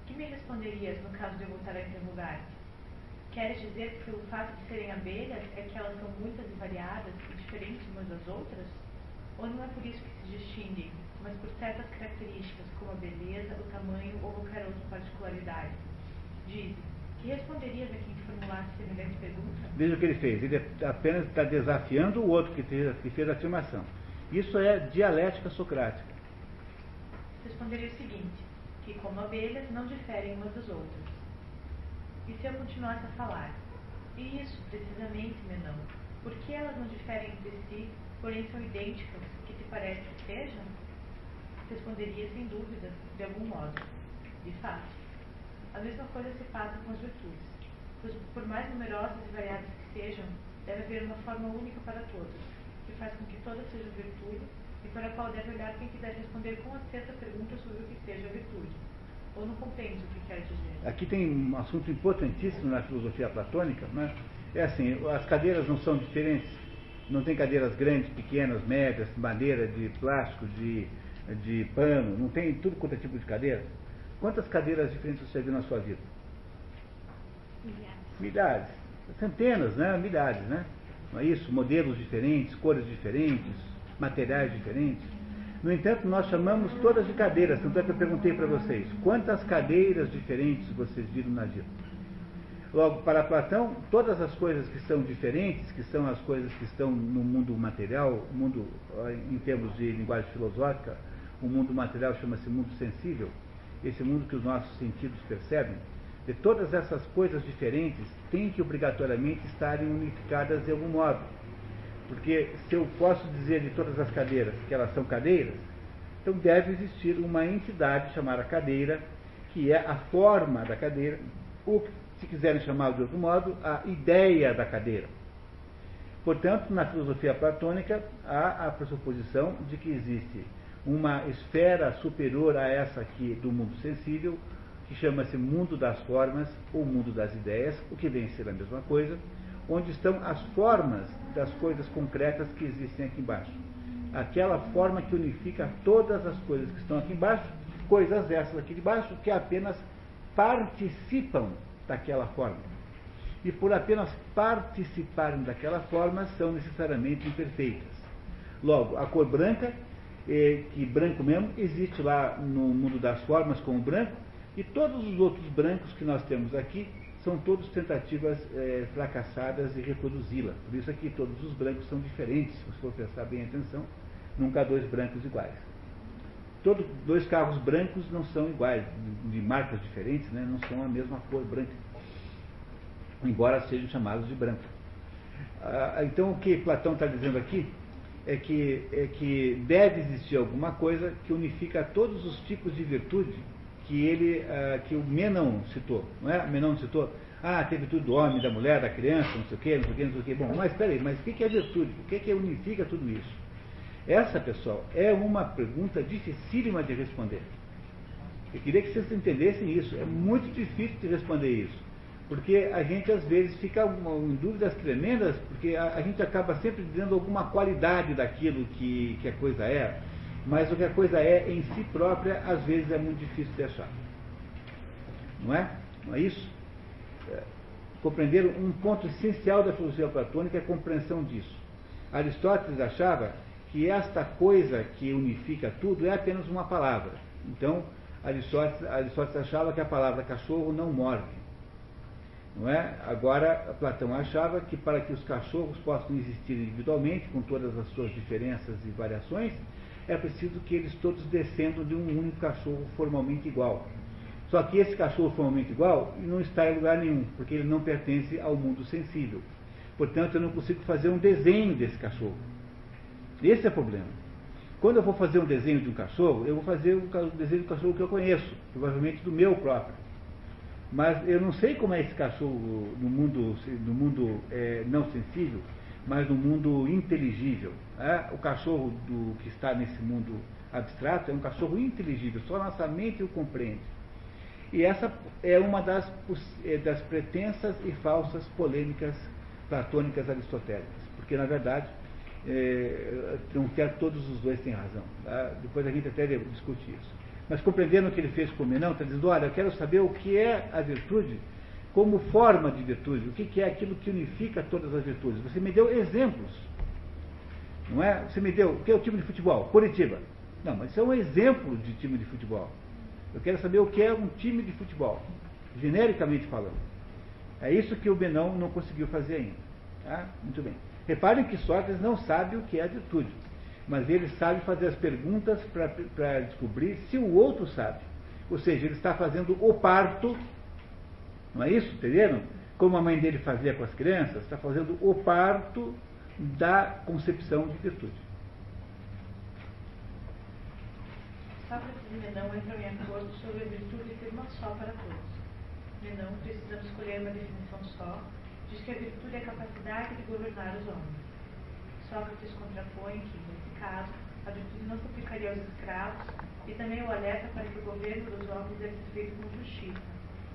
que 0.07 0.15
me 0.15 0.25
responderias 0.25 1.03
no 1.03 1.11
caso 1.11 1.37
de 1.37 1.45
eu 1.45 1.49
voltar 1.51 1.77
a 1.77 1.81
interrogar-te? 1.81 2.57
Queres 3.33 3.61
dizer 3.61 3.91
que 3.91 4.11
pelo 4.11 4.23
fato 4.29 4.57
de 4.57 4.69
serem 4.69 4.91
abelhas 4.93 5.43
é 5.57 5.63
que 5.63 5.79
elas 5.79 5.99
são 6.01 6.09
muitas 6.21 6.47
e 6.47 6.55
variadas 6.55 7.13
e 7.31 7.37
diferentes 7.37 7.87
umas 7.89 8.09
das 8.09 8.27
outras? 8.29 8.67
Ou 9.39 9.47
não 9.47 9.65
é 9.65 9.67
por 9.69 9.85
isso 9.85 10.03
que 10.03 10.11
se 10.11 10.39
distinguem, 10.39 10.91
mas 11.23 11.35
por 11.39 11.51
certas 11.59 11.87
características, 11.91 12.67
como 12.79 12.93
a 12.93 12.95
beleza, 12.95 13.55
o 13.55 13.65
tamanho 13.71 14.19
ou 14.23 14.33
qualquer 14.33 14.65
outra 14.65 14.81
particularidade? 14.91 15.73
Diz, 16.47 16.75
que 17.21 17.29
responderias 17.29 17.91
a 17.91 17.95
quem 17.95 18.15
te 18.15 18.23
formulasse 18.23 18.77
semelhante 18.77 19.17
pergunta? 19.17 19.69
Veja 19.77 19.95
o 19.95 19.99
que 19.99 20.05
ele 20.05 20.15
fez. 20.15 20.43
Ele 20.43 20.57
apenas 20.85 21.27
está 21.27 21.43
desafiando 21.45 22.21
o 22.21 22.29
outro 22.29 22.55
que 22.55 22.63
fez, 22.63 22.97
que 22.99 23.11
fez 23.11 23.29
a 23.29 23.33
afirmação. 23.33 23.85
Isso 24.33 24.59
é 24.59 24.79
dialética 24.79 25.51
socrática. 25.51 26.15
Responderia 27.45 27.89
o 27.89 27.97
seguinte, 27.97 28.45
que 28.85 28.95
como 28.95 29.21
abelhas 29.21 29.71
não 29.71 29.87
diferem 29.87 30.35
umas 30.35 30.55
das 30.55 30.69
outras. 30.69 31.07
E 32.29 32.33
se 32.33 32.47
eu 32.47 32.53
continuasse 32.55 33.07
a 33.07 33.11
falar? 33.11 33.51
E 34.17 34.43
isso, 34.43 34.59
precisamente, 34.71 35.37
Menão, 35.47 35.75
por 36.23 36.33
que 36.33 36.55
elas 36.55 36.77
não 36.77 36.87
diferem 36.89 37.33
entre 37.33 37.51
si 37.69 37.89
porém 38.27 38.45
são 38.51 38.61
idênticas, 38.61 39.23
que 39.47 39.53
te 39.53 39.63
parece 39.71 40.03
que 40.03 40.27
sejam? 40.27 40.65
Responderia 41.71 42.29
sem 42.35 42.49
dúvida, 42.49 42.91
de 43.17 43.23
algum 43.23 43.47
modo. 43.47 43.81
De 44.45 44.51
fato. 44.61 44.83
A 45.73 45.79
mesma 45.79 46.03
coisa 46.13 46.29
se 46.33 46.43
passa 46.51 46.77
com 46.85 46.91
as 46.91 46.99
virtudes, 46.99 47.47
pois 48.03 48.15
por 48.35 48.45
mais 48.49 48.69
numerosas 48.71 49.17
e 49.31 49.33
variadas 49.33 49.67
que 49.71 50.01
sejam, 50.01 50.25
deve 50.67 50.83
haver 50.83 51.03
uma 51.05 51.15
forma 51.23 51.51
única 51.51 51.79
para 51.85 52.01
todas, 52.11 52.43
que 52.87 52.93
faz 52.99 53.13
com 53.15 53.27
que 53.27 53.37
todas 53.45 53.65
sejam 53.71 53.93
virtude, 53.93 54.43
e 54.85 54.89
para 54.89 55.07
a 55.07 55.11
qual 55.11 55.31
deve 55.31 55.53
olhar 55.53 55.79
quem 55.79 55.87
quiser 55.87 56.17
responder 56.17 56.57
com 56.65 56.75
acerto 56.75 57.13
a 57.13 57.15
pergunta 57.15 57.57
sobre 57.59 57.85
o 57.85 57.87
que 57.87 57.97
seja 58.05 58.27
virtude. 58.27 58.75
Ou 59.37 59.47
não 59.47 59.55
compreende 59.55 60.03
o 60.03 60.09
que 60.09 60.27
quer 60.27 60.41
dizer? 60.41 60.89
Aqui 60.89 61.07
tem 61.07 61.31
um 61.31 61.57
assunto 61.57 61.89
importantíssimo 61.93 62.73
na 62.73 62.83
filosofia 62.83 63.29
platônica, 63.29 63.87
né? 63.95 64.13
É 64.53 64.65
assim, 64.65 64.99
as 65.11 65.25
cadeiras 65.27 65.69
não 65.69 65.79
são 65.79 65.99
diferentes, 65.99 66.51
não 67.09 67.23
tem 67.23 67.37
cadeiras 67.37 67.75
grandes, 67.77 68.09
pequenas, 68.11 68.65
médias, 68.67 69.09
madeira, 69.17 69.67
de 69.67 69.89
plástico, 70.01 70.47
de, 70.59 70.87
de 71.45 71.65
pano, 71.75 72.19
não 72.19 72.29
tem 72.29 72.55
tudo 72.55 72.77
quanto 72.77 72.95
é 72.95 72.99
tipo 72.99 73.19
de 73.19 73.25
cadeira. 73.25 73.63
Quantas 74.21 74.49
cadeiras 74.49 74.91
diferentes 74.91 75.29
você 75.29 75.41
viu 75.41 75.53
na 75.53 75.63
sua 75.63 75.79
vida? 75.79 75.99
Milhares. 77.65 77.87
Milhares. 78.19 78.69
Centenas, 79.21 79.77
né? 79.77 79.97
Milhares, 79.99 80.43
né? 80.49 80.65
Não 81.13 81.21
é 81.21 81.25
isso? 81.25 81.53
Modelos 81.53 81.97
diferentes, 81.97 82.55
cores 82.57 82.85
diferentes, 82.87 83.55
materiais 84.01 84.53
diferentes. 84.53 85.07
No 85.63 85.73
entanto, 85.73 86.07
nós 86.09 86.29
chamamos 86.29 86.73
todas 86.81 87.07
de 87.07 87.13
cadeiras. 87.13 87.61
Tanto 87.61 87.79
é 87.79 87.83
que 87.83 87.91
eu 87.91 87.95
perguntei 87.95 88.33
para 88.33 88.47
vocês, 88.47 88.87
quantas 89.03 89.43
cadeiras 89.45 90.11
diferentes 90.11 90.69
vocês 90.71 91.09
viram 91.11 91.31
na 91.31 91.45
vida? 91.45 91.65
Logo, 92.77 93.01
para 93.01 93.25
Platão, 93.25 93.75
todas 93.91 94.21
as 94.21 94.35
coisas 94.35 94.69
que 94.69 94.79
são 94.81 95.01
diferentes, 95.01 95.73
que 95.73 95.83
são 95.85 96.07
as 96.07 96.19
coisas 96.21 96.53
que 96.59 96.65
estão 96.65 96.91
no 96.91 97.25
mundo 97.25 97.57
material, 97.57 98.27
mundo 98.35 98.69
em 99.31 99.39
termos 99.39 99.75
de 99.77 99.93
linguagem 99.93 100.31
filosófica, 100.31 100.95
o 101.41 101.47
mundo 101.47 101.73
material 101.73 102.15
chama-se 102.17 102.51
mundo 102.51 102.71
sensível, 102.75 103.31
esse 103.83 104.03
mundo 104.03 104.29
que 104.29 104.37
os 104.37 104.45
nossos 104.45 104.77
sentidos 104.77 105.19
percebem, 105.27 105.75
de 106.27 106.35
todas 106.35 106.75
essas 106.75 107.03
coisas 107.15 107.43
diferentes 107.47 108.07
têm 108.31 108.51
que 108.51 108.61
obrigatoriamente 108.61 109.41
estarem 109.47 109.89
unificadas 109.89 110.63
de 110.67 110.71
algum 110.71 110.89
modo. 110.89 111.21
Porque 112.09 112.51
se 112.69 112.75
eu 112.75 112.87
posso 112.99 113.27
dizer 113.29 113.63
de 113.63 113.71
todas 113.71 113.99
as 113.99 114.11
cadeiras 114.11 114.53
que 114.69 114.75
elas 114.75 114.93
são 114.93 115.03
cadeiras, 115.03 115.55
então 116.21 116.35
deve 116.35 116.73
existir 116.73 117.17
uma 117.17 117.47
entidade 117.47 118.13
chamada 118.13 118.45
cadeira, 118.45 119.01
que 119.55 119.73
é 119.73 119.79
a 119.79 119.95
forma 120.11 120.63
da 120.67 120.77
cadeira, 120.77 121.19
ou, 121.65 121.89
se 122.19 122.27
quiserem 122.27 122.61
chamar 122.63 122.93
de 122.93 123.03
outro 123.03 123.19
modo, 123.19 123.57
a 123.63 123.83
ideia 123.87 124.55
da 124.55 124.65
cadeira. 124.65 125.07
Portanto, 126.25 126.73
na 126.73 126.85
filosofia 126.87 127.35
platônica, 127.35 128.03
há 128.27 128.67
a 128.67 128.71
pressuposição 128.71 129.55
de 129.69 129.77
que 129.77 129.91
existe 129.91 130.45
uma 130.85 131.27
esfera 131.29 131.93
superior 131.95 132.57
a 132.57 132.69
essa 132.69 133.01
aqui 133.01 133.39
do 133.41 133.53
mundo 133.53 133.77
sensível, 133.77 134.39
que 134.89 134.95
chama-se 134.95 135.37
mundo 135.37 135.77
das 135.77 135.99
formas 136.01 136.49
ou 136.73 136.85
mundo 136.85 137.13
das 137.13 137.35
ideias, 137.35 137.77
o 137.91 137.97
que 137.97 138.09
vem 138.09 138.27
a 138.27 138.29
ser 138.31 138.49
a 138.49 138.53
mesma 138.53 138.81
coisa, 138.83 139.19
onde 139.69 139.91
estão 139.91 140.21
as 140.25 140.41
formas 140.55 141.09
das 141.35 141.51
coisas 141.55 141.89
concretas 141.89 142.49
que 142.57 142.65
existem 142.65 143.07
aqui 143.07 143.21
embaixo. 143.21 143.51
Aquela 144.15 144.59
forma 144.73 145.03
que 145.03 145.15
unifica 145.15 145.69
todas 145.85 146.25
as 146.25 146.37
coisas 146.41 146.71
que 146.71 146.79
estão 146.79 146.99
aqui 146.99 147.13
embaixo, 147.13 147.45
coisas 147.89 148.31
essas 148.31 148.59
aqui 148.59 148.75
de 148.75 148.81
baixo 148.81 149.15
que 149.23 149.31
apenas 149.31 149.77
participam 150.35 151.51
daquela 151.87 152.27
forma. 152.29 152.57
E 153.45 153.53
por 153.53 153.73
apenas 153.73 154.11
participarem 154.35 155.43
daquela 155.43 155.81
forma, 155.81 156.27
são 156.39 156.53
necessariamente 156.53 157.29
imperfeitas. 157.29 157.97
Logo, 158.63 158.97
a 158.97 159.07
cor 159.07 159.27
branca, 159.27 159.73
eh, 160.29 160.65
que 160.73 160.85
branco 160.85 161.23
mesmo, 161.23 161.51
existe 161.57 162.03
lá 162.03 162.37
no 162.39 162.75
mundo 162.75 162.99
das 162.99 163.21
formas 163.23 163.61
como 163.61 163.79
branco, 163.79 164.13
e 164.57 164.65
todos 164.65 165.07
os 165.07 165.21
outros 165.21 165.47
brancos 165.51 165.93
que 165.93 166.05
nós 166.05 166.23
temos 166.23 166.55
aqui 166.55 166.89
são 167.27 167.37
todos 167.39 167.69
tentativas 167.71 168.39
é, 168.55 168.87
fracassadas 168.95 169.75
de 169.75 169.81
reproduzi-la. 169.81 170.55
Por 170.71 170.79
isso 170.79 170.89
aqui 170.89 171.13
todos 171.17 171.43
os 171.43 171.53
brancos 171.55 171.85
são 171.89 172.01
diferentes, 172.01 172.55
se 172.55 172.81
for 172.81 172.93
prestar 172.93 173.25
bem 173.25 173.43
atenção, 173.43 173.85
nunca 174.39 174.61
há 174.61 174.65
dois 174.65 174.85
brancos 174.85 175.25
iguais. 175.25 175.53
Todos 176.67 176.85
dois 177.07 177.25
carros 177.29 177.59
brancos 177.59 178.11
não 178.11 178.25
são 178.25 178.49
iguais, 178.49 178.83
de, 179.27 179.41
marcas 179.41 179.81
diferentes, 179.83 180.29
né, 180.33 180.45
não 180.51 180.59
são 180.69 180.83
a 180.83 180.89
mesma 180.89 181.23
cor 181.31 181.45
branca, 181.45 181.71
embora 183.23 183.61
sejam 183.69 183.89
chamados 183.89 184.27
de 184.27 184.35
branco. 184.35 184.65
Ah, 185.63 186.03
então 186.03 186.33
o 186.33 186.39
que 186.39 186.57
Platão 186.57 186.95
está 186.95 187.07
dizendo 187.07 187.39
aqui 187.39 187.73
é 188.27 188.35
que, 188.35 188.85
é 188.93 189.07
que 189.07 189.63
deve 189.65 190.01
existir 190.01 190.39
alguma 190.39 190.73
coisa 190.73 191.15
que 191.25 191.33
unifica 191.33 191.85
todos 191.85 192.27
os 192.27 192.41
tipos 192.49 192.75
de 192.75 192.83
virtude 192.83 193.39
que 193.87 194.05
ele, 194.05 194.41
uh, 194.41 194.83
que 194.89 194.97
o 194.97 195.05
Menon 195.05 195.61
citou, 195.73 196.05
não 196.21 196.33
é? 196.33 196.45
Menon 196.49 196.77
citou, 196.79 197.13
ah, 197.45 197.63
teve 197.63 197.87
tudo 197.87 198.07
do 198.07 198.15
homem, 198.15 198.43
da 198.43 198.51
mulher, 198.51 198.81
da 198.81 198.89
criança, 198.89 199.31
não 199.39 199.45
sei 199.45 199.57
o 199.57 199.61
quê, 199.61 199.77
não 199.77 199.85
sei 199.85 199.93
o 199.93 199.95
quê, 199.95 200.05
não 200.05 200.13
sei 200.15 200.21
o 200.21 200.25
quê. 200.25 200.35
Bom, 200.35 200.53
mas 200.57 200.73
espera 200.73 200.91
aí, 200.91 201.01
mas 201.01 201.17
o 201.17 201.23
que 201.23 201.45
é 201.45 201.49
virtude? 201.49 201.93
O 202.05 202.09
que 202.09 202.17
é 202.17 202.19
que 202.19 202.33
unifica 202.33 202.85
tudo 202.85 203.09
isso? 203.09 203.46
Essa, 204.07 204.39
pessoal, 204.39 204.85
é 204.95 205.13
uma 205.13 205.45
pergunta 205.45 206.03
dificílima 206.03 206.83
de 206.83 206.95
responder. 206.95 207.43
Eu 208.55 208.61
queria 208.61 208.83
que 208.83 208.93
vocês 208.93 209.11
entendessem 209.11 209.71
isso. 209.73 209.97
É 209.97 210.05
muito 210.05 210.53
difícil 210.55 210.97
de 211.01 211.09
responder 211.09 211.51
isso. 211.51 211.87
Porque 212.29 212.71
a 212.73 212.83
gente 212.83 213.11
às 213.11 213.25
vezes 213.25 213.57
fica 213.57 213.85
em 213.85 214.35
dúvidas 214.37 214.75
tremendas, 214.75 215.37
porque 215.49 215.77
a, 215.77 215.95
a 215.95 216.03
gente 216.03 216.21
acaba 216.23 216.55
sempre 216.57 216.83
dizendo 216.85 217.15
alguma 217.15 217.45
qualidade 217.51 218.15
daquilo 218.15 218.65
que, 218.67 219.19
que 219.23 219.29
a 219.29 219.33
coisa 219.33 219.65
é 219.65 220.01
mas 220.47 220.71
o 220.71 220.77
que 220.77 220.85
a 220.85 220.91
coisa 220.91 221.19
é 221.19 221.51
em 221.51 221.63
si 221.63 221.85
própria, 221.93 222.41
às 222.47 222.63
vezes 222.63 222.91
é 222.93 222.99
muito 222.99 223.19
difícil 223.19 223.53
de 223.57 223.65
achar. 223.65 223.89
Não 225.45 225.53
é? 225.53 225.69
Não 226.07 226.15
é 226.15 226.21
isso? 226.21 226.49
É, 227.33 227.43
compreender 228.01 228.47
um 228.47 228.71
ponto 228.71 229.09
essencial 229.09 229.65
da 229.65 229.73
filosofia 229.73 230.07
platônica 230.07 230.57
é 230.57 230.61
a 230.61 230.65
compreensão 230.65 231.25
disso. 231.25 231.55
Aristóteles 232.13 232.79
achava 232.79 233.33
que 233.71 233.89
esta 233.91 234.25
coisa 234.25 234.85
que 234.99 235.13
unifica 235.13 235.73
tudo 235.81 236.07
é 236.07 236.15
apenas 236.15 236.49
uma 236.49 236.65
palavra. 236.65 237.13
Então, 237.49 237.85
Aristóteles, 238.25 238.85
Aristóteles 238.91 239.37
achava 239.37 239.73
que 239.73 239.81
a 239.81 239.85
palavra 239.85 240.23
cachorro 240.25 240.73
não 240.73 240.93
morde. 240.93 241.25
Não 242.57 242.69
é? 242.69 242.95
Agora, 243.07 243.77
Platão 243.79 244.15
achava 244.15 244.61
que 244.61 244.77
para 244.77 245.01
que 245.01 245.13
os 245.13 245.23
cachorros 245.25 245.77
possam 245.79 246.17
existir 246.17 246.55
individualmente, 246.55 247.29
com 247.29 247.43
todas 247.43 247.77
as 247.79 247.87
suas 247.91 248.11
diferenças 248.15 248.77
e 248.85 248.91
variações, 248.91 249.53
é 250.09 250.17
preciso 250.17 250.59
que 250.61 250.75
eles 250.75 250.95
todos 250.95 251.23
descendam 251.27 251.85
de 251.85 251.95
um 251.95 252.19
único 252.19 252.39
cachorro 252.39 252.87
formalmente 252.97 253.47
igual. 253.47 253.87
Só 254.49 254.63
que 254.63 254.79
esse 254.79 254.97
cachorro 254.97 255.33
formalmente 255.37 255.73
igual 255.73 256.15
não 256.19 256.41
está 256.41 256.71
em 256.71 256.77
lugar 256.77 256.99
nenhum, 256.99 257.25
porque 257.37 257.55
ele 257.55 257.69
não 257.69 257.81
pertence 257.81 258.41
ao 258.41 258.57
mundo 258.57 258.85
sensível. 258.85 259.43
Portanto, 259.99 260.37
eu 260.37 260.41
não 260.41 260.51
consigo 260.51 260.81
fazer 260.83 261.09
um 261.09 261.19
desenho 261.19 261.75
desse 261.75 261.99
cachorro. 261.99 262.37
Esse 263.43 263.67
é 263.67 263.69
o 263.69 263.73
problema. 263.73 264.07
Quando 264.81 264.97
eu 264.97 265.03
vou 265.03 265.15
fazer 265.15 265.39
um 265.39 265.45
desenho 265.45 265.81
de 265.81 265.89
um 265.89 265.95
cachorro, 265.95 266.45
eu 266.47 266.55
vou 266.55 266.65
fazer 266.65 266.95
o 266.95 267.31
desenho 267.37 267.63
do 267.63 267.69
cachorro 267.69 267.95
que 267.95 268.01
eu 268.01 268.09
conheço, 268.09 268.55
provavelmente 268.73 269.23
do 269.23 269.33
meu 269.33 269.55
próprio. 269.57 269.95
Mas 270.93 271.27
eu 271.29 271.41
não 271.41 271.53
sei 271.53 271.75
como 271.75 271.95
é 271.95 272.01
esse 272.01 272.15
cachorro 272.15 272.95
no 273.01 273.09
mundo, 273.09 273.57
no 273.85 273.95
mundo 273.95 274.41
é, 274.51 274.85
não 274.87 275.11
sensível, 275.11 275.61
mas 276.07 276.29
no 276.29 276.35
mundo 276.35 276.89
inteligível. 276.89 277.73
É? 277.99 278.33
O 278.33 278.39
cachorro 278.39 278.93
do, 279.09 279.37
que 279.39 279.49
está 279.49 279.75
nesse 279.75 280.01
mundo 280.03 280.39
abstrato 280.73 281.31
é 281.31 281.35
um 281.35 281.39
cachorro 281.39 281.79
inteligível, 281.79 282.41
só 282.47 282.59
nossa 282.59 282.87
mente 282.87 283.23
o 283.23 283.29
compreende. 283.29 283.81
E 284.73 284.85
essa 284.85 285.13
é 285.43 285.59
uma 285.59 285.81
das, 285.81 286.11
é, 286.65 286.77
das 286.77 287.01
pretensas 287.03 287.75
e 287.85 287.93
falsas 288.03 288.45
polêmicas 288.57 289.15
platônicas 289.69 290.29
aristotélicas, 290.29 291.03
porque 291.17 291.37
na 291.37 291.47
verdade 291.47 291.89
é, 292.49 293.37
não 293.55 293.69
quer 293.69 293.95
todos 293.99 294.29
os 294.31 294.41
dois 294.41 294.61
têm 294.61 294.73
razão. 294.73 295.03
Tá? 295.25 295.53
Depois 295.63 295.87
a 295.87 295.91
gente 295.91 296.09
até 296.09 296.27
discute 296.27 296.91
isso. 296.91 297.15
Mas 297.49 297.61
compreendendo 297.61 298.09
o 298.09 298.11
que 298.11 298.21
ele 298.21 298.33
fez 298.33 298.51
com 298.53 298.65
o 298.65 298.67
Menão, 298.67 298.93
está 298.93 299.05
dizendo, 299.05 299.29
olha, 299.29 299.47
eu 299.47 299.53
quero 299.53 299.73
saber 299.73 300.01
o 300.01 300.09
que 300.09 300.37
é 300.37 300.69
a 300.73 300.81
virtude 300.81 301.39
como 301.97 302.19
forma 302.31 302.71
de 302.71 302.83
virtude, 302.83 303.29
o 303.29 303.33
que 303.33 303.59
é 303.59 303.67
aquilo 303.67 303.95
que 303.95 304.11
unifica 304.11 304.63
todas 304.71 304.95
as 304.95 305.03
virtudes. 305.03 305.43
Você 305.43 305.59
me 305.59 305.73
deu 305.73 305.91
exemplos, 305.91 306.51
não 307.89 308.03
é? 308.03 308.23
Você 308.29 308.39
me 308.39 308.53
deu, 308.53 308.73
o 308.73 308.85
que 308.85 308.93
é 308.93 308.95
o 308.95 308.99
time 308.99 309.17
de 309.17 309.23
futebol? 309.23 309.65
Curitiba. 309.69 310.19
Não, 310.63 310.77
mas 310.77 310.91
isso 310.91 311.01
é 311.01 311.03
um 311.03 311.15
exemplo 311.15 311.75
de 311.79 311.95
time 311.95 312.19
de 312.19 312.27
futebol. 312.27 312.71
Eu 313.33 313.41
quero 313.41 313.57
saber 313.59 313.79
o 313.79 313.87
que 313.87 314.03
é 314.03 314.13
um 314.13 314.27
time 314.37 314.63
de 314.63 314.73
futebol, 314.73 315.23
genericamente 315.81 316.47
falando. 316.49 316.77
É 317.63 317.73
isso 317.73 317.97
que 317.97 318.11
o 318.11 318.15
Benão 318.15 318.55
não 318.59 318.69
conseguiu 318.69 319.07
fazer 319.07 319.37
ainda. 319.37 319.67
Tá? 320.05 320.29
Muito 320.43 320.61
bem. 320.61 320.75
Reparem 321.07 321.45
que 321.45 321.57
Sócrates 321.59 322.01
não 322.01 322.17
sabe 322.17 322.57
o 322.57 322.63
que 322.63 322.81
é 322.81 322.85
a 322.85 322.89
virtude, 322.89 323.31
mas 323.87 324.09
ele 324.11 324.29
sabe 324.29 324.61
fazer 324.63 324.89
as 324.89 324.97
perguntas 324.97 325.61
para 326.15 326.41
descobrir 326.41 326.97
se 327.11 327.17
o 327.17 327.35
outro 327.35 327.67
sabe. 327.69 328.01
Ou 328.51 328.59
seja, 328.59 328.87
ele 328.87 328.95
está 328.95 329.15
fazendo 329.15 329.57
o 329.61 329.75
parto 329.75 330.37
não 331.57 331.65
é 331.65 331.71
isso? 331.71 331.91
Entenderam? 331.95 332.43
Como 332.77 332.97
a 332.99 333.03
mãe 333.03 333.19
dele 333.19 333.39
fazia 333.39 333.73
com 333.75 333.83
as 333.83 333.95
crianças, 333.95 334.43
está 334.43 334.59
fazendo 334.59 334.99
o 335.01 335.15
parto 335.15 335.95
da 336.39 337.01
concepção 337.07 337.67
de 337.69 337.79
virtude. 337.79 338.13
Sócrates 341.67 342.03
e 342.13 342.15
Menão 342.15 342.55
entram 342.55 342.79
em 342.79 342.89
acordo 342.89 343.33
sobre 343.41 343.63
a 343.63 343.69
virtude 343.69 344.15
ser 344.21 344.29
uma 344.33 344.45
só 344.61 344.67
para 344.67 344.93
todos. 344.93 345.17
Menão, 346.03 346.31
precisando 346.45 346.85
escolher 346.85 347.23
uma 347.23 347.31
definição 347.31 347.83
só, 347.97 348.21
diz 348.77 348.85
que 348.85 348.91
a 348.91 348.95
virtude 348.95 349.35
é 349.35 349.39
a 349.39 349.45
capacidade 349.47 350.15
de 350.17 350.23
governar 350.23 350.77
os 350.77 350.89
homens. 350.89 351.17
Sócrates 352.11 352.53
contrapõe 352.53 353.21
que, 353.21 353.39
nesse 353.49 353.81
caso, 353.81 354.13
a 354.47 354.51
virtude 354.51 354.85
não 354.87 354.99
suplicaria 354.99 355.51
aos 355.51 355.59
escravos 355.59 356.27
e 356.69 356.73
também 356.75 357.03
o 357.03 357.11
alerta 357.11 357.49
para 357.55 357.65
que 357.65 357.79
o 357.79 357.83
governo 357.83 358.31
dos 358.31 358.49
homens 358.51 358.79
deve 358.79 358.93
ser 358.93 359.11
feito 359.15 359.37
com 359.37 359.65
justiça, 359.65 360.03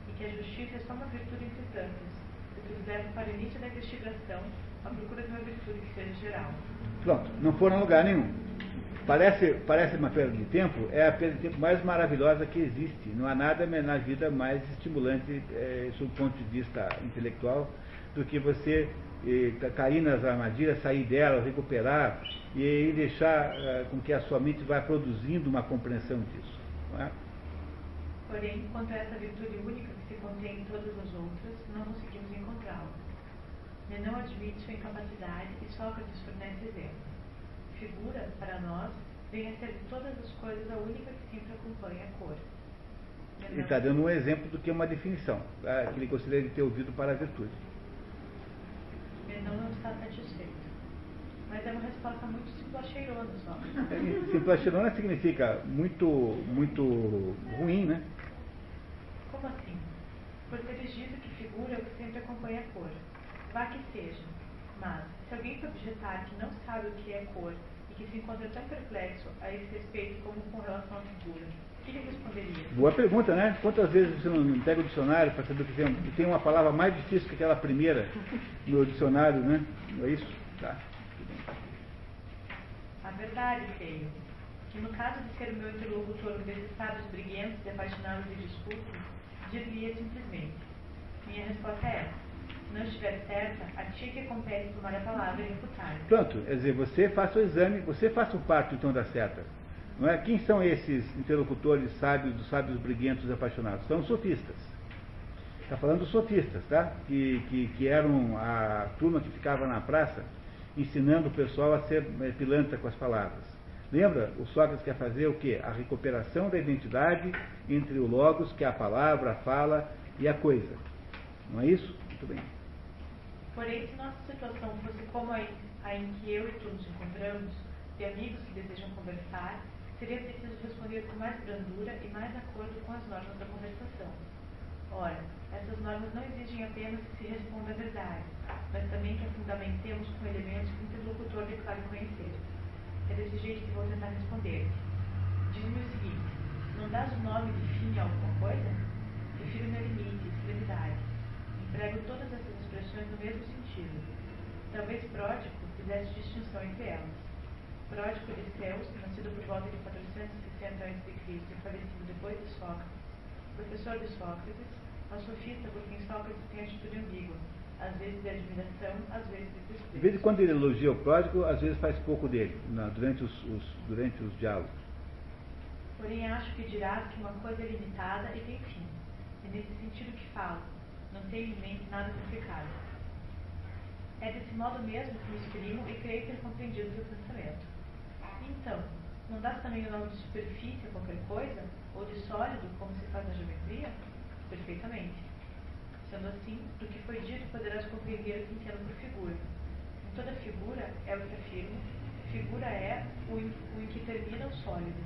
e 0.08 0.12
que 0.18 0.26
a 0.26 0.30
justiça 0.30 0.76
é 0.76 0.80
só 0.88 0.94
uma 0.94 1.06
virtude 1.08 1.46
entre 1.46 1.66
tantas, 1.74 2.12
o 2.58 2.62
que 2.62 2.74
os 2.74 3.14
para 3.14 3.28
o 3.28 3.34
início 3.34 3.60
da 3.60 3.68
investigação, 3.68 4.42
à 4.86 4.90
procura 4.90 5.22
de 5.24 5.28
uma 5.30 5.40
virtude 5.40 5.80
que 5.80 5.94
seja 5.96 6.14
geral. 6.22 6.52
Pronto, 7.04 7.32
não 7.42 7.54
foram 7.54 7.78
a 7.78 7.80
lugar 7.80 8.04
nenhum. 8.04 8.32
Parece, 9.08 9.56
parece 9.66 9.98
uma 9.98 10.12
perda 10.12 10.38
de 10.38 10.46
tempo, 10.46 10.88
é 10.92 11.08
a 11.08 11.12
perda 11.12 11.36
de 11.36 11.42
tempo 11.42 11.60
mais 11.60 11.84
maravilhosa 11.84 12.46
que 12.46 12.60
existe. 12.60 13.10
Não 13.16 13.28
há 13.28 13.34
nada 13.34 13.66
na 13.66 13.98
vida 13.98 14.30
mais 14.30 14.62
estimulante, 14.72 15.42
é, 15.54 15.90
sob 15.98 16.06
o 16.06 16.16
ponto 16.16 16.38
de 16.38 16.44
vista 16.44 16.88
intelectual, 17.04 17.68
do 18.16 18.26
que 18.26 18.40
você 18.40 18.90
eh, 19.26 19.70
cair 19.76 20.02
nas 20.02 20.24
armadilhas, 20.24 20.82
sair 20.82 21.04
delas, 21.06 21.46
recuperar 21.46 22.22
e, 22.56 22.90
e 22.90 22.94
deixar 22.94 23.56
eh, 23.56 23.86
com 23.90 24.00
que 24.00 24.12
a 24.14 24.22
sua 24.22 24.40
mente 24.40 24.64
vá 24.64 24.82
produzindo 24.82 25.50
uma 25.50 25.64
compreensão 25.64 26.20
disso. 26.20 26.60
Não 26.94 27.02
é? 27.02 27.12
Porém, 28.28 28.66
quanto 28.72 28.92
a 28.94 28.98
essa 28.98 29.16
virtude 29.16 29.58
única 29.66 29.88
que 29.88 30.14
se 30.14 30.22
contém 30.22 30.62
em 30.62 30.66
todas 30.66 30.98
as 30.98 31.14
outras, 31.14 31.56
não 31.76 31.84
conseguimos 31.86 32.32
encontrá-la. 32.32 32.88
Não 34.06 34.16
admite 34.16 34.60
sua 34.62 34.74
incapacidade 34.74 35.50
e 35.62 35.72
Sócrates 35.74 36.22
fornece 36.26 36.66
exemplo 36.66 37.12
figura, 37.82 38.30
para 38.40 38.60
nós, 38.62 38.92
vem 39.32 39.50
a 39.50 39.58
ser 39.58 39.68
de 39.68 39.80
todas 39.90 40.14
as 40.20 40.32
coisas 40.40 40.72
a 40.72 40.78
única 40.78 41.12
que 41.12 41.38
sempre 41.38 41.54
acompanha 41.54 42.06
a 42.06 42.20
cor. 42.20 42.36
Ele 43.50 43.62
está 43.62 43.80
dando 43.80 44.04
um 44.04 44.10
exemplo 44.10 44.48
do 44.50 44.60
que 44.60 44.70
é 44.70 44.74
uma 44.74 44.86
definição, 44.86 45.42
tá? 45.64 45.88
que 45.88 46.00
ele 46.00 46.06
gostaria 46.06 46.44
de 46.44 46.50
ter 46.50 46.62
ouvido 46.62 46.92
para 46.96 47.12
a 47.12 47.16
virtude. 47.16 47.50
Ele 49.32 49.48
não 49.48 49.72
está 49.72 49.94
satisfeito. 49.94 50.52
Mas 51.50 51.66
é 51.66 51.72
uma 51.72 51.82
resposta 51.82 52.26
muito 52.28 52.50
simplacheirona 52.58 53.30
só. 53.46 53.58
Simplacheirona 54.32 54.92
significa 54.92 55.62
muito, 55.66 56.06
muito 56.48 57.36
ruim, 57.58 57.86
né? 57.86 58.04
Como 59.32 59.48
assim? 59.48 59.78
Por 60.50 60.60
teres 60.60 60.94
dito 60.94 61.20
que 61.22 61.30
figura 61.44 61.74
é 61.74 61.78
o 61.78 61.86
que 61.86 61.98
sempre 61.98 62.20
acompanha 62.20 62.60
a 62.62 62.74
cor. 62.74 62.90
Vá 63.54 63.66
que 63.66 63.80
seja. 63.92 64.24
Mas, 64.80 65.04
se 65.28 65.36
alguém 65.36 65.60
se 65.60 65.68
objetar 65.68 66.26
que 66.26 66.36
não 66.42 66.50
sabe 66.66 66.88
o 66.88 66.92
que 66.92 67.14
é 67.14 67.26
cor 67.34 67.54
e 67.90 67.94
que 67.94 68.08
se 68.08 68.18
encontra 68.18 68.48
tão 68.50 68.64
perplexo 68.64 69.28
a 69.42 69.54
esse 69.54 69.66
respeito 69.74 70.22
como 70.24 70.42
com 70.52 70.60
relação 70.62 70.98
à 70.98 71.02
figura, 71.02 71.46
o 71.82 71.86
que 71.86 71.98
ele 71.98 72.06
responderia? 72.06 72.66
Boa 72.72 72.92
pergunta, 72.92 73.36
né? 73.36 73.58
Quantas 73.62 73.92
vezes 73.92 74.22
você 74.22 74.30
não 74.30 74.60
pega 74.62 74.82
o 74.82 74.84
dicionário 74.84 75.32
para 75.34 75.44
saber 75.44 75.64
que 75.66 75.74
tem, 75.74 75.94
tem 76.16 76.26
uma 76.26 76.40
palavra 76.40 76.72
mais 76.72 76.96
difícil 76.96 77.28
que 77.28 77.36
aquela 77.36 77.56
primeira 77.56 78.08
no 78.68 78.86
dicionário, 78.86 79.40
né? 79.40 79.66
Não 79.98 80.06
é 80.06 80.12
isso? 80.12 80.28
Tá. 80.60 80.78
A 83.04 83.12
verdade, 83.12 83.66
creio, 83.78 84.08
que 84.72 84.80
no 84.80 84.90
caso 84.90 85.18
de 85.24 85.38
ser 85.38 85.52
o 85.52 85.56
meu 85.56 85.70
interlocutor 85.70 86.34
um 86.34 86.44
desses 86.44 86.70
sábios 86.78 87.06
briguentos 87.08 87.58
e 87.66 87.70
apaixonados 87.70 88.26
de 88.26 88.52
diria 89.52 89.96
simplesmente: 89.96 90.54
minha 91.28 91.48
resposta 91.48 91.88
é 91.88 91.96
essa 92.02 92.32
não 92.74 92.84
estiver 92.84 93.20
certa, 93.28 93.66
a 93.80 93.84
ti 93.86 94.08
que 94.08 94.24
compete 94.24 94.74
tomar 94.74 94.96
a 94.96 95.00
palavra 95.02 95.44
e 95.44 95.50
refutar. 95.50 95.98
Pronto, 96.08 96.42
quer 96.46 96.56
dizer, 96.56 96.74
você 96.74 97.10
faça 97.10 97.40
o 97.40 97.42
exame, 97.42 97.80
você 97.82 98.10
faça 98.10 98.38
o 98.38 98.40
parto 98.42 98.76
então 98.76 98.94
da 98.94 99.04
certa. 99.06 99.44
Não 100.02 100.10
é? 100.10 100.18
Quem 100.18 100.40
são 100.40 100.64
esses 100.64 101.06
interlocutores 101.16 101.92
sábios, 102.00 102.34
dos 102.34 102.50
sábios 102.50 102.80
briguentos 102.80 103.30
e 103.30 103.32
apaixonados? 103.32 103.86
São 103.88 104.00
os 104.00 104.08
sofistas. 104.08 104.56
Está 105.62 105.78
falando 105.78 106.00
dos 106.00 106.10
sofistas, 106.10 106.64
tá? 106.68 106.92
Que, 107.08 107.40
que, 107.48 107.68
que 107.78 107.88
eram 107.88 108.36
a 108.36 108.88
turma 108.98 109.22
que 109.22 109.30
ficava 109.30 109.68
na 109.68 109.80
praça 109.80 110.26
ensinando 110.76 111.28
o 111.28 111.32
pessoal 111.32 111.76
a 111.76 111.82
ser 111.82 112.04
é, 112.20 112.32
pilantra 112.32 112.80
com 112.80 112.88
as 112.88 112.96
palavras. 112.96 113.44
Lembra? 113.92 114.32
O 114.40 114.46
Sócrates 114.48 114.84
quer 114.84 114.96
fazer 114.96 115.28
o 115.28 115.36
quê? 115.36 115.62
A 115.64 115.70
recuperação 115.70 116.50
da 116.50 116.58
identidade 116.58 117.32
entre 117.70 118.00
o 118.00 118.08
logos, 118.08 118.52
que 118.54 118.64
é 118.64 118.68
a 118.68 118.74
palavra, 118.74 119.34
a 119.34 119.36
fala 119.36 119.88
e 120.18 120.28
a 120.28 120.34
coisa. 120.34 120.76
Não 121.52 121.62
é 121.62 121.68
isso? 121.68 121.96
Muito 122.08 122.26
bem. 122.26 122.40
Porém, 123.54 123.88
se 123.88 123.96
nossa 123.98 124.18
situação 124.26 124.76
fosse 124.84 125.04
como 125.12 125.32
a 125.32 125.42
em 125.96 126.12
que 126.22 126.32
eu 126.32 126.48
e 126.48 126.52
tu 126.54 126.70
nos 126.70 126.88
encontramos, 126.88 127.52
de 128.00 128.06
amigos 128.06 128.40
que 128.48 128.62
desejam 128.62 128.90
conversar, 128.96 129.62
seria 130.02 130.18
preciso 130.18 130.58
responder 130.64 131.06
com 131.06 131.20
mais 131.20 131.40
brandura 131.46 131.94
e 132.02 132.08
mais 132.10 132.36
acordo 132.36 132.74
com 132.88 132.92
as 132.92 133.06
normas 133.06 133.38
da 133.38 133.46
conversação. 133.46 134.10
Ora, 134.92 135.22
essas 135.54 135.78
normas 135.78 136.12
não 136.16 136.24
exigem 136.26 136.66
apenas 136.66 137.00
que 137.02 137.18
se 137.18 137.28
responda 137.30 137.70
a 137.70 137.76
verdade, 137.76 138.26
mas 138.74 138.90
também 138.90 139.16
que 139.16 139.26
a 139.26 139.30
fundamentemos 139.30 140.10
com 140.18 140.26
elementos 140.26 140.74
que 140.74 140.82
o 140.82 140.88
interlocutor 140.90 141.46
declare 141.46 141.82
conhecer. 141.88 142.34
É 143.12 143.14
desse 143.14 143.38
jeito 143.46 143.62
que 143.62 143.72
vou 143.78 143.86
tentar 143.86 144.10
responder-te. 144.10 144.74
Diz-me 145.54 145.86
o 145.86 145.92
seguinte: 145.94 146.34
não 146.82 146.90
dás 146.90 147.14
o 147.14 147.22
nome 147.22 147.54
de 147.54 147.68
fim 147.78 148.00
a 148.00 148.02
alguma 148.02 148.34
coisa? 148.42 148.74
Refiro-me 149.38 149.78
a 149.78 149.82
limite, 149.82 150.28
extremidade. 150.34 150.98
Emprego 151.62 152.00
todas 152.08 152.26
essas 152.26 152.58
expressões 152.60 153.06
no 153.06 153.18
mesmo 153.22 153.46
sentido. 153.46 154.02
Talvez 154.74 155.04
Pródico 155.12 155.62
fizesse 155.78 156.10
distinção 156.16 156.64
entre 156.64 156.90
elas. 156.90 157.31
Pródico 157.92 158.32
de 158.32 158.44
Ceus, 158.58 158.88
nascido 159.02 159.36
por 159.36 159.44
volta 159.46 159.70
de 159.70 159.78
460 159.84 160.86
a.C. 160.86 161.12
e 161.28 161.56
falecido 161.62 162.06
depois 162.08 162.40
de 162.40 162.50
Sócrates, 162.56 162.88
professor 163.58 164.00
de 164.00 164.08
Sócrates, 164.08 164.68
é 165.12 165.16
um 165.16 165.20
sofista 165.20 165.68
por 165.68 165.82
quem 165.84 166.00
Sócrates 166.08 166.42
tem 166.56 166.64
atitude 166.64 167.00
ambígua, 167.00 167.36
às 167.82 167.94
vezes 167.98 168.24
de 168.24 168.30
admiração, 168.30 168.96
às 169.12 169.28
vezes 169.28 169.50
de 169.52 169.60
desprezo. 169.68 169.94
De 169.94 170.00
vez 170.00 170.16
em 170.16 170.20
quando 170.20 170.40
ele 170.40 170.52
elogia 170.52 170.92
o 170.92 170.96
pródigo, 170.96 171.44
às 171.44 171.60
vezes 171.60 171.78
faz 171.80 172.00
pouco 172.00 172.30
dele, 172.30 172.58
na, 172.70 172.88
durante, 172.88 173.26
os, 173.26 173.44
os, 173.44 173.64
durante 173.90 174.24
os 174.24 174.40
diálogos. 174.40 174.72
Porém, 175.98 176.26
acho 176.32 176.56
que 176.56 176.64
dirás 176.64 177.08
que 177.12 177.20
uma 177.20 177.34
coisa 177.44 177.62
é 177.62 177.66
limitada 177.66 178.36
e 178.36 178.40
tem 178.40 178.58
fim. 178.60 178.88
É 179.46 179.50
nesse 179.50 179.76
sentido 179.76 180.16
que 180.16 180.26
falo 180.34 180.62
não 181.14 181.22
tenho 181.30 181.54
em 181.54 181.60
mente 181.60 181.84
nada 181.92 182.10
complicado. 182.14 182.68
É 184.22 184.32
desse 184.32 184.54
modo 184.54 184.82
mesmo 184.84 185.14
que 185.20 185.32
me 185.32 185.38
exprimo 185.40 185.90
e 185.90 185.94
creio 185.96 186.28
ter 186.28 186.38
compreendido 186.38 186.96
seu 186.96 187.04
pensamento. 187.04 187.71
Então, 188.60 188.80
não 189.30 189.40
dá 189.40 189.52
também 189.64 189.86
o 189.88 189.92
nome 189.92 190.10
de 190.10 190.18
superfície 190.18 190.88
a 190.88 190.92
qualquer 190.92 191.18
coisa? 191.28 191.64
Ou 191.96 192.06
de 192.06 192.20
sólido, 192.22 192.68
como 192.78 192.92
se 193.00 193.06
faz 193.08 193.26
na 193.28 193.34
geometria? 193.34 193.90
Perfeitamente. 194.50 195.16
Sendo 196.10 196.28
assim, 196.28 196.60
do 196.80 196.88
que 196.88 197.00
foi 197.04 197.22
dito 197.22 197.50
poderás 197.52 197.86
compreender 197.86 198.44
o 198.44 198.48
que 198.48 198.54
entendo 198.56 198.86
por 198.86 198.96
figura. 198.98 199.34
Em 199.34 200.16
toda 200.16 200.32
figura, 200.34 200.90
é 201.08 201.16
o 201.16 201.22
que 201.22 201.36
afirmo, 201.36 201.80
figura 202.32 202.66
é 202.66 203.06
o 203.30 203.38
em, 203.38 203.54
o 203.78 203.82
em 203.82 203.88
que 203.88 204.06
termina 204.06 204.48
o 204.48 204.54
sólido. 204.58 205.02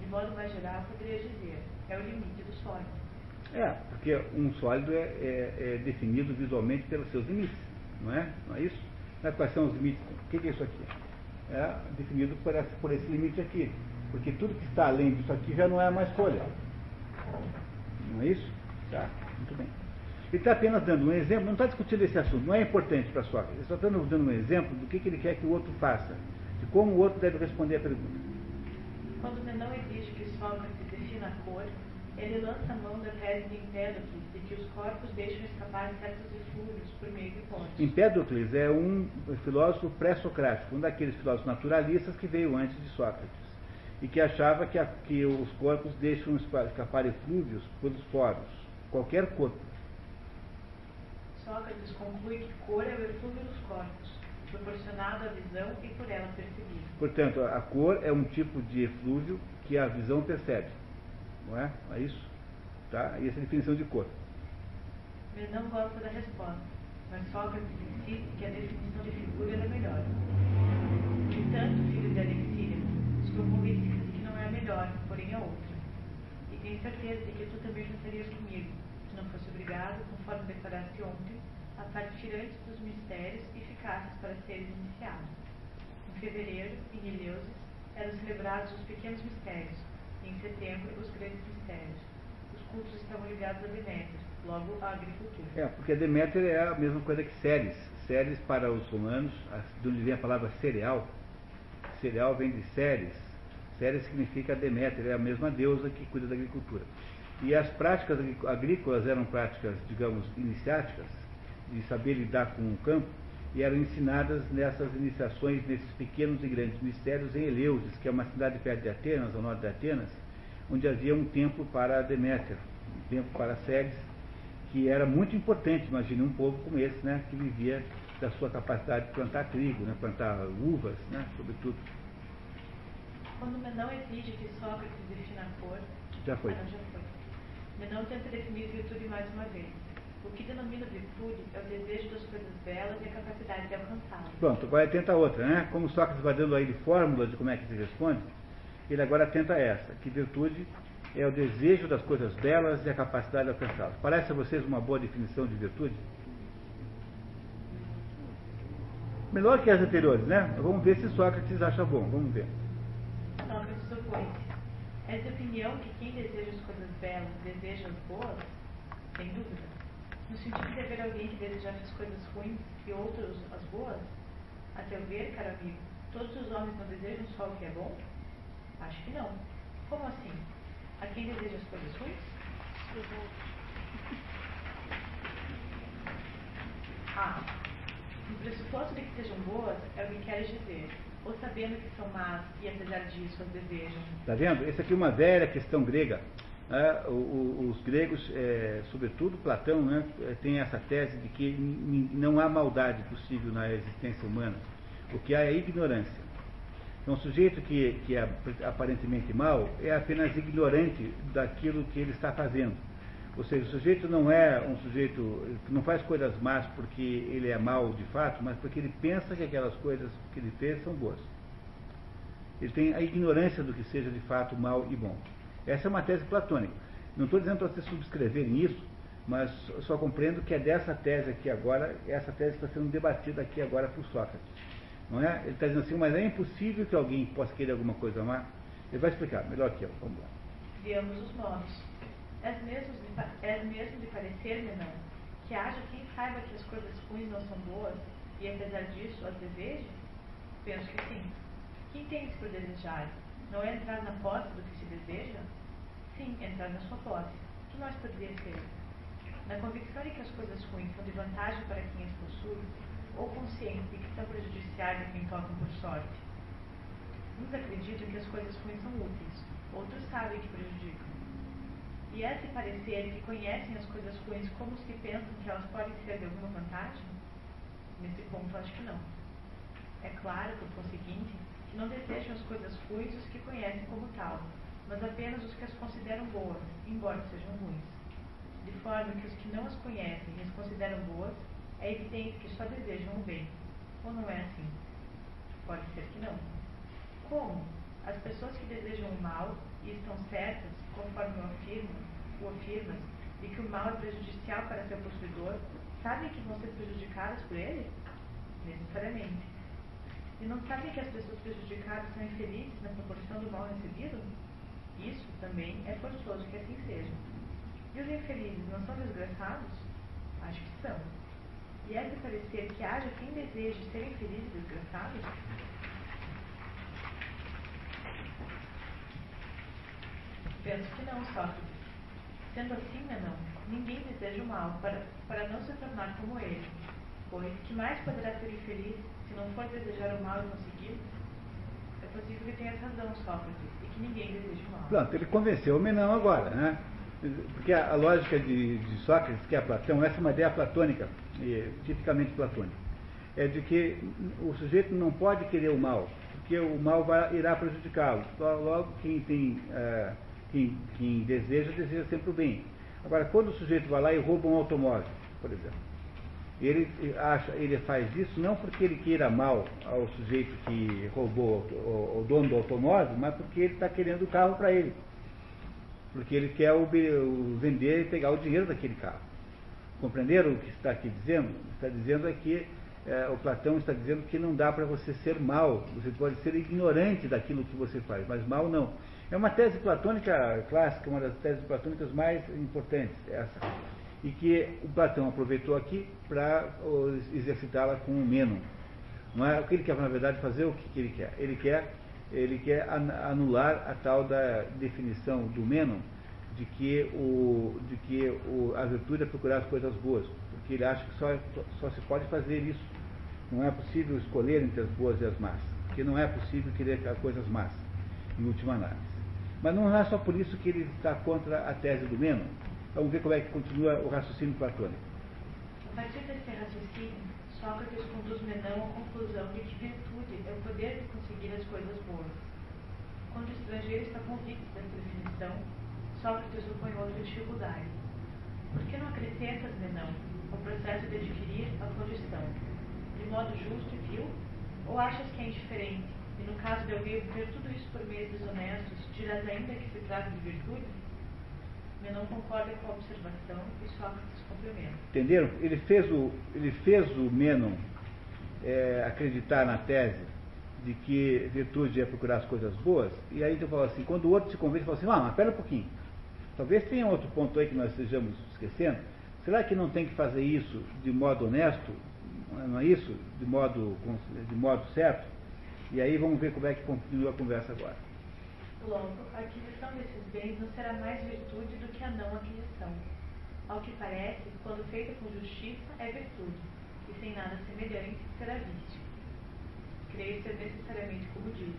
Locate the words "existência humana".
203.70-204.56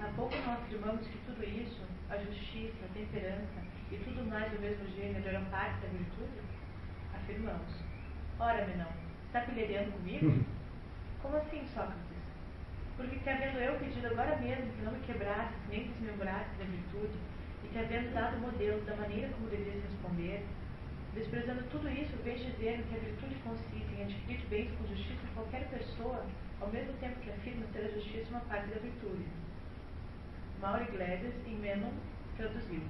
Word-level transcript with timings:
Há 0.00 0.06
pouco 0.14 0.36
nós 0.36 0.60
afirmamos 0.60 1.06
que 1.06 1.16
tudo 1.24 1.42
isso, 1.44 1.80
a 2.10 2.18
justiça, 2.18 2.84
a 2.84 2.92
temperança 2.92 3.62
e 3.90 3.96
tudo 3.96 4.28
mais 4.28 4.52
do 4.52 4.60
mesmo 4.60 4.86
gênero 4.94 5.26
eram 5.26 5.44
parte 5.46 5.80
da 5.80 5.88
virtude? 5.88 6.40
Afirmamos. 7.14 7.72
Ora, 8.38 8.66
Menão, 8.66 8.92
está 9.26 9.40
pilhariando 9.40 9.92
comigo? 9.92 10.44
Como 11.22 11.36
assim, 11.36 11.64
Sócrates? 11.72 12.12
Porque 12.96 13.16
te 13.16 13.30
havendo 13.30 13.58
eu 13.58 13.78
pedido 13.78 14.06
agora 14.08 14.36
mesmo 14.36 14.70
que 14.72 14.82
não 14.82 14.92
me 14.92 15.00
quebrasses 15.00 15.56
nem 15.70 15.88
desmembrasses 15.88 16.58
da 16.58 16.64
virtude, 16.64 17.16
e 17.64 17.68
te 17.68 17.78
havendo 17.78 18.12
dado 18.12 18.40
modelo 18.40 18.82
da 18.82 18.96
maneira 18.96 19.28
como 19.28 19.48
devias 19.48 19.82
responder, 19.84 20.44
desprezando 21.14 21.62
tudo 21.70 21.88
isso, 21.88 22.12
vês 22.24 22.40
dizer 22.40 22.84
que 22.88 22.96
a 22.96 22.98
virtude 22.98 23.34
consiste 23.44 23.94
em 23.94 24.02
adquirir 24.02 24.44
bens 24.50 24.70
com 24.76 24.86
justiça 24.88 25.24
de 25.24 25.32
qualquer 25.32 25.68
pessoa, 25.68 26.26
ao 26.62 26.70
mesmo 26.70 26.92
tempo 27.00 27.18
que 27.20 27.30
afirma 27.30 27.66
ter 27.72 27.86
a 27.86 27.88
justiça 27.88 28.30
uma 28.30 28.40
parte 28.40 28.68
da 28.68 28.78
virtude. 28.78 29.24
Mauro 30.60 30.84
Iglesias, 30.84 31.34
em 31.46 31.56
Menon, 31.56 31.90
traduziu. 32.36 32.80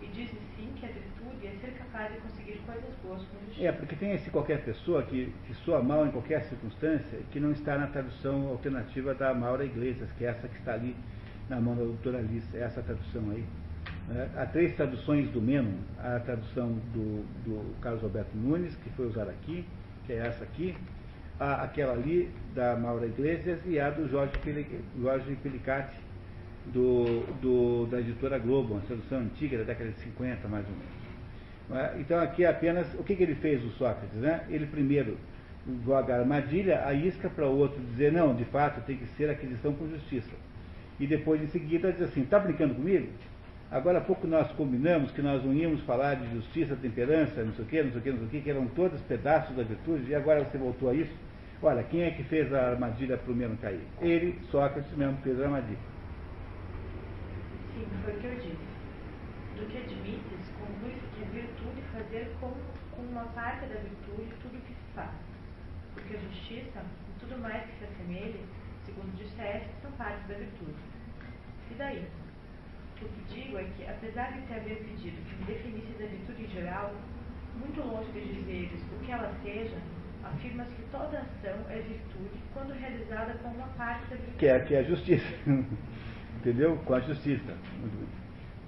E 0.00 0.06
diz 0.06 0.30
sim 0.56 0.72
que 0.76 0.86
a 0.86 0.88
virtude 0.88 1.46
é 1.46 1.50
ser 1.60 1.72
capaz 1.72 2.12
de 2.12 2.20
conseguir 2.20 2.58
coisas 2.64 2.94
boas 3.02 3.22
com 3.24 3.38
justiça. 3.46 3.66
É, 3.66 3.72
porque 3.72 3.96
tem 3.96 4.12
esse 4.12 4.30
qualquer 4.30 4.64
pessoa 4.64 5.02
que, 5.02 5.32
que 5.46 5.54
soa 5.54 5.82
mal 5.82 6.06
em 6.06 6.10
qualquer 6.10 6.44
circunstância, 6.44 7.18
que 7.30 7.38
não 7.38 7.52
está 7.52 7.76
na 7.76 7.88
tradução 7.88 8.48
alternativa 8.48 9.14
da 9.14 9.34
Maura 9.34 9.64
Iglesias, 9.64 10.10
que 10.12 10.24
é 10.24 10.28
essa 10.28 10.48
que 10.48 10.56
está 10.56 10.74
ali 10.74 10.96
na 11.48 11.60
mão 11.60 11.74
da 11.76 11.82
doutora 11.82 12.18
Alice, 12.18 12.56
é 12.56 12.60
essa 12.60 12.80
tradução 12.80 13.30
aí. 13.30 13.44
É, 14.10 14.28
há 14.40 14.46
três 14.46 14.74
traduções 14.74 15.28
do 15.30 15.42
Menon, 15.42 15.78
a 15.98 16.20
tradução 16.20 16.72
do, 16.94 17.24
do 17.44 17.80
Carlos 17.80 18.02
Alberto 18.02 18.34
Nunes, 18.36 18.74
que 18.76 18.88
foi 18.90 19.06
usada 19.06 19.30
aqui, 19.32 19.66
que 20.06 20.12
é 20.12 20.18
essa 20.18 20.44
aqui, 20.44 20.74
a, 21.38 21.62
aquela 21.62 21.92
ali 21.92 22.30
da 22.54 22.76
Maura 22.76 23.06
Iglesias 23.06 23.60
e 23.66 23.78
a 23.78 23.90
do 23.90 24.08
Jorge, 24.08 24.32
Jorge 25.00 25.36
Pelicati, 25.42 25.96
do, 26.66 27.20
do, 27.40 27.86
da 27.86 28.00
editora 28.00 28.38
Globo, 28.38 28.74
uma 28.74 28.82
tradução 28.82 29.20
antiga 29.20 29.58
da 29.58 29.64
década 29.64 29.90
de 29.90 29.98
50, 30.00 30.48
mais 30.48 30.66
ou 30.66 30.72
menos. 30.72 30.98
É? 31.70 32.00
Então 32.00 32.18
aqui 32.18 32.44
é 32.44 32.48
apenas, 32.48 32.86
o 32.94 33.04
que, 33.04 33.14
que 33.14 33.22
ele 33.22 33.34
fez, 33.34 33.62
o 33.64 33.70
Sócrates? 33.70 34.14
Né? 34.14 34.44
Ele 34.48 34.66
primeiro 34.66 35.16
joga 35.84 36.14
a 36.14 36.20
armadilha, 36.20 36.86
a 36.86 36.94
isca 36.94 37.28
para 37.28 37.46
o 37.46 37.56
outro 37.56 37.80
dizer, 37.90 38.12
não, 38.12 38.34
de 38.34 38.44
fato 38.46 38.80
tem 38.86 38.96
que 38.96 39.06
ser 39.16 39.28
aquisição 39.28 39.72
com 39.74 39.88
justiça. 39.88 40.30
E 40.98 41.06
depois 41.06 41.42
em 41.42 41.46
seguida 41.48 41.92
diz 41.92 42.02
assim, 42.02 42.22
está 42.22 42.38
brincando 42.38 42.74
comigo? 42.74 43.08
Agora 43.70 43.98
há 43.98 44.00
pouco 44.00 44.26
nós 44.26 44.50
combinamos 44.52 45.10
que 45.10 45.20
nós 45.20 45.44
não 45.44 45.52
íamos 45.52 45.82
falar 45.82 46.14
de 46.14 46.30
justiça, 46.30 46.74
temperança, 46.74 47.44
não 47.44 47.52
sei 47.52 47.64
o 47.64 47.68
que, 47.68 47.82
não 47.82 47.90
sei 47.90 48.00
o 48.00 48.02
que, 48.02 48.10
não 48.10 48.18
sei 48.18 48.26
o 48.26 48.30
que, 48.30 48.40
que 48.40 48.50
eram 48.50 48.66
todos 48.68 48.98
pedaços 49.02 49.54
da 49.54 49.62
virtude, 49.62 50.10
e 50.10 50.14
agora 50.14 50.42
você 50.42 50.56
voltou 50.56 50.88
a 50.88 50.94
isso? 50.94 51.12
Olha, 51.60 51.82
quem 51.82 52.02
é 52.02 52.12
que 52.12 52.22
fez 52.24 52.52
a 52.54 52.70
armadilha 52.70 53.16
para 53.18 53.32
o 53.32 53.34
mesmo 53.34 53.56
cair? 53.58 53.82
Ele, 54.00 54.38
Sócrates 54.50 54.96
mesmo, 54.96 55.16
fez 55.22 55.40
a 55.40 55.44
armadilha. 55.44 55.78
Sim, 57.74 57.86
foi 58.04 58.14
o 58.14 58.20
que 58.20 58.26
eu 58.26 58.34
disse. 58.36 58.68
Do 59.56 59.66
que 59.66 59.78
admites, 59.78 60.52
conclui-se 60.54 61.02
que 61.16 61.22
é 61.22 61.42
virtude 61.42 61.82
fazer 61.92 62.30
com, 62.40 62.54
com 62.94 63.02
uma 63.02 63.24
parte 63.34 63.66
da 63.66 63.74
virtude 63.74 64.30
tudo 64.40 64.56
o 64.56 64.60
que 64.60 64.72
se 64.72 64.94
faz. 64.94 65.10
Porque 65.94 66.14
a 66.14 66.20
justiça 66.20 66.78
e 66.78 67.20
tudo 67.20 67.42
mais 67.42 67.64
que 67.66 67.78
se 67.78 67.84
assemelhe, 67.90 68.40
segundo 68.86 69.16
disseste, 69.16 69.68
são 69.82 69.90
partes 69.92 70.28
da 70.28 70.34
virtude. 70.34 70.78
E 71.72 71.74
daí? 71.74 72.06
O 73.02 73.08
que 73.08 73.34
digo 73.34 73.58
é 73.58 73.64
que, 73.64 73.84
apesar 73.84 74.32
de 74.32 74.46
te 74.46 74.54
haver 74.54 74.78
pedido 74.78 75.16
que 75.26 75.34
me 75.34 75.44
definisses 75.46 76.00
a 76.00 76.06
virtude 76.06 76.44
em 76.44 76.50
geral, 76.50 76.94
muito 77.56 77.80
longe 77.80 78.12
de 78.12 78.32
dizeres 78.32 78.80
o 78.94 79.04
que 79.04 79.10
ela 79.10 79.34
seja, 79.42 79.76
afirmas 80.28 80.68
que 80.68 80.82
toda 80.90 81.18
ação 81.18 81.58
é 81.70 81.80
virtude 81.80 82.38
quando 82.54 82.72
realizada 82.72 83.34
com 83.42 83.48
uma 83.48 83.66
parte 83.68 84.02
da 84.10 84.16
virtude. 84.16 84.36
Que 84.38 84.46
é, 84.46 84.60
que 84.60 84.74
é 84.74 84.78
a 84.78 84.82
justiça. 84.82 85.26
Entendeu? 86.40 86.76
Com 86.84 86.94
a 86.94 87.00
justiça. 87.00 87.54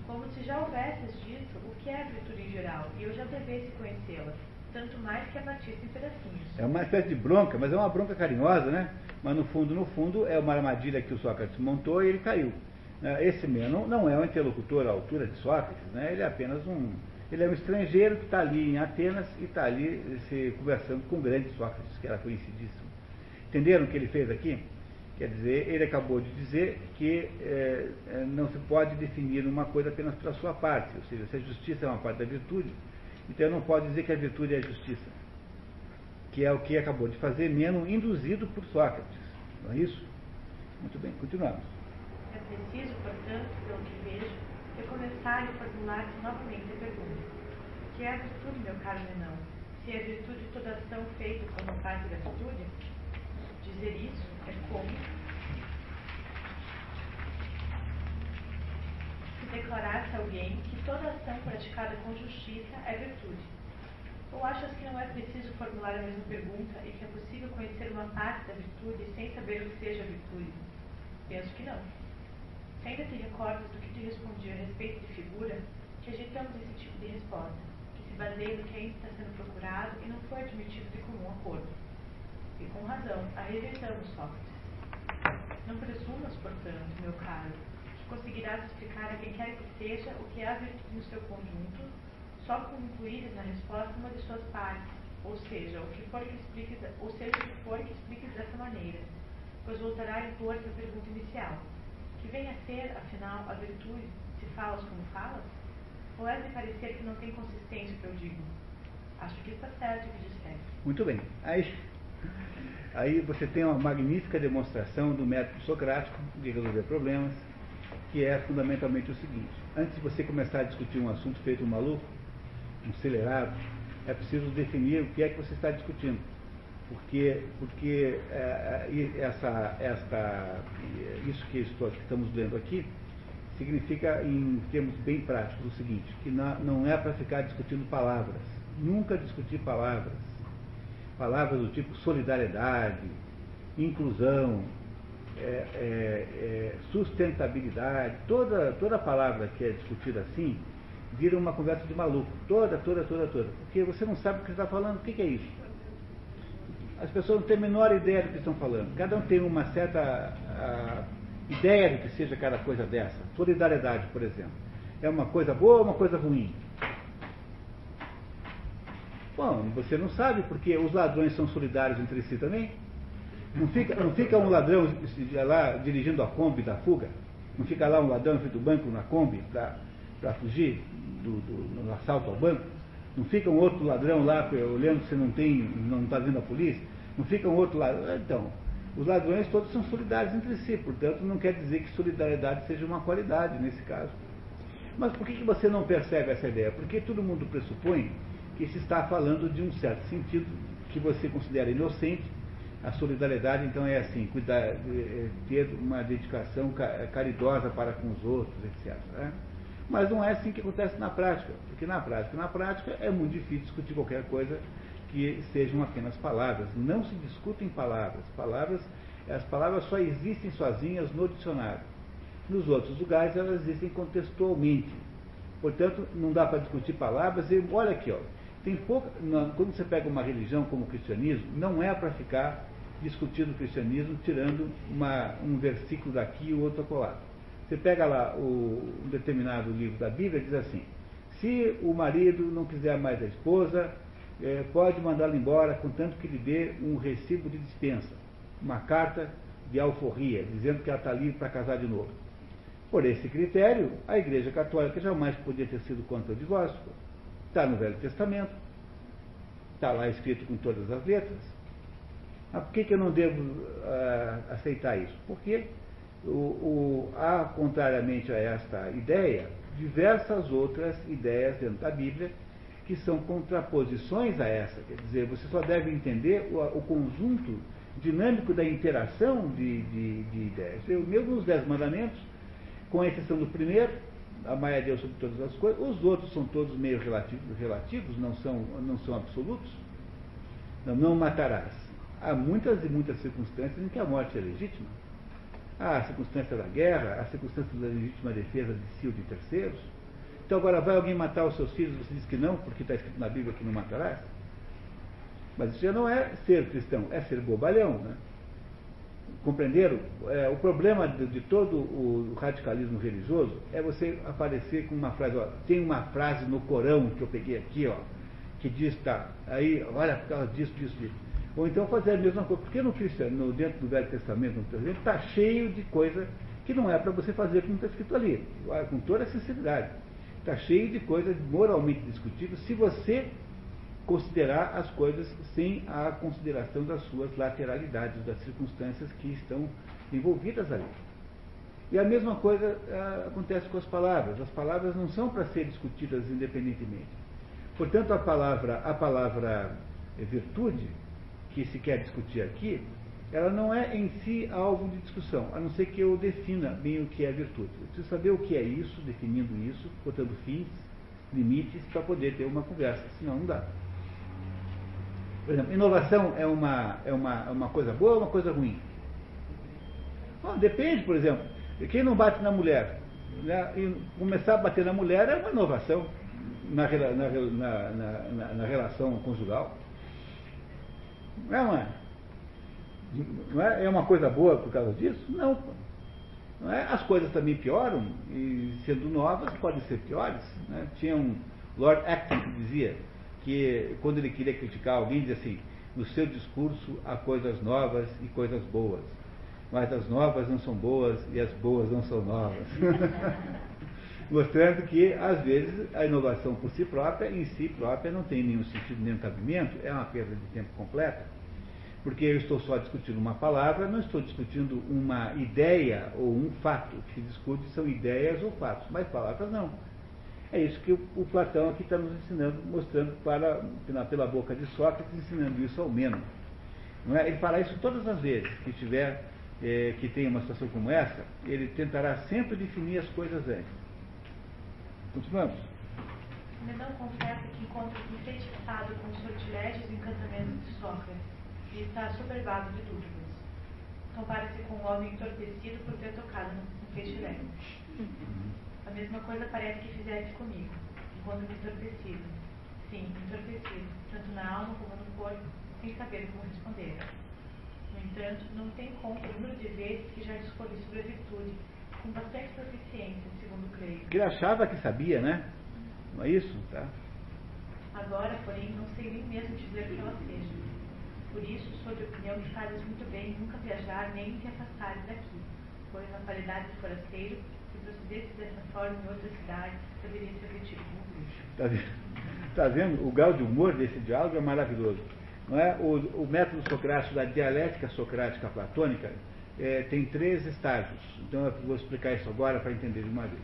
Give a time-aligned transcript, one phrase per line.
[0.06, 3.24] Como se já houvesses dito o que é a virtude em geral, e eu já
[3.24, 4.32] devesse conhecê-la,
[4.72, 6.58] tanto mais que a partisse em pedacinhos.
[6.58, 8.90] É uma espécie de bronca, mas é uma bronca carinhosa, né?
[9.22, 12.52] Mas no fundo, no fundo, é uma armadilha que o Sócrates montou e ele caiu.
[13.00, 13.24] Né?
[13.24, 16.12] Esse mesmo não é um interlocutor à altura de Sócrates, né?
[16.12, 16.92] ele é apenas um.
[17.30, 21.16] Ele é um estrangeiro que está ali em Atenas e está ali se conversando com
[21.16, 22.90] o grande Sócrates, que era conhecidíssimo.
[23.48, 24.62] Entenderam o que ele fez aqui?
[25.16, 27.88] Quer dizer, ele acabou de dizer que é,
[28.26, 31.84] não se pode definir uma coisa apenas pela sua parte, ou seja, se a justiça
[31.84, 32.70] é uma parte da virtude,
[33.28, 35.04] então não pode dizer que a virtude é a justiça,
[36.32, 39.18] que é o que acabou de fazer, menos induzido por Sócrates.
[39.62, 40.02] Não é isso?
[40.80, 41.60] Muito bem, continuamos.
[42.34, 43.59] É preciso, portanto,
[44.90, 47.22] recomeçar e formular-se novamente a pergunta:
[47.96, 49.36] que é a virtude, meu caro Menão?
[49.84, 52.66] Se é virtude toda ação feita como parte da virtude?
[53.62, 54.90] Dizer isso é como
[59.38, 63.42] se declarasse alguém que toda ação praticada com justiça é virtude.
[64.32, 67.90] Ou achas que não é preciso formular a mesma pergunta e que é possível conhecer
[67.92, 70.52] uma parte da virtude sem saber o que seja virtude?
[71.28, 71.99] Penso que não.
[72.84, 75.58] Ainda te recordas do que te respondi a respeito de figura,
[76.02, 77.58] que ajeitamos esse tipo de resposta,
[77.94, 81.30] que se baseia no que ainda está sendo procurado e não foi admitido de comum
[81.30, 81.68] acordo.
[82.58, 84.50] E com razão, a rejeitamos, Sócrates.
[85.66, 87.52] Não presumas, portanto, meu caro,
[87.98, 91.20] que conseguirás explicar a quem quer que seja o que é a virtude no seu
[91.22, 91.84] conjunto,
[92.46, 94.90] só com incluires na resposta uma de suas partes,
[95.22, 98.56] ou seja, o que for que expliques, ou seja, o que for que expliques dessa
[98.56, 99.00] maneira,
[99.66, 101.58] pois voltará a impor-se a pergunta inicial,
[102.20, 104.04] que vem a ser, afinal, a virtude,
[104.38, 105.42] se falas como falas?
[106.18, 108.42] Ou é de parecer que não tem consistência o que eu digo?
[109.20, 110.60] Acho que está certo o que disseste.
[110.84, 111.20] Muito bem.
[111.44, 111.74] Aí,
[112.94, 117.32] aí você tem uma magnífica demonstração do método socrático de resolver problemas,
[118.12, 119.52] que é fundamentalmente o seguinte.
[119.76, 122.04] Antes de você começar a discutir um assunto feito um maluco,
[122.86, 123.56] um acelerado,
[124.06, 126.18] é preciso definir o que é que você está discutindo.
[126.90, 130.60] Porque, porque é, essa, esta,
[131.24, 132.84] isso que, estamos lendo aqui
[133.56, 138.40] significa, em termos bem práticos, o seguinte, que não, não é para ficar discutindo palavras.
[138.78, 140.14] Nunca discutir palavras.
[141.16, 143.06] Palavras do tipo solidariedade,
[143.78, 144.64] inclusão,
[145.38, 150.58] é, é, é, sustentabilidade, toda, toda palavra que é discutida assim,
[151.12, 152.30] vira uma conversa de maluco.
[152.48, 153.48] Toda, toda, toda, toda.
[153.64, 154.96] Porque você não sabe o que está falando.
[154.96, 155.59] O que é isso?
[157.00, 158.94] As pessoas não têm a menor ideia do que estão falando.
[158.94, 160.34] Cada um tem uma certa
[161.48, 163.18] ideia do que seja cada coisa dessa.
[163.36, 164.52] Solidariedade, por exemplo.
[165.02, 166.54] É uma coisa boa ou uma coisa ruim?
[169.34, 172.70] Bom, você não sabe, porque os ladrões são solidários entre si também.
[173.54, 174.86] Não fica, não fica um ladrão
[175.44, 177.08] lá dirigindo a Kombi da fuga?
[177.58, 180.82] Não fica lá um ladrão frente do banco na Kombi para fugir
[181.24, 182.62] do, do, no assalto ao banco?
[183.16, 186.89] Não fica um outro ladrão lá olhando se não tem, não está vindo a polícia?
[187.20, 188.16] Não fica um outro ladrão?
[188.16, 188.50] Então,
[188.96, 193.00] os ladrões todos são solidários entre si, portanto não quer dizer que solidariedade seja uma
[193.00, 194.10] qualidade nesse caso.
[194.96, 196.72] Mas por que, que você não percebe essa ideia?
[196.72, 198.10] Porque todo mundo pressupõe
[198.56, 200.46] que se está falando de um certo sentido
[200.88, 202.24] que você considera inocente.
[202.82, 206.72] A solidariedade, então, é assim, cuidar, é, ter uma dedicação
[207.12, 208.96] caridosa para com os outros, etc.
[209.12, 209.30] Né?
[209.90, 213.32] Mas não é assim que acontece na prática, porque na prática, na prática é muito
[213.32, 214.58] difícil discutir qualquer coisa
[215.10, 216.68] que sejam apenas palavras.
[216.76, 218.24] Não se discutem palavras.
[218.36, 218.80] Palavras,
[219.28, 221.80] as palavras só existem sozinhas no dicionário.
[222.48, 224.92] Nos outros lugares elas existem contextualmente.
[225.60, 227.50] Portanto, não dá para discutir palavras.
[227.50, 228.18] E olha aqui, ó,
[228.64, 229.08] tem pouca,
[229.56, 232.66] quando você pega uma religião como o cristianismo, não é para ficar
[233.02, 237.16] discutindo o cristianismo, tirando uma, um versículo daqui e outro acolá.
[237.68, 240.82] Você pega lá o, um determinado livro da Bíblia e diz assim:
[241.40, 243.90] se o marido não quiser mais a esposa,
[244.42, 248.14] é, pode mandá-la embora, contanto que lhe dê um recibo de dispensa,
[248.62, 249.30] uma carta
[249.70, 252.08] de alforria, dizendo que ela está livre para casar de novo.
[252.90, 256.78] Por esse critério, a Igreja Católica jamais podia ter sido contra o divórcio.
[257.46, 258.50] Está no Velho Testamento,
[259.74, 261.38] está lá escrito com todas as letras.
[262.52, 265.16] Mas por que, que eu não devo uh, aceitar isso?
[265.26, 265.66] Porque,
[266.24, 269.46] o, o, há, contrariamente a esta ideia,
[269.76, 272.30] diversas outras ideias dentro da Bíblia
[272.90, 274.80] que são contraposições a essa.
[274.88, 277.56] Quer dizer, você só deve entender o, o conjunto
[278.02, 280.80] dinâmico da interação de, de, de ideias.
[280.88, 282.18] Eu, mesmo os Dez Mandamentos,
[282.90, 283.92] com exceção do primeiro,
[284.44, 288.34] amar a Deus sobre todas as coisas, os outros são todos meio relativos, relativos não,
[288.34, 289.70] são, não são absolutos.
[290.84, 291.72] Não, não matarás.
[292.20, 294.88] Há muitas e muitas circunstâncias em que a morte é legítima.
[295.78, 299.78] Há a circunstância da guerra, a circunstância da legítima defesa de si ou de terceiros
[300.50, 303.20] então agora vai alguém matar os seus filhos, você diz que não, porque está escrito
[303.20, 304.18] na Bíblia que não matarás?
[305.56, 307.98] Mas isso já não é ser cristão, é ser bobalhão.
[307.98, 308.16] Né?
[309.44, 310.00] Compreenderam?
[310.26, 315.36] É, o problema de, de, todo o radicalismo religioso é você aparecer com uma frase,
[315.36, 317.94] ó, tem uma frase no Corão que eu peguei aqui, ó,
[318.58, 321.14] que diz, tá, aí, olha, por causa disso, disso, disso.
[321.56, 324.98] Ou então fazer a mesma coisa, porque no, cristiano, dentro do Velho Testamento, no Testamento,
[324.98, 326.26] está cheio de coisa
[326.66, 328.44] que não é para você fazer como está escrito ali,
[328.90, 329.99] com toda a sinceridade.
[330.40, 333.28] Está cheio de coisas moralmente discutíveis se você
[334.06, 339.68] considerar as coisas sem a consideração das suas lateralidades, das circunstâncias que estão
[340.12, 340.84] envolvidas ali.
[341.92, 344.40] E a mesma coisa ah, acontece com as palavras.
[344.40, 347.20] As palavras não são para ser discutidas independentemente.
[347.76, 349.76] Portanto, a palavra, a palavra
[350.18, 350.88] virtude,
[351.50, 352.80] que se quer discutir aqui,
[353.32, 357.00] ela não é em si alvo de discussão, a não ser que eu defina bem
[357.00, 357.70] o que é virtude.
[357.80, 360.66] Eu preciso saber o que é isso, definindo isso, botando fins,
[361.32, 363.64] limites, para poder ter uma conversa, senão não dá.
[365.44, 368.78] Por exemplo, inovação é uma, é uma, é uma coisa boa ou uma coisa ruim?
[370.42, 371.44] Bom, depende, por exemplo.
[371.88, 373.00] Quem não bate na mulher?
[373.44, 373.94] Né?
[374.18, 376.06] Começar a bater na mulher é uma inovação
[376.68, 377.90] na, na,
[378.30, 379.76] na, na relação conjugal.
[381.48, 381.99] Não é, é?
[383.12, 383.84] Não é?
[383.84, 385.20] é uma coisa boa por causa disso?
[385.28, 385.58] Não.
[386.60, 386.82] não é?
[386.84, 390.42] As coisas também pioram, e sendo novas, podem ser piores.
[390.68, 390.86] Né?
[390.96, 391.34] Tinha um
[391.76, 392.96] Lord Acton que dizia
[393.42, 395.58] que quando ele queria criticar alguém, dizia assim,
[395.96, 399.00] no seu discurso há coisas novas e coisas boas.
[399.72, 402.66] Mas as novas não são boas e as boas não são novas.
[404.30, 408.62] Mostrando que, às vezes, a inovação por si própria, em si própria, não tem nenhum
[408.62, 411.24] sentido, nenhum cabimento, é uma perda de tempo completa
[412.02, 416.96] porque eu estou só discutindo uma palavra, não estou discutindo uma ideia ou um fato.
[416.96, 419.70] O que se discute são ideias ou fatos, mas palavras não.
[420.52, 423.62] É isso que o, Platão aqui está nos ensinando, mostrando para,
[424.08, 426.20] pela boca de Sócrates, ensinando isso ao menos.
[427.14, 427.28] É?
[427.28, 429.24] Ele fará isso todas as vezes que tiver,
[429.62, 433.80] é, que tem uma situação como essa, ele tentará sempre definir as coisas antes.
[435.12, 435.58] Continuamos.
[436.66, 438.10] Menão confessa que encontra-se
[439.00, 441.19] com os sortilégios e encantamentos de Sócrates
[441.72, 443.10] e está soberbado de dúvidas.
[444.14, 447.46] Compara-se com um homem entorpecido por ter tocado no peixe leve.
[448.86, 450.74] A mesma coisa parece que fizesse comigo,
[451.18, 452.24] enquanto entorpecido.
[452.90, 455.44] Sim, entorpecido, tanto na alma como no corpo,
[455.80, 456.96] sem saber como responder.
[457.94, 461.52] No entanto, não tem conta o número de vezes que já discorri sobre a virtude,
[462.02, 464.00] com bastante proficiência, segundo creio.
[464.06, 465.44] Que ele achava que sabia, né?
[466.16, 466.58] Não é isso?
[466.72, 466.88] Tá?
[467.94, 470.69] Agora, porém, não sei nem mesmo dizer o que ela seja.
[471.32, 475.40] Por isso, sou de opinião que fazes muito bem nunca viajar nem te afastares daqui,
[475.92, 477.36] pois na qualidade de forasteiro,
[477.72, 480.82] se procedesse dessa forma em outras cidades, poderia ser retido
[481.52, 482.54] Está vendo?
[482.54, 483.06] Tá vendo?
[483.06, 485.00] O grau de humor desse diálogo é maravilhoso.
[485.48, 485.76] Não é?
[485.80, 489.10] o, o método socrático da dialética socrática platônica
[489.58, 490.98] é, tem três estágios.
[491.20, 493.42] Então eu vou explicar isso agora para entender de uma vez.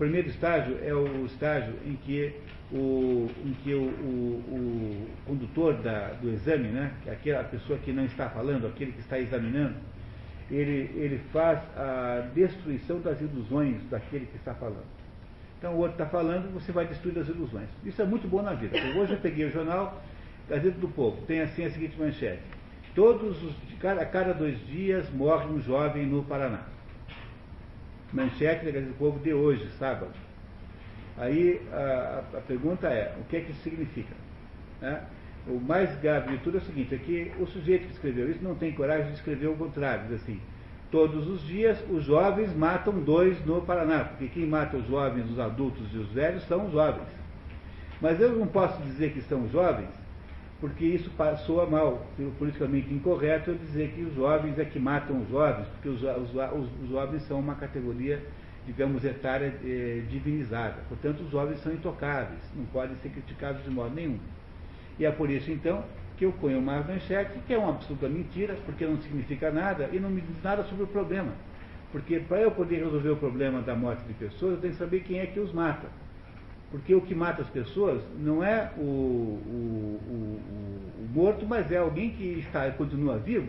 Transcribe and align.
O 0.00 0.02
primeiro 0.02 0.28
estágio 0.30 0.78
é 0.82 0.94
o 0.94 1.26
estágio 1.26 1.74
em 1.84 1.94
que 1.94 2.32
o, 2.72 3.28
em 3.44 3.52
que 3.62 3.74
o, 3.74 3.82
o, 3.82 4.44
o 4.50 5.06
condutor 5.26 5.74
da, 5.74 6.12
do 6.22 6.30
exame, 6.30 6.68
né, 6.68 6.94
é 7.04 7.10
aquela 7.10 7.44
pessoa 7.44 7.78
que 7.80 7.92
não 7.92 8.06
está 8.06 8.30
falando, 8.30 8.66
aquele 8.66 8.92
que 8.92 9.00
está 9.00 9.18
examinando, 9.18 9.74
ele, 10.50 10.90
ele 10.94 11.20
faz 11.34 11.58
a 11.76 12.26
destruição 12.34 12.98
das 13.02 13.20
ilusões 13.20 13.76
daquele 13.90 14.24
que 14.24 14.36
está 14.36 14.54
falando. 14.54 14.86
Então 15.58 15.74
o 15.74 15.80
outro 15.80 15.92
está 15.92 16.06
falando, 16.06 16.50
você 16.54 16.72
vai 16.72 16.86
destruir 16.86 17.18
as 17.18 17.28
ilusões. 17.28 17.68
Isso 17.84 18.00
é 18.00 18.06
muito 18.06 18.26
bom 18.26 18.40
na 18.40 18.54
vida. 18.54 18.78
Então, 18.78 19.02
hoje 19.02 19.12
eu 19.12 19.18
peguei 19.18 19.44
o 19.44 19.50
jornal 19.50 20.02
Gazeta 20.48 20.78
do 20.78 20.88
Povo, 20.88 21.20
tem 21.26 21.42
assim 21.42 21.66
a 21.66 21.70
seguinte 21.70 22.00
manchete. 22.00 22.40
Todos 22.94 23.42
os, 23.42 23.54
a 23.84 24.06
cada 24.06 24.32
dois 24.32 24.58
dias 24.66 25.10
morre 25.10 25.44
um 25.44 25.60
jovem 25.60 26.06
no 26.06 26.24
Paraná. 26.24 26.62
Manchete 28.12 28.64
da 28.64 28.70
Gazeta 28.72 28.92
do 28.92 28.98
Povo 28.98 29.18
de 29.20 29.32
hoje, 29.32 29.68
sábado. 29.78 30.12
Aí 31.16 31.60
a, 31.72 32.22
a, 32.34 32.40
pergunta 32.40 32.88
é, 32.88 33.14
o 33.20 33.24
que 33.24 33.36
é 33.36 33.40
que 33.40 33.52
isso 33.52 33.62
significa? 33.62 34.14
Né? 34.80 35.02
O 35.46 35.60
mais 35.60 35.94
grave 36.00 36.36
de 36.36 36.42
tudo 36.42 36.58
é 36.58 36.60
o 36.60 36.64
seguinte, 36.64 36.94
é 36.94 36.98
que 36.98 37.32
o 37.38 37.46
sujeito 37.46 37.86
que 37.86 37.92
escreveu 37.92 38.30
isso 38.30 38.42
não 38.42 38.54
tem 38.54 38.72
coragem 38.72 39.08
de 39.08 39.14
escrever 39.14 39.48
o 39.48 39.56
contrário, 39.56 40.08
diz 40.08 40.22
assim, 40.22 40.40
todos 40.90 41.28
os 41.28 41.42
dias 41.46 41.78
os 41.90 42.04
jovens 42.04 42.54
matam 42.54 43.00
dois 43.00 43.44
no 43.46 43.62
Paraná, 43.62 44.04
porque 44.04 44.28
quem 44.28 44.46
mata 44.46 44.76
os 44.76 44.86
jovens, 44.86 45.30
os 45.30 45.38
adultos 45.38 45.86
e 45.92 45.98
os 45.98 46.08
velhos 46.12 46.42
são 46.46 46.66
os 46.66 46.72
jovens. 46.72 47.08
Mas 48.00 48.20
eu 48.20 48.36
não 48.36 48.46
posso 48.46 48.80
dizer 48.82 49.12
que 49.12 49.20
são 49.22 49.44
os 49.44 49.52
jovens, 49.52 49.88
porque 50.60 50.84
isso 50.84 51.10
soa 51.46 51.66
mal, 51.66 52.06
politicamente 52.38 52.92
incorreto 52.92 53.50
eu 53.50 53.56
dizer 53.56 53.92
que 53.92 54.02
os 54.02 54.14
jovens 54.14 54.58
é 54.58 54.64
que 54.64 54.78
matam 54.78 55.22
os 55.22 55.28
jovens, 55.30 55.66
porque 55.68 55.88
os, 55.88 56.02
os, 56.02 56.34
os, 56.34 56.82
os 56.82 56.88
jovens 56.90 57.22
são 57.22 57.40
uma 57.40 57.54
categoria 57.54 58.22
digamos, 58.66 59.04
etária 59.04 59.54
eh, 59.64 60.02
divinizada. 60.08 60.76
Portanto, 60.88 61.22
os 61.22 61.30
jovens 61.30 61.60
são 61.60 61.72
intocáveis, 61.72 62.40
não 62.54 62.64
podem 62.66 62.96
ser 62.96 63.08
criticados 63.10 63.64
de 63.64 63.70
modo 63.70 63.94
nenhum. 63.94 64.18
E 64.98 65.04
é 65.04 65.10
por 65.10 65.30
isso, 65.30 65.50
então, 65.50 65.84
que 66.16 66.24
eu 66.24 66.32
ponho 66.32 66.58
uma 66.58 66.80
manchete, 66.82 67.38
que 67.46 67.54
é 67.54 67.58
uma 67.58 67.70
absoluta 67.70 68.08
mentira, 68.08 68.54
porque 68.66 68.84
não 68.84 69.00
significa 69.00 69.50
nada 69.50 69.88
e 69.92 69.98
não 69.98 70.10
me 70.10 70.20
diz 70.20 70.42
nada 70.42 70.62
sobre 70.64 70.84
o 70.84 70.86
problema. 70.86 71.32
Porque 71.90 72.20
para 72.20 72.40
eu 72.40 72.50
poder 72.50 72.84
resolver 72.84 73.10
o 73.10 73.16
problema 73.16 73.60
da 73.62 73.74
morte 73.74 74.04
de 74.04 74.14
pessoas, 74.14 74.52
eu 74.52 74.60
tenho 74.60 74.72
que 74.72 74.78
saber 74.78 75.00
quem 75.00 75.18
é 75.18 75.26
que 75.26 75.40
os 75.40 75.52
mata. 75.52 75.88
Porque 76.70 76.94
o 76.94 77.00
que 77.00 77.14
mata 77.14 77.42
as 77.42 77.48
pessoas 77.48 78.00
não 78.18 78.44
é 78.44 78.70
o, 78.76 78.80
o, 78.80 80.00
o, 80.08 80.40
o 81.00 81.08
morto, 81.12 81.44
mas 81.46 81.70
é 81.72 81.78
alguém 81.78 82.10
que 82.10 82.38
está, 82.38 82.70
continua 82.70 83.18
vivo, 83.18 83.48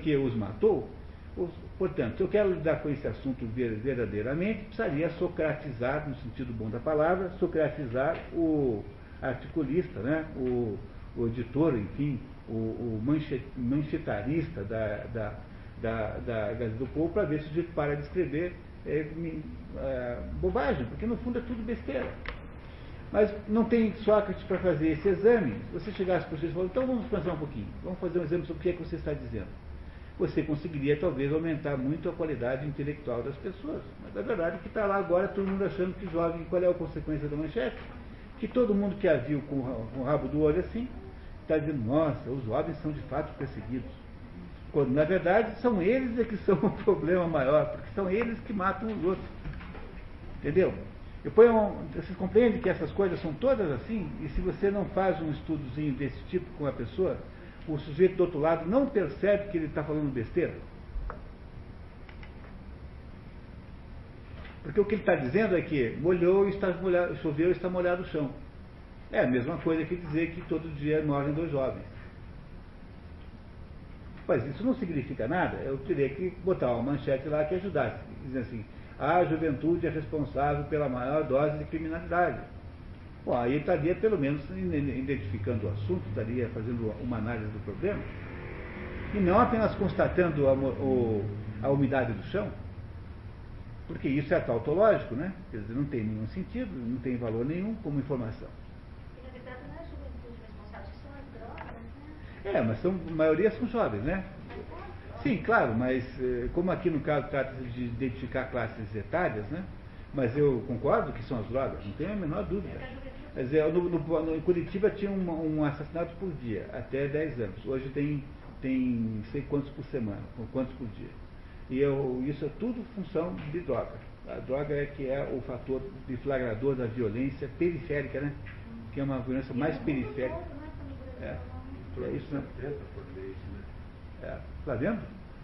que 0.00 0.16
os 0.16 0.34
matou, 0.34 0.88
Portanto, 1.78 2.18
se 2.18 2.22
eu 2.22 2.28
quero 2.28 2.52
lidar 2.52 2.82
com 2.82 2.90
esse 2.90 3.06
assunto 3.06 3.46
verdadeiramente, 3.54 4.64
precisaria 4.64 5.08
socratizar, 5.10 6.06
no 6.08 6.14
sentido 6.16 6.52
bom 6.52 6.68
da 6.68 6.78
palavra, 6.78 7.30
socratizar 7.38 8.18
o 8.34 8.84
articulista, 9.22 10.00
né? 10.00 10.26
o, 10.36 10.76
o 11.16 11.26
editor, 11.26 11.74
enfim, 11.78 12.20
o, 12.48 12.52
o 12.52 13.02
manchetarista 13.56 14.62
da, 14.64 15.04
da, 15.14 15.34
da, 15.80 16.18
da 16.18 16.52
Gazeta 16.52 16.78
do 16.78 16.86
Povo, 16.88 17.10
para 17.14 17.22
ver 17.22 17.42
se 17.42 17.60
o 17.60 17.64
para 17.64 17.96
de 17.96 18.02
escrever 18.02 18.54
é, 18.86 19.06
é, 19.76 20.18
bobagem, 20.40 20.86
porque 20.86 21.06
no 21.06 21.16
fundo 21.18 21.38
é 21.38 21.42
tudo 21.42 21.64
besteira. 21.64 22.12
Mas 23.12 23.32
não 23.48 23.64
tem 23.64 23.92
Sócrates 23.96 24.42
para 24.44 24.58
fazer 24.58 24.90
esse 24.90 25.08
exame. 25.08 25.52
Se 25.52 25.80
você 25.80 25.92
chegasse 25.92 26.26
para 26.26 26.38
vocês 26.38 26.52
e 26.52 26.54
falasse, 26.54 26.70
então 26.70 26.86
vamos 26.86 27.06
pensar 27.06 27.32
um 27.32 27.38
pouquinho, 27.38 27.66
vamos 27.82 27.98
fazer 27.98 28.18
um 28.20 28.22
exame 28.22 28.46
sobre 28.46 28.60
o 28.60 28.62
que 28.62 28.68
é 28.70 28.72
que 28.72 28.84
você 28.84 28.96
está 28.96 29.12
dizendo 29.12 29.48
você 30.20 30.42
conseguiria 30.42 30.98
talvez 30.98 31.32
aumentar 31.32 31.78
muito 31.78 32.08
a 32.08 32.12
qualidade 32.12 32.66
intelectual 32.66 33.22
das 33.22 33.34
pessoas. 33.36 33.82
Mas 34.04 34.14
a 34.14 34.20
verdade 34.20 34.56
é 34.56 34.58
que 34.58 34.68
está 34.68 34.84
lá 34.84 34.96
agora 34.96 35.26
todo 35.28 35.48
mundo 35.48 35.64
achando 35.64 35.94
que 35.94 36.06
jovem, 36.12 36.44
qual 36.44 36.62
é 36.62 36.68
a 36.68 36.74
consequência 36.74 37.26
da 37.26 37.36
manchete? 37.36 37.76
Que 38.38 38.46
todo 38.46 38.74
mundo 38.74 38.96
que 38.96 39.08
a 39.08 39.16
viu 39.16 39.40
com 39.48 39.56
o 39.56 40.02
rabo 40.04 40.28
do 40.28 40.42
olho 40.42 40.60
assim, 40.60 40.86
está 41.40 41.56
dizendo, 41.56 41.82
nossa, 41.86 42.28
os 42.28 42.44
jovens 42.44 42.76
são 42.82 42.92
de 42.92 43.00
fato 43.02 43.34
perseguidos. 43.38 43.90
Quando 44.72 44.92
na 44.92 45.04
verdade 45.04 45.60
são 45.60 45.82
eles 45.82 46.18
é 46.18 46.24
que 46.24 46.36
são 46.38 46.54
o 46.54 46.70
problema 46.70 47.26
maior, 47.26 47.66
porque 47.72 47.90
são 47.94 48.08
eles 48.10 48.38
que 48.40 48.52
matam 48.52 48.88
os 48.90 49.04
outros. 49.04 49.26
Entendeu? 50.38 50.72
Depois, 51.22 51.50
você 51.94 52.14
compreende 52.14 52.60
que 52.60 52.68
essas 52.68 52.90
coisas 52.92 53.20
são 53.20 53.32
todas 53.34 53.70
assim, 53.72 54.10
e 54.22 54.28
se 54.30 54.40
você 54.40 54.70
não 54.70 54.86
faz 54.86 55.20
um 55.20 55.30
estudozinho 55.30 55.92
desse 55.92 56.18
tipo 56.24 56.46
com 56.56 56.66
a 56.66 56.72
pessoa, 56.72 57.18
o 57.68 57.78
sujeito 57.78 58.16
do 58.16 58.22
outro 58.22 58.38
lado 58.38 58.66
não 58.66 58.86
percebe 58.86 59.50
que 59.50 59.58
ele 59.58 59.66
está 59.66 59.84
falando 59.84 60.10
besteira? 60.12 60.54
Porque 64.62 64.80
o 64.80 64.84
que 64.84 64.94
ele 64.94 65.02
está 65.02 65.14
dizendo 65.14 65.56
é 65.56 65.60
que 65.60 65.96
molhou 66.00 66.46
e 66.46 66.50
está 66.50 66.68
molhado, 66.68 67.16
choveu 67.16 67.48
e 67.48 67.52
está 67.52 67.68
molhado 67.68 68.02
o 68.02 68.06
chão. 68.06 68.30
É 69.12 69.20
a 69.20 69.26
mesma 69.26 69.56
coisa 69.58 69.84
que 69.84 69.96
dizer 69.96 70.30
que 70.30 70.40
todo 70.42 70.74
dia 70.76 71.02
morrem 71.02 71.34
dois 71.34 71.50
jovens. 71.50 71.84
Mas 74.30 74.46
isso 74.46 74.64
não 74.64 74.76
significa 74.76 75.26
nada. 75.26 75.56
Eu 75.56 75.76
teria 75.78 76.08
que 76.08 76.30
botar 76.44 76.70
uma 76.70 76.92
manchete 76.92 77.28
lá 77.28 77.44
que 77.44 77.56
ajudasse. 77.56 77.98
Dizer 78.24 78.38
assim, 78.38 78.64
a 78.96 79.24
juventude 79.24 79.88
é 79.88 79.90
responsável 79.90 80.62
pela 80.66 80.88
maior 80.88 81.24
dose 81.24 81.58
de 81.58 81.64
criminalidade. 81.64 82.38
Bom, 83.24 83.36
aí 83.36 83.56
estaria 83.56 83.92
pelo 83.96 84.16
menos 84.16 84.40
identificando 84.48 85.66
o 85.66 85.70
assunto, 85.70 86.02
estaria 86.10 86.48
fazendo 86.50 86.94
uma 87.02 87.16
análise 87.16 87.46
do 87.46 87.64
problema, 87.64 87.98
e 89.12 89.18
não 89.18 89.40
apenas 89.40 89.74
constatando 89.74 90.46
a, 90.46 90.52
o, 90.54 91.24
a 91.60 91.68
umidade 91.68 92.12
do 92.12 92.22
chão, 92.22 92.52
porque 93.88 94.08
isso 94.08 94.32
é 94.32 94.38
tautológico, 94.38 95.16
né? 95.16 95.32
Quer 95.50 95.58
dizer, 95.58 95.74
não 95.74 95.86
tem 95.86 96.04
nenhum 96.04 96.28
sentido, 96.28 96.70
não 96.70 96.98
tem 96.98 97.16
valor 97.16 97.44
nenhum 97.44 97.74
como 97.82 97.98
informação. 97.98 98.48
E, 99.18 99.26
na 99.26 99.32
verdade, 99.32 99.58
não 99.66 99.74
é 99.74 99.78
a 99.80 99.82
juventude 99.82 100.38
responsável, 100.46 100.88
são 101.02 101.10
as 101.18 101.26
drogas, 101.34 101.66
né? 101.66 101.80
É, 102.44 102.60
mas 102.60 102.80
são, 102.80 102.94
a 103.08 103.10
maioria 103.12 103.50
são 103.50 103.68
jovens, 103.68 104.02
né? 104.02 104.24
Sim, 105.22 105.42
claro, 105.44 105.74
mas 105.74 106.02
eh, 106.18 106.48
como 106.54 106.70
aqui 106.70 106.88
no 106.88 107.00
caso 107.00 107.28
trata-se 107.28 107.62
de 107.64 107.84
identificar 107.84 108.44
classes 108.44 108.94
etárias, 108.96 109.46
né? 109.48 109.62
Mas 110.14 110.36
eu 110.36 110.64
concordo 110.66 111.12
que 111.12 111.22
são 111.24 111.38
as 111.38 111.46
drogas, 111.46 111.84
não 111.84 111.92
tenho 111.92 112.12
a 112.12 112.16
menor 112.16 112.44
dúvida. 112.44 112.80
Quer 113.34 113.42
dizer, 113.42 113.72
no, 113.72 113.88
no, 113.88 114.34
em 114.34 114.40
Curitiba 114.40 114.90
tinha 114.90 115.10
um, 115.10 115.58
um, 115.58 115.64
assassinato 115.64 116.14
por 116.16 116.30
dia, 116.42 116.66
até 116.72 117.06
10 117.06 117.40
anos. 117.40 117.66
Hoje 117.66 117.88
tem, 117.90 118.24
tem 118.60 119.22
sei 119.30 119.42
quantos 119.42 119.70
por 119.70 119.84
semana, 119.84 120.22
quantos 120.52 120.74
por 120.74 120.86
dia. 120.88 121.10
E 121.68 121.78
eu, 121.78 122.22
isso 122.26 122.46
é 122.46 122.48
tudo 122.58 122.82
função 122.94 123.34
de 123.52 123.60
droga. 123.60 123.92
A 124.26 124.36
droga 124.40 124.74
é 124.74 124.86
que 124.86 125.06
é 125.06 125.22
o 125.32 125.40
fator 125.42 125.80
deflagrador 126.08 126.74
da 126.74 126.86
violência 126.86 127.48
periférica, 127.58 128.20
né? 128.20 128.32
Que 128.92 129.00
é 129.00 129.04
uma 129.04 129.20
violência 129.20 129.54
mais 129.54 129.78
periférica. 129.78 130.42
É, 131.20 131.36
é 131.98 132.10
isso, 132.10 132.34
né? 132.34 132.42
É, 134.22 134.38
tá 134.64 134.74
vendo? 134.74 135.00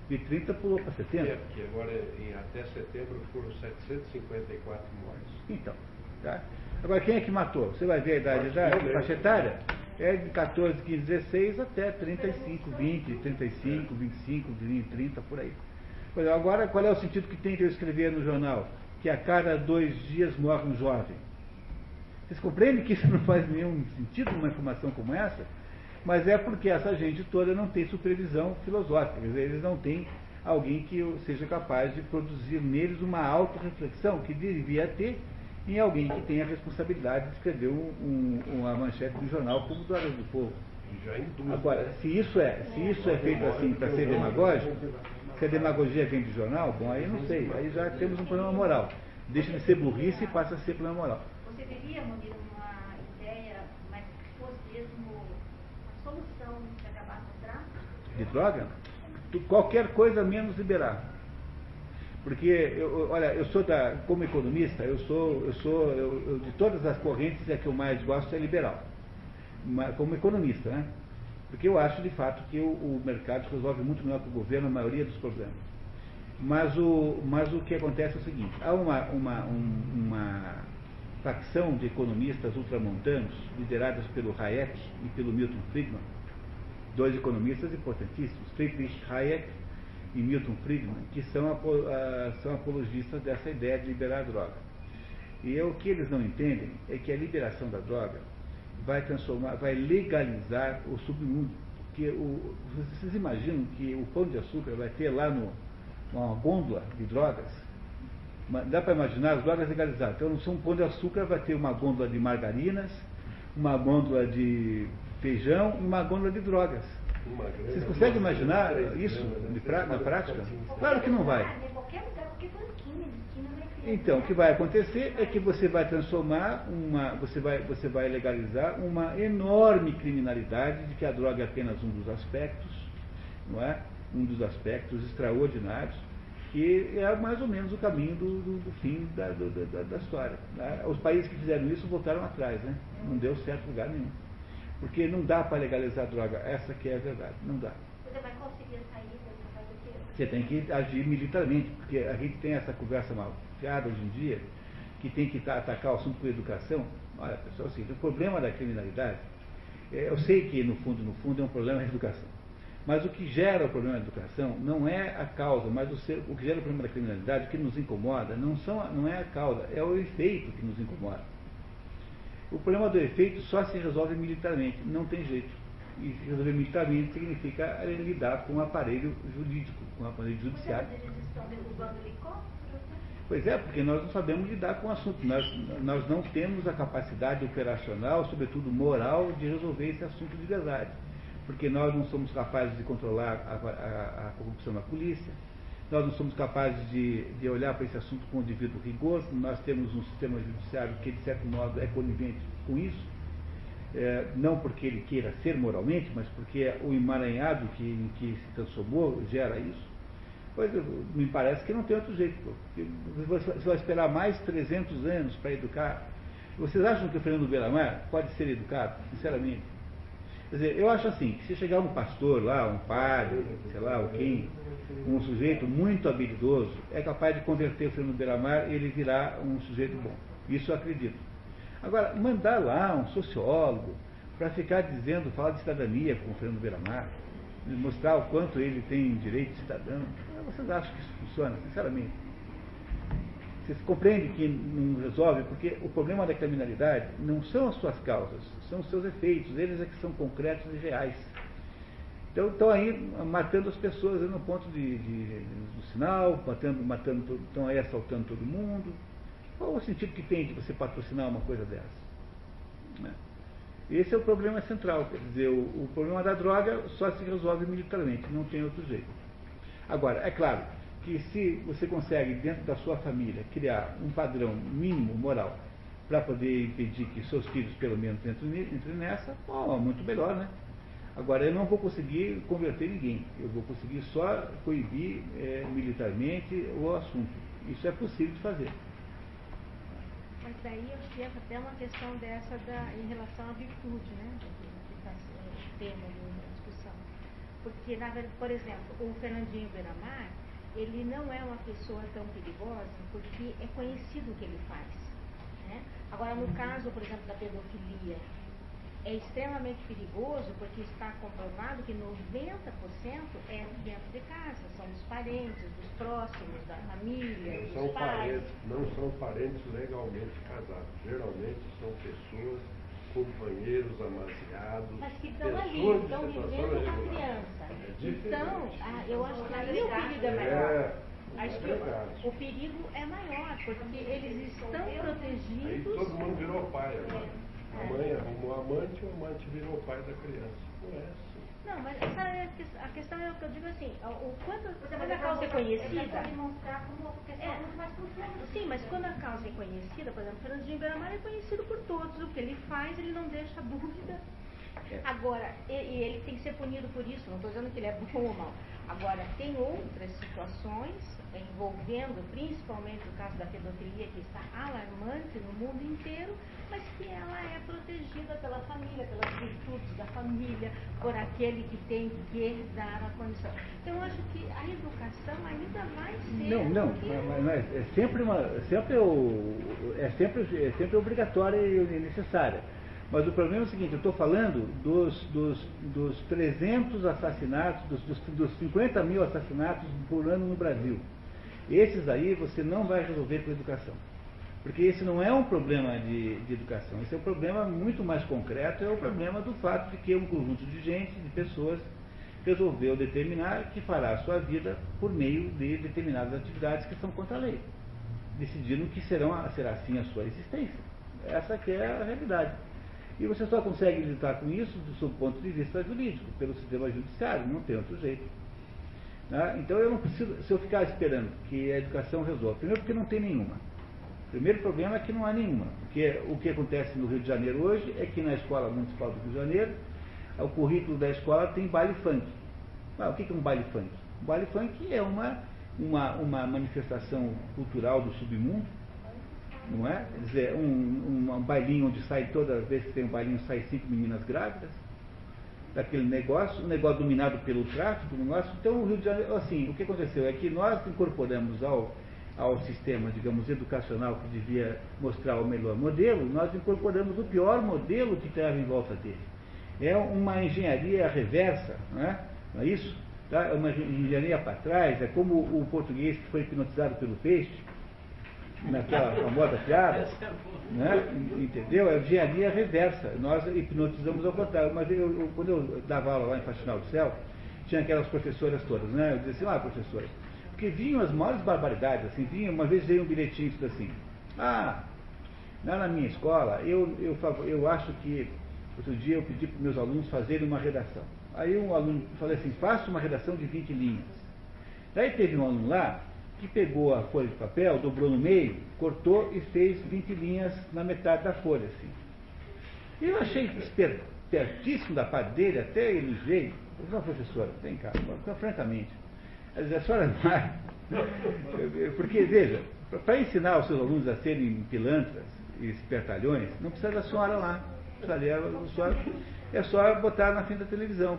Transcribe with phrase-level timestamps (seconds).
[0.09, 1.29] De 30 pulou para 70.
[1.29, 5.35] É, porque agora em, até setembro foram 754 mortes.
[5.51, 5.75] Então,
[6.23, 6.43] tá?
[6.85, 7.73] Agora quem é que matou?
[7.73, 9.59] Você vai ver a idade da faixa etária?
[9.99, 15.53] É de 14, 15, 16 até 35, 20, 35, 25, 20, 30, por aí.
[16.15, 18.69] Pois agora, qual é o sentido que tem que eu escrever no jornal?
[19.03, 21.17] Que a cada dois dias morre um jovem.
[22.27, 25.47] Vocês compreendem que isso não faz nenhum sentido numa informação como essa?
[26.07, 30.07] Mas é porque essa gente toda não tem supervisão filosófica, quer dizer, eles não têm
[30.45, 35.19] alguém que seja capaz de produzir neles uma autorreflexão que devia ter
[35.67, 39.83] em alguém que tenha a responsabilidade de escrever um, um, uma manchete do jornal como
[39.83, 40.53] do Horas do Povo.
[41.53, 44.77] Agora, se isso é, se isso é feito assim para ser demagógico,
[45.37, 48.53] se a demagogia vem do jornal, bom, aí não sei, aí já temos um problema
[48.53, 48.89] moral.
[49.29, 51.21] Deixa de ser burrice e passa a ser problema moral.
[51.51, 52.33] Você teria, Munir,
[58.17, 58.67] de droga,
[59.49, 61.17] qualquer coisa menos liberar.
[62.25, 66.51] Porque, eu, olha, eu sou da, como economista, eu sou, eu sou, eu, eu, de
[66.53, 68.83] todas as correntes, a que eu mais gosto é liberal.
[69.97, 70.85] Como economista, né?
[71.51, 74.67] Porque eu acho, de fato, que o, o mercado resolve muito melhor que o governo
[74.67, 75.55] a maioria dos problemas.
[76.41, 80.57] Mas o, mas o que acontece é o seguinte, há uma, uma, um, uma
[81.23, 86.01] facção de economistas ultramontanos, lideradas pelo Hayek e pelo Milton Friedman,
[86.97, 89.45] dois economistas importantíssimos, Friedrich Hayek
[90.15, 91.61] e Milton Friedman, que são,
[92.43, 94.67] são apologistas dessa ideia de liberar a droga.
[95.45, 98.19] E o que eles não entendem é que a liberação da droga
[98.85, 101.51] vai transformar, vai legalizar o submundo.
[101.89, 102.55] Porque o,
[102.95, 105.53] vocês imaginam que o pão de açúcar vai ter lá no,
[106.13, 107.47] uma gôndola de drogas?
[108.71, 110.17] Dá para imaginar as drogas legalizadas.
[110.17, 112.93] Então, não um pão de açúcar, vai ter uma gôndola de margarinas,
[113.57, 114.89] uma gôndola de
[115.27, 116.85] feijão e uma gôndola de drogas.
[117.67, 119.27] Vocês conseguem imaginar isso
[119.89, 120.45] na prática?
[120.79, 121.45] Claro que não vai.
[123.85, 128.09] Então, o que vai acontecer é que você vai transformar uma, você vai, você vai
[128.09, 132.71] legalizar uma enorme criminalidade de que a droga é apenas um dos aspectos,
[133.51, 133.79] não é?
[134.15, 135.97] Um dos aspectos extraordinários,
[136.53, 139.97] que é mais ou menos o caminho do, do, do fim da, do, da, da,
[139.97, 140.39] história.
[140.57, 140.83] Né?
[140.87, 142.75] Os países que fizeram isso voltaram atrás, né?
[143.05, 144.11] Não deu certo lugar nenhum.
[144.81, 147.73] Porque não dá para legalizar droga, essa que é a verdade, não dá.
[148.05, 149.05] Você vai conseguir sair
[150.15, 154.09] Você tem que agir militarmente, porque a gente tem essa conversa mal fiada hoje em
[154.11, 154.39] dia,
[155.01, 156.85] que tem que atacar o assunto com educação.
[157.19, 159.19] Olha, pessoal, assim, o problema da criminalidade,
[159.93, 162.29] é, eu sei que no fundo, no fundo, é um problema da educação.
[162.87, 166.23] Mas o que gera o problema da educação não é a causa, mas o, ser,
[166.29, 169.19] o que gera o problema da criminalidade, o que nos incomoda, não, são, não é
[169.19, 171.23] a causa, é o efeito que nos incomoda.
[172.51, 175.51] O problema do efeito só se resolve militarmente, não tem jeito.
[175.99, 180.89] E resolver militarmente significa lidar com o aparelho jurídico, com o aparelho judiciário.
[183.29, 185.27] Pois é, porque nós não sabemos lidar com o assunto.
[185.27, 185.45] Nós,
[185.83, 190.91] nós não temos a capacidade operacional, sobretudo moral, de resolver esse assunto de verdade.
[191.47, 195.33] Porque nós não somos capazes de controlar a, a, a corrupção na polícia,
[195.91, 199.59] nós não somos capazes de, de olhar para esse assunto com o devido rigor, nós
[199.61, 203.05] temos um sistema judiciário que, de certo modo, é conivente com isso,
[203.95, 208.55] é, não porque ele queira ser moralmente, mas porque o emaranhado que, em que se
[208.55, 209.97] transformou gera isso.
[210.57, 210.73] Pois
[211.15, 212.35] me parece que não tem outro jeito.
[213.29, 216.03] Você vai esperar mais 300 anos para educar.
[216.59, 219.76] Vocês acham que o Fernando Belamar pode ser educado, sinceramente?
[220.51, 223.97] Quer dizer, eu acho assim, que se chegar um pastor lá, um padre, sei lá,
[223.97, 224.49] alguém,
[225.07, 229.61] um sujeito muito habilidoso, é capaz de converter o Fernando Beiramar e ele virar um
[229.63, 230.15] sujeito bom.
[230.49, 231.19] Isso eu acredito.
[231.83, 233.95] Agora, mandar lá um sociólogo
[234.39, 237.09] para ficar dizendo, falar de cidadania com o Fernando Beiramar,
[237.67, 240.03] mostrar o quanto ele tem direito de cidadão,
[240.45, 242.26] vocês acham que isso funciona, sinceramente?
[243.67, 248.41] Vocês compreendem que não resolve, porque o problema da criminalidade não são as suas causas,
[248.71, 251.17] são os seus efeitos, eles é que são concretos e reais.
[252.31, 257.67] Então estão aí matando as pessoas no ponto de, de, do sinal, matando, matando, estão
[257.67, 258.93] aí assaltando todo mundo.
[259.59, 261.83] Qual o sentido que tem de você patrocinar uma coisa dessa?
[263.01, 263.11] Né?
[263.91, 267.67] Esse é o problema central, quer dizer, o, o problema da droga só se resolve
[267.67, 269.07] militarmente, não tem outro jeito.
[269.89, 270.76] Agora, é claro
[271.07, 275.57] que se você consegue, dentro da sua família, criar um padrão mínimo moral
[276.09, 280.49] para poder impedir que seus filhos, pelo menos, entrem, entrem nessa, oh, muito melhor, né?
[281.17, 286.95] Agora, eu não vou conseguir converter ninguém, eu vou conseguir só coibir é, militarmente o
[286.97, 287.31] assunto.
[287.69, 288.71] Isso é possível de fazer.
[290.43, 294.31] Mas daí eu chego até uma questão dessa da, em relação à virtude, né?
[294.41, 296.93] Que está o tema da discussão.
[297.63, 300.29] Porque, na por exemplo, o Fernandinho Beiramar,
[300.77, 304.87] ele não é uma pessoa tão perigosa porque é conhecido o que ele faz.
[305.69, 305.83] Né?
[306.13, 308.17] Agora, no caso, por exemplo, da pedofilia,
[309.07, 312.03] é extremamente perigoso porque está comprovado que 90%
[313.49, 318.17] é dentro de casa, são dos parentes, dos próximos, da família, não dos são pais.
[318.17, 320.89] Parentes, não são parentes legalmente casados.
[321.05, 322.61] Geralmente são pessoas,
[323.25, 325.01] companheiros amaziados.
[325.01, 327.65] Mas que estão ali, estão vivendo com a criança.
[327.71, 328.09] É.
[328.09, 330.71] Então, ah, eu acho que aí o perigo é maior.
[330.71, 330.95] É,
[331.39, 332.29] Acho é que verdade.
[332.29, 335.95] o perigo é maior, porque eles estão Aí protegidos.
[335.95, 337.27] todo mundo virou pai agora.
[337.79, 337.89] A É.
[337.89, 340.67] mãe arrumou amante e o amante virou pai da criança.
[340.83, 341.26] Não é assim.
[341.67, 344.69] Não, mas é a ques- a questão é o que eu digo assim, o quanto,
[344.81, 346.19] Você quando a causa é conhecida.
[346.19, 347.57] É.
[347.59, 348.47] muito mais profunda.
[348.53, 352.23] Sim, mas quando a causa é conhecida, por exemplo, Fernandinho Beiramar é conhecido por todos.
[352.23, 354.21] O que ele faz, ele não deixa dúvida.
[354.91, 355.01] É.
[355.05, 357.87] Agora, e, e ele tem que ser punido por isso, não estou dizendo que ele
[357.87, 358.53] é bom ou mal.
[358.89, 360.95] Agora, tem outras situações
[361.35, 366.37] envolvendo, principalmente o caso da pedofilia, que está alarmante no mundo inteiro,
[366.71, 369.35] mas que ela é protegida pela família, pelas
[369.97, 370.71] da família,
[371.01, 373.51] por aquele que tem que dar a condição.
[373.83, 376.55] Então, eu acho que a educação ainda vai ser.
[376.55, 381.57] Não, não, mas, mas é sempre uma, é sempre o, é sempre, é sempre obrigatória
[381.57, 382.61] e necessária.
[383.11, 388.01] Mas o problema é o seguinte, eu estou falando dos, dos, dos 300 assassinatos, dos,
[388.03, 390.99] dos, dos 50 mil assassinatos por ano no Brasil.
[391.71, 393.95] Esses aí você não vai resolver com educação.
[394.67, 398.25] Porque esse não é um problema de, de educação, esse é um problema muito mais
[398.25, 401.79] concreto, é o problema do fato de que um conjunto de gente, de pessoas,
[402.45, 407.37] resolveu determinar que fará a sua vida por meio de determinadas atividades que são contra
[407.37, 407.61] a lei,
[408.41, 410.81] decidindo que serão, será assim a sua existência.
[411.29, 412.53] Essa que é a realidade.
[413.21, 416.91] E você só consegue lidar com isso do seu ponto de vista jurídico, pelo sistema
[416.91, 418.25] judiciário, não tem outro jeito.
[419.31, 419.59] Né?
[419.61, 423.05] Então eu não preciso, se eu ficar esperando que a educação resolva, primeiro porque não
[423.05, 423.55] tem nenhuma.
[424.27, 425.67] O primeiro problema é que não há nenhuma.
[425.81, 429.21] Porque o que acontece no Rio de Janeiro hoje é que na Escola Municipal do
[429.21, 429.73] Rio de Janeiro,
[430.39, 432.27] o currículo da escola tem baile funk.
[432.99, 433.89] Ah, o que é um baile funk?
[434.23, 435.39] O baile funk é uma,
[435.79, 438.67] uma, uma manifestação cultural do submundo,
[439.71, 440.07] não é?
[440.13, 443.87] Quer dizer, um, um bailinho onde sai toda vez que tem um bailinho sai cinco
[443.89, 444.71] meninas grávidas,
[445.75, 448.51] daquele negócio, um negócio dominado pelo tráfico, um negócio.
[448.59, 451.95] Então o Rio de Janeiro, assim, o que aconteceu é que nós incorporamos ao,
[452.39, 458.17] ao sistema, digamos, educacional que devia mostrar o melhor modelo, nós incorporamos o pior modelo
[458.17, 459.17] que estava em volta dele.
[459.81, 462.19] É uma engenharia reversa, não é?
[462.55, 462.97] Não é isso?
[463.31, 463.47] Tá?
[463.47, 467.51] É uma engenharia para trás, é como o português que foi hipnotizado pelo peixe,
[468.71, 470.09] naquela famosa piada,
[470.73, 471.05] né?
[471.39, 471.91] entendeu?
[471.91, 473.13] É engenharia reversa.
[473.21, 474.75] Nós hipnotizamos ao contrário.
[474.75, 477.13] Mas eu, eu- quando eu dava aula lá em Faxinal do Céu,
[477.69, 479.13] tinha aquelas professoras todas, né?
[479.13, 480.07] Eu dizia assim, ah, professora,
[480.57, 483.91] porque vinham as maiores barbaridades, assim, vinha, uma vez veio um bilhetinho escrito assim,
[484.39, 484.85] ah,
[485.63, 487.15] lá na minha escola, eu, eu,
[487.47, 488.27] eu acho que
[488.79, 491.03] outro dia eu pedi para meus alunos fazerem uma redação.
[491.35, 494.05] Aí um aluno falou assim, faça uma redação de 20 linhas.
[494.95, 496.01] Daí teve um aluno lá
[496.41, 500.83] que pegou a folha de papel, dobrou no meio, cortou e fez 20 linhas na
[500.83, 501.89] metade da folha, assim.
[503.03, 506.55] Eu achei esper- espertíssimo da parte dele, até ele veio.
[506.79, 508.89] Eu falei, "Não, professora, vem cá, então, francamente.
[509.57, 510.53] Ela a senhora vai.
[511.97, 512.61] Porque, veja,
[513.05, 515.25] para ensinar os seus alunos a serem pilantras
[515.61, 517.61] e espertalhões, não precisa da senhora lá.
[518.03, 521.19] A é só botar na frente da televisão.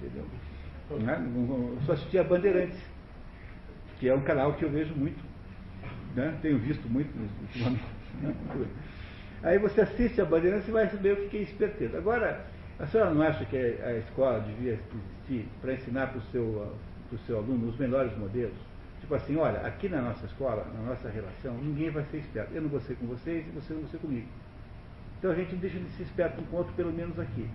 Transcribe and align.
Entendeu? 0.00 0.24
Né? 0.98 1.18
Não- 1.18 1.42
não- 1.46 1.80
só 1.82 1.92
assistia 1.92 2.24
Bandeirantes, 2.24 2.78
que 3.98 4.08
é 4.08 4.14
um 4.14 4.20
canal 4.22 4.54
que 4.54 4.64
eu 4.64 4.70
vejo 4.70 4.94
muito. 4.94 5.22
Né? 6.16 6.36
Tenho 6.42 6.58
visto 6.58 6.86
muito 6.88 7.10
ultimamente. 7.40 7.84
Aí 9.42 9.58
você 9.58 9.80
assiste 9.80 10.20
a 10.20 10.24
Bandeirantes 10.24 10.68
e 10.68 10.72
vai 10.72 10.88
saber 10.88 11.12
o 11.12 11.28
que 11.28 11.38
é 11.38 11.42
esperteza. 11.42 11.96
Agora, 11.98 12.44
a 12.78 12.86
senhora 12.86 13.10
não 13.14 13.22
acha 13.22 13.44
que 13.44 13.56
a 13.56 13.96
escola 13.98 14.40
devia 14.40 14.72
existir 14.72 15.48
para 15.60 15.72
ensinar 15.74 16.08
para 16.08 16.18
o 16.18 16.22
seu, 16.32 16.76
pro 17.12 17.18
seu 17.26 17.36
aluno 17.36 17.68
os 17.68 17.76
melhores 17.76 18.16
modelos? 18.16 18.56
Tipo 19.00 19.14
assim, 19.14 19.36
olha, 19.36 19.60
aqui 19.66 19.88
na 19.88 20.00
nossa 20.00 20.24
escola, 20.24 20.66
na 20.74 20.90
nossa 20.90 21.10
relação, 21.10 21.54
ninguém 21.58 21.90
vai 21.90 22.04
ser 22.04 22.18
esperto. 22.18 22.54
Eu 22.54 22.62
não 22.62 22.70
vou 22.70 22.80
ser 22.80 22.94
com 22.96 23.06
vocês 23.06 23.44
e 23.46 23.50
você 23.50 23.74
não 23.74 23.82
vai 23.82 23.90
ser 23.90 23.98
comigo. 23.98 24.28
Então 25.18 25.30
a 25.30 25.34
gente 25.34 25.54
deixa 25.56 25.78
de 25.78 25.88
ser 25.90 26.04
esperto 26.04 26.40
um 26.40 26.54
o 26.54 26.58
outro, 26.58 26.72
pelo 26.74 26.92
menos 26.92 27.18
aqui. 27.18 27.48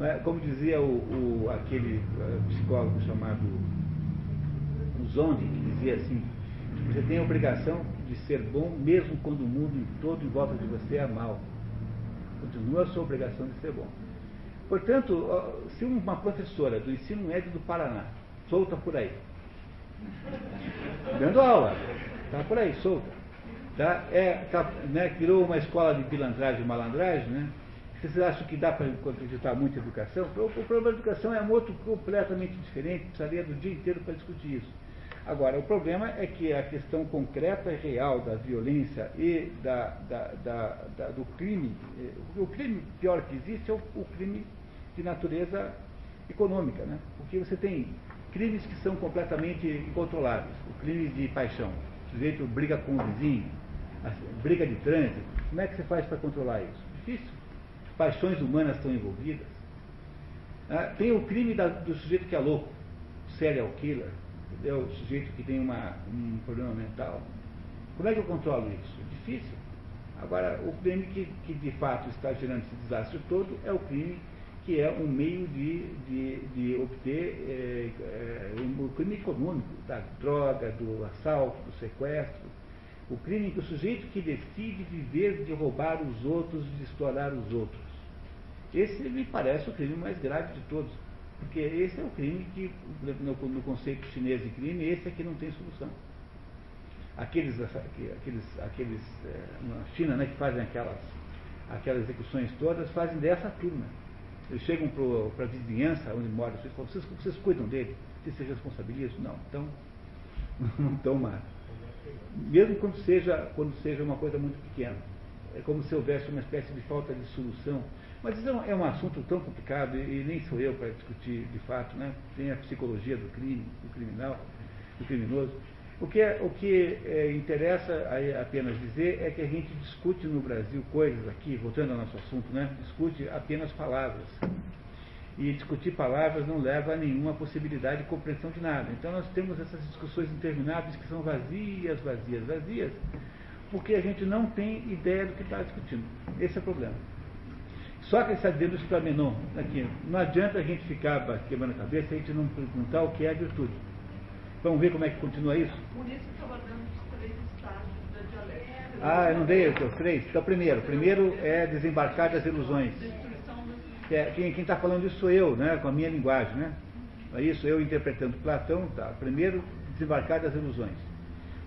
É? 0.00 0.20
Como 0.22 0.38
dizia 0.38 0.80
o, 0.80 1.44
o 1.44 1.50
aquele 1.50 1.96
uh, 1.96 2.42
psicólogo 2.48 3.00
chamado 3.00 3.40
Zondi, 5.08 5.44
que 5.44 5.60
dizia 5.70 5.94
assim, 5.96 6.22
você 6.86 7.02
tem 7.02 7.18
a 7.18 7.22
obrigação 7.22 7.84
de 8.06 8.14
ser 8.18 8.40
bom 8.42 8.70
mesmo 8.78 9.16
quando 9.22 9.40
o 9.40 9.48
mundo 9.48 9.84
todo 10.00 10.24
em 10.24 10.28
volta 10.28 10.54
de 10.54 10.66
você 10.66 10.96
é 10.96 11.06
mal. 11.06 11.40
Continua 12.40 12.82
a 12.82 12.86
sua 12.86 13.02
obrigação 13.02 13.46
de 13.46 13.54
ser 13.60 13.72
bom. 13.72 13.88
Portanto, 14.68 15.26
se 15.70 15.84
uma 15.84 16.16
professora 16.16 16.78
do 16.78 16.92
ensino 16.92 17.26
médio 17.26 17.50
do 17.50 17.60
Paraná, 17.60 18.04
solta 18.48 18.76
por 18.76 18.96
aí, 18.96 19.10
dando 21.18 21.40
aula, 21.40 21.76
está 22.26 22.42
por 22.44 22.58
aí, 22.58 22.74
solta? 22.74 23.18
É, 24.10 24.44
tá, 24.50 24.72
né, 24.90 25.10
criou 25.10 25.44
uma 25.44 25.56
escola 25.56 25.94
de 25.94 26.02
pilantragem 26.04 26.62
e 26.62 26.66
malandragem, 26.66 27.28
né? 27.28 27.48
Vocês 28.00 28.18
acham 28.20 28.46
que 28.46 28.56
dá 28.56 28.72
para 28.72 28.86
acreditar 28.86 29.54
muito 29.54 29.76
em 29.76 29.82
educação? 29.82 30.24
O 30.24 30.64
problema 30.64 30.92
da 30.92 30.98
educação 30.98 31.34
é 31.34 31.42
um 31.42 31.50
outro 31.50 31.72
completamente 31.84 32.52
diferente, 32.54 33.04
precisaria 33.06 33.42
do 33.42 33.54
dia 33.54 33.72
inteiro 33.72 34.00
para 34.00 34.14
discutir 34.14 34.56
isso. 34.56 34.72
Agora, 35.26 35.58
o 35.58 35.62
problema 35.62 36.08
é 36.16 36.26
que 36.26 36.52
a 36.52 36.62
questão 36.62 37.04
concreta 37.04 37.70
e 37.70 37.76
real 37.76 38.20
da 38.20 38.34
violência 38.36 39.10
e 39.18 39.52
da, 39.62 39.88
da, 40.08 40.28
da, 40.42 40.68
da 40.96 41.08
do 41.08 41.24
crime, 41.36 41.76
eh, 42.00 42.12
o 42.34 42.46
crime 42.46 42.82
pior 42.98 43.20
que 43.22 43.36
existe 43.36 43.70
é 43.70 43.74
o, 43.74 43.80
o, 43.94 44.06
crime 44.16 44.46
de 44.96 45.02
natureza 45.02 45.70
econômica, 46.30 46.82
né? 46.84 46.98
porque 47.18 47.38
você 47.38 47.56
tem 47.56 47.88
crimes 48.32 48.64
que 48.66 48.76
são 48.76 48.96
completamente 48.96 49.66
incontroláveis, 49.66 50.54
o 50.70 50.80
crime 50.80 51.08
de 51.08 51.28
paixão, 51.28 51.70
o 52.06 52.10
sujeito 52.10 52.46
briga 52.46 52.76
com 52.78 52.96
o 52.96 53.04
vizinho, 53.04 53.50
briga 54.42 54.66
de 54.66 54.74
trânsito, 54.76 55.20
como 55.48 55.60
é 55.60 55.66
que 55.66 55.76
você 55.76 55.82
faz 55.84 56.06
para 56.06 56.18
controlar 56.18 56.62
isso? 56.62 56.82
Difícil. 56.96 57.32
Paixões 57.96 58.40
humanas 58.40 58.76
estão 58.76 58.92
envolvidas. 58.92 59.46
Ah, 60.70 60.92
tem 60.98 61.12
o 61.12 61.22
crime 61.22 61.54
da, 61.54 61.68
do 61.68 61.94
sujeito 61.94 62.26
que 62.26 62.36
é 62.36 62.38
louco, 62.38 62.68
serial 63.38 63.68
killer, 63.80 64.10
é 64.64 64.72
o 64.72 64.88
sujeito 64.88 65.32
que 65.32 65.42
tem 65.42 65.58
uma, 65.58 65.96
um 66.12 66.38
problema 66.44 66.74
mental. 66.74 67.22
Como 67.96 68.08
é 68.08 68.12
que 68.12 68.20
eu 68.20 68.24
controlo 68.24 68.70
isso? 68.72 68.98
Difícil. 69.10 69.56
Agora, 70.20 70.60
o 70.62 70.72
crime 70.82 71.04
que, 71.06 71.28
que 71.46 71.54
de 71.54 71.70
fato 71.72 72.08
está 72.10 72.32
gerando 72.32 72.58
esse 72.58 72.74
desastre 72.82 73.20
todo 73.28 73.58
é 73.64 73.72
o 73.72 73.78
crime 73.78 74.18
que 74.68 74.78
é 74.78 74.90
um 74.90 75.06
meio 75.06 75.48
de, 75.48 75.78
de, 76.06 76.36
de 76.48 76.76
obter 76.76 77.42
é, 77.48 77.90
é, 78.02 78.54
um 78.60 78.86
crime 78.88 79.14
econômico, 79.14 79.66
da 79.86 79.98
droga, 80.20 80.70
do 80.72 81.06
assalto, 81.06 81.56
do 81.62 81.72
sequestro. 81.78 82.46
O 83.08 83.16
crime 83.16 83.50
que 83.50 83.60
o 83.60 83.62
sujeito 83.62 84.06
que 84.08 84.20
decide 84.20 84.82
viver 84.90 85.42
de 85.46 85.54
roubar 85.54 86.02
os 86.02 86.22
outros, 86.22 86.66
de 86.76 86.82
explorar 86.82 87.32
os 87.32 87.50
outros. 87.50 87.80
Esse 88.74 89.08
me 89.08 89.24
parece 89.24 89.70
o 89.70 89.72
crime 89.72 89.96
mais 89.96 90.18
grave 90.18 90.52
de 90.52 90.60
todos. 90.68 90.92
Porque 91.38 91.60
esse 91.60 91.98
é 91.98 92.04
o 92.04 92.10
crime 92.10 92.46
que, 92.54 92.70
no, 93.02 93.34
no 93.48 93.62
conceito 93.62 94.06
chinês 94.08 94.42
de 94.42 94.50
crime, 94.50 94.84
esse 94.84 95.08
é 95.08 95.10
que 95.10 95.22
não 95.22 95.32
tem 95.36 95.50
solução. 95.52 95.88
Aqueles, 97.16 97.58
aqueles, 97.58 98.60
aqueles 98.60 99.00
é, 99.24 99.66
na 99.66 99.82
China, 99.96 100.14
né, 100.14 100.26
que 100.26 100.36
fazem 100.36 100.60
aquelas, 100.60 100.98
aquelas 101.70 102.02
execuções 102.02 102.50
todas, 102.58 102.90
fazem 102.90 103.16
dessa 103.16 103.48
turma. 103.48 103.86
Eles 104.50 104.62
chegam 104.62 104.88
para 105.36 105.44
a 105.44 105.48
vizinhança 105.48 106.12
onde 106.14 106.28
moram, 106.28 106.52
vocês 106.56 106.72
falam, 106.74 106.90
vocês, 106.90 107.04
vocês 107.04 107.36
cuidam 107.36 107.66
dele? 107.66 107.94
Vocês 108.22 108.36
se 108.36 108.44
responsabilizam? 108.44 109.18
Não, 109.20 109.34
então 109.48 109.68
não 110.78 110.94
estão 110.94 111.14
mais. 111.14 111.42
Mesmo 112.36 112.76
quando 112.76 112.96
seja, 113.04 113.50
quando 113.54 113.74
seja 113.82 114.02
uma 114.02 114.16
coisa 114.16 114.38
muito 114.38 114.58
pequena. 114.68 114.96
É 115.54 115.60
como 115.60 115.82
se 115.82 115.94
houvesse 115.94 116.30
uma 116.30 116.40
espécie 116.40 116.72
de 116.72 116.80
falta 116.82 117.12
de 117.14 117.24
solução 117.28 117.82
mas 118.22 118.36
isso 118.36 118.48
é 118.48 118.74
um 118.74 118.84
assunto 118.84 119.22
tão 119.28 119.40
complicado 119.40 119.96
e, 119.96 120.24
nem 120.24 120.40
sou 120.42 120.60
eu 120.60 120.74
para 120.74 120.88
discutir 120.90 121.46
de 121.52 121.58
fato, 121.60 121.96
né? 121.96 122.12
Tem 122.36 122.50
a 122.50 122.56
psicologia 122.56 123.16
do 123.16 123.28
crime, 123.32 123.64
do 123.82 123.88
criminal, 123.94 124.38
do 124.98 125.04
criminoso. 125.04 125.52
O 126.00 126.06
que, 126.06 126.20
é, 126.20 126.38
o 126.40 126.50
que 126.50 126.96
é, 127.04 127.32
interessa 127.32 128.08
apenas 128.40 128.78
dizer 128.80 129.20
é 129.20 129.30
que 129.30 129.42
a 129.42 129.46
gente 129.46 129.66
discute 129.80 130.28
no 130.28 130.40
Brasil 130.40 130.84
coisas 130.92 131.28
aqui, 131.28 131.56
voltando 131.56 131.90
ao 131.90 131.98
nosso 131.98 132.16
assunto, 132.16 132.46
né? 132.52 132.70
Discute 132.80 133.28
apenas 133.30 133.72
palavras. 133.72 134.24
E 135.36 135.52
discutir 135.52 135.92
palavras 135.92 136.46
não 136.46 136.60
leva 136.60 136.92
a 136.92 136.96
nenhuma 136.96 137.32
possibilidade 137.32 138.02
de 138.02 138.08
compreensão 138.08 138.50
de 138.52 138.60
nada. 138.60 138.88
Então 138.92 139.10
nós 139.10 139.26
temos 139.34 139.58
essas 139.58 139.80
discussões 139.88 140.30
intermináveis 140.30 140.94
que 140.94 141.06
são 141.08 141.20
vazias, 141.20 142.00
vazias, 142.00 142.44
vazias, 142.44 142.92
porque 143.70 143.94
a 143.94 144.00
gente 144.00 144.24
não 144.24 144.46
tem 144.46 144.78
ideia 144.92 145.26
do 145.26 145.34
que 145.34 145.42
está 145.42 145.62
discutindo. 145.62 146.04
Esse 146.40 146.58
é 146.58 146.60
o 146.60 146.64
problema. 146.64 146.94
Só 148.02 148.22
que 148.22 148.32
está 148.32 148.50
dizendo 148.50 148.76
isso 148.76 148.86
para 148.86 148.98
aqui. 148.98 149.86
Não 150.08 150.18
adianta 150.18 150.58
a 150.58 150.62
gente 150.62 150.84
ficar 150.84 151.26
queimando 151.48 151.72
a 151.72 151.76
cabeça 151.76 152.08
se 152.08 152.14
a 152.14 152.18
gente 152.18 152.32
não 152.32 152.46
perguntar 152.48 153.02
o 153.02 153.10
que 153.10 153.26
é 153.26 153.30
a 153.30 153.34
virtude. 153.34 153.72
Vamos 154.62 154.80
ver 154.80 154.90
como 154.90 155.04
é 155.04 155.10
que 155.10 155.20
continua 155.20 155.56
isso? 155.56 155.76
Por 155.94 156.06
isso 156.06 156.20
que 156.36 156.42
eu 156.42 156.48
dando 156.48 156.82
os 156.82 157.18
três 157.18 157.32
estágios 157.56 157.82
da 158.12 158.42
dialética. 158.42 158.98
Ah, 159.02 159.30
eu 159.30 159.38
não 159.38 159.46
dei 159.46 159.68
os 159.68 159.94
três? 159.94 160.26
Então, 160.28 160.42
primeiro. 160.42 160.80
Primeiro 160.82 161.38
é 161.42 161.66
desembarcar 161.66 162.30
das 162.30 162.44
ilusões. 162.44 162.92
É, 164.10 164.32
quem 164.34 164.50
está 164.50 164.76
falando 164.76 165.06
isso 165.06 165.18
sou 165.18 165.30
eu, 165.30 165.54
né, 165.54 165.78
com 165.80 165.88
a 165.88 165.92
minha 165.92 166.08
linguagem. 166.08 166.54
Né? 166.54 166.72
É 167.34 167.42
isso, 167.42 167.66
eu 167.66 167.80
interpretando 167.80 168.36
Platão. 168.42 168.88
Tá. 168.96 169.14
Primeiro, 169.20 169.62
desembarcar 169.92 170.40
das 170.40 170.54
ilusões. 170.54 170.96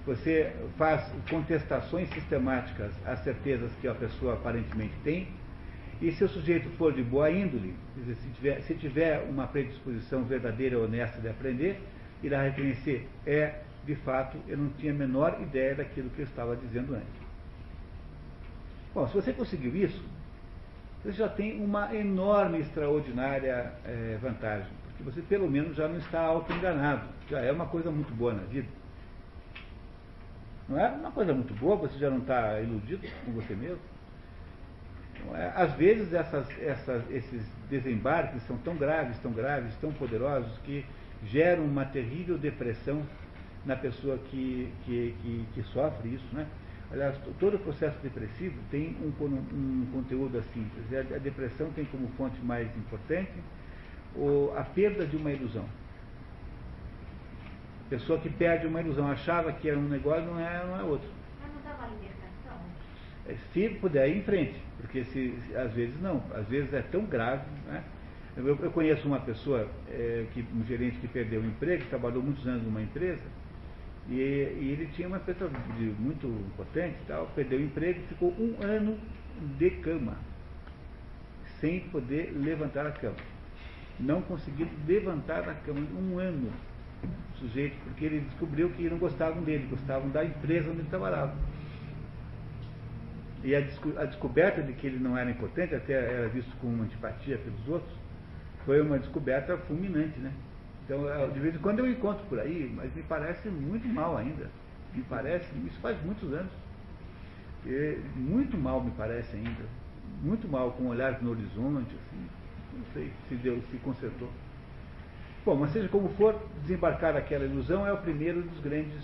Você 0.06 0.52
faz 0.78 1.10
contestações 1.30 2.10
sistemáticas 2.10 2.92
às 3.06 3.20
certezas 3.24 3.72
que 3.80 3.88
a 3.88 3.94
pessoa 3.94 4.34
aparentemente 4.34 4.96
tem 5.04 5.28
e 6.02 6.12
se 6.12 6.24
o 6.24 6.28
sujeito 6.28 6.68
for 6.78 6.92
de 6.92 7.04
boa 7.04 7.30
índole, 7.30 7.76
dizer, 7.96 8.16
se, 8.16 8.30
tiver, 8.30 8.62
se 8.62 8.74
tiver 8.74 9.20
uma 9.30 9.46
predisposição 9.46 10.24
verdadeira 10.24 10.76
e 10.76 10.78
honesta 10.80 11.22
de 11.22 11.30
aprender, 11.30 11.80
irá 12.24 12.44
reconhecer, 12.44 13.08
é, 13.26 13.56
de 13.86 13.96
fato, 13.96 14.38
eu 14.48 14.58
não 14.58 14.70
tinha 14.72 14.92
a 14.92 14.96
menor 14.96 15.40
ideia 15.42 15.76
daquilo 15.76 16.10
que 16.12 16.20
eu 16.20 16.26
estava 16.26 16.56
dizendo 16.56 16.94
antes. 16.94 17.22
Bom, 18.94 19.08
se 19.08 19.14
você 19.14 19.34
conseguiu 19.34 19.76
isso, 19.76 20.04
você 21.02 21.14
já 21.14 21.28
tem 21.28 21.64
uma 21.64 21.96
enorme, 21.96 22.60
extraordinária 22.60 23.74
é, 23.86 24.18
vantagem, 24.22 24.68
porque 24.88 25.04
você 25.04 25.22
pelo 25.22 25.50
menos 25.50 25.76
já 25.76 25.88
não 25.88 25.98
está 25.98 26.22
auto-enganado, 26.22 27.08
já 27.30 27.40
é 27.40 27.52
uma 27.52 27.66
coisa 27.66 27.90
muito 27.90 28.14
boa 28.14 28.34
na 28.34 28.44
vida. 28.44 28.68
Não 30.70 30.80
é 30.80 30.90
uma 30.90 31.12
coisa 31.12 31.34
muito 31.34 31.54
boa, 31.56 31.76
você 31.76 31.98
já 31.98 32.10
não 32.10 32.20
está 32.20 32.60
iludido 32.62 33.08
com 33.26 33.32
você 33.32 33.56
mesmo. 33.56 33.80
É? 35.34 35.52
Às 35.56 35.74
vezes 35.74 36.14
essas, 36.14 36.48
essas, 36.62 37.10
esses 37.12 37.44
desembarques 37.70 38.42
são 38.44 38.58
tão 38.58 38.76
graves, 38.76 39.18
tão 39.20 39.32
graves, 39.32 39.76
tão 39.78 39.92
poderosos, 39.94 40.58
que 40.60 40.86
geram 41.26 41.64
uma 41.64 41.86
terrível 41.86 42.38
depressão 42.38 43.04
na 43.66 43.76
pessoa 43.76 44.18
que, 44.18 44.72
que, 44.86 45.16
que, 45.22 45.46
que 45.54 45.64
sofre 45.64 46.16
isso. 46.16 46.26
Né? 46.34 46.48
Aliás, 46.92 47.16
todo 47.40 47.56
o 47.56 47.60
processo 47.60 47.98
depressivo 48.02 48.58
tem 48.70 48.98
um, 49.02 49.08
um, 49.26 49.88
conteúdo 49.94 50.38
assim. 50.38 50.70
A 51.14 51.18
depressão 51.18 51.72
tem 51.72 51.86
como 51.86 52.08
fonte 52.18 52.40
mais 52.44 52.68
importante 52.76 53.32
o, 54.16 54.52
a 54.58 54.64
perda 54.64 55.06
de 55.06 55.16
uma 55.16 55.32
ilusão. 55.32 55.66
A 57.86 57.90
pessoa 57.90 58.20
que 58.20 58.30
perde 58.30 58.68
uma 58.68 58.82
ilusão, 58.82 59.10
achava 59.10 59.52
que 59.52 59.70
era 59.70 59.78
um 59.78 59.88
negócio, 59.88 60.24
não 60.26 60.40
é, 60.40 60.66
não 60.66 60.80
é 60.80 60.84
outro. 60.84 61.10
Mas 61.42 61.54
não 61.54 61.62
dava 61.62 61.88
libertação? 61.88 62.58
É, 63.28 63.36
se 63.54 63.70
puder 63.80 64.10
ir 64.10 64.18
em 64.18 64.24
frente. 64.24 64.62
Porque 64.82 65.04
se, 65.06 65.38
às 65.56 65.72
vezes 65.74 66.00
não, 66.02 66.24
às 66.34 66.48
vezes 66.48 66.74
é 66.74 66.82
tão 66.82 67.06
grave. 67.06 67.46
Né? 67.68 67.84
Eu, 68.36 68.48
eu 68.48 68.72
conheço 68.72 69.08
uma 69.08 69.20
pessoa, 69.20 69.68
é, 69.90 70.26
que, 70.34 70.46
um 70.56 70.66
gerente 70.66 70.98
que 71.00 71.08
perdeu 71.08 71.42
o 71.42 71.46
emprego, 71.46 71.84
trabalhou 71.90 72.24
muitos 72.24 72.48
anos 72.48 72.64
numa 72.64 72.82
empresa, 72.82 73.24
e, 74.10 74.16
e 74.16 74.70
ele 74.72 74.90
tinha 74.94 75.08
uma 75.08 75.18
empresa 75.18 75.50
muito 76.00 76.28
importante 76.28 76.98
tal, 77.08 77.28
perdeu 77.36 77.60
o 77.60 77.62
emprego 77.62 78.00
e 78.00 78.08
ficou 78.08 78.34
um 78.40 78.56
ano 78.64 78.98
de 79.58 79.70
cama, 79.72 80.18
sem 81.60 81.82
poder 81.90 82.34
levantar 82.36 82.88
a 82.88 82.92
cama. 82.92 83.18
Não 84.00 84.22
conseguiu 84.22 84.68
levantar 84.88 85.48
a 85.50 85.54
cama 85.54 85.82
um 86.00 86.18
ano, 86.18 86.52
sujeito, 87.36 87.76
porque 87.84 88.06
ele 88.06 88.22
descobriu 88.22 88.70
que 88.72 88.90
não 88.90 88.98
gostavam 88.98 89.44
dele, 89.44 89.68
gostavam 89.70 90.10
da 90.10 90.24
empresa 90.24 90.70
onde 90.70 90.80
ele 90.80 90.90
trabalhava. 90.90 91.36
E 93.44 93.56
a, 93.56 93.62
descoberta 94.06 94.62
de 94.62 94.74
que 94.74 94.86
ele 94.86 95.00
não 95.00 95.18
era 95.18 95.30
importante, 95.30 95.74
até 95.74 95.94
era 95.94 96.30
visto 96.30 96.56
com 96.58 96.70
antipatia 96.82 97.38
pelos 97.40 97.68
outros, 97.68 98.01
foi 98.66 98.82
uma 98.82 99.00
descoberta 99.00 99.58
fulminante, 99.58 100.20
né? 100.20 100.32
Então, 100.86 101.06
de 101.32 101.40
vez 101.40 101.56
em 101.56 101.60
quando 101.60 101.80
eu 101.80 101.90
encontro 101.90 102.24
por 102.26 102.40
aí, 102.40 102.72
mas 102.76 102.94
me 102.94 103.04
parece 103.04 103.48
muito 103.50 103.88
mal 103.88 104.18
ainda. 104.18 104.50
Me 104.94 105.04
parece, 105.04 105.48
isso 105.66 105.80
faz 105.80 106.02
muitos 106.04 106.34
anos. 106.34 106.52
E 107.66 108.00
muito 108.16 108.58
mal 108.58 108.84
me 108.84 108.92
parece 108.92 109.36
ainda. 109.36 109.64
Muito 110.22 110.48
mal, 110.48 110.72
com 110.72 110.88
olhares 110.88 111.22
no 111.22 111.32
horizonte, 111.32 111.96
assim. 111.96 112.28
Não 112.74 112.86
sei 112.94 113.12
se 113.30 113.36
Deus 113.36 113.64
se 113.70 113.78
consertou. 113.78 114.30
Bom, 115.46 115.56
mas 115.56 115.72
seja 115.72 115.88
como 115.88 116.10
for, 116.10 116.36
desembarcar 116.62 117.16
aquela 117.16 117.46
ilusão 117.46 117.88
é 117.88 117.94
o 117.94 117.98
primeiro 117.98 118.42
dos 118.42 118.60
grandes, 118.60 119.04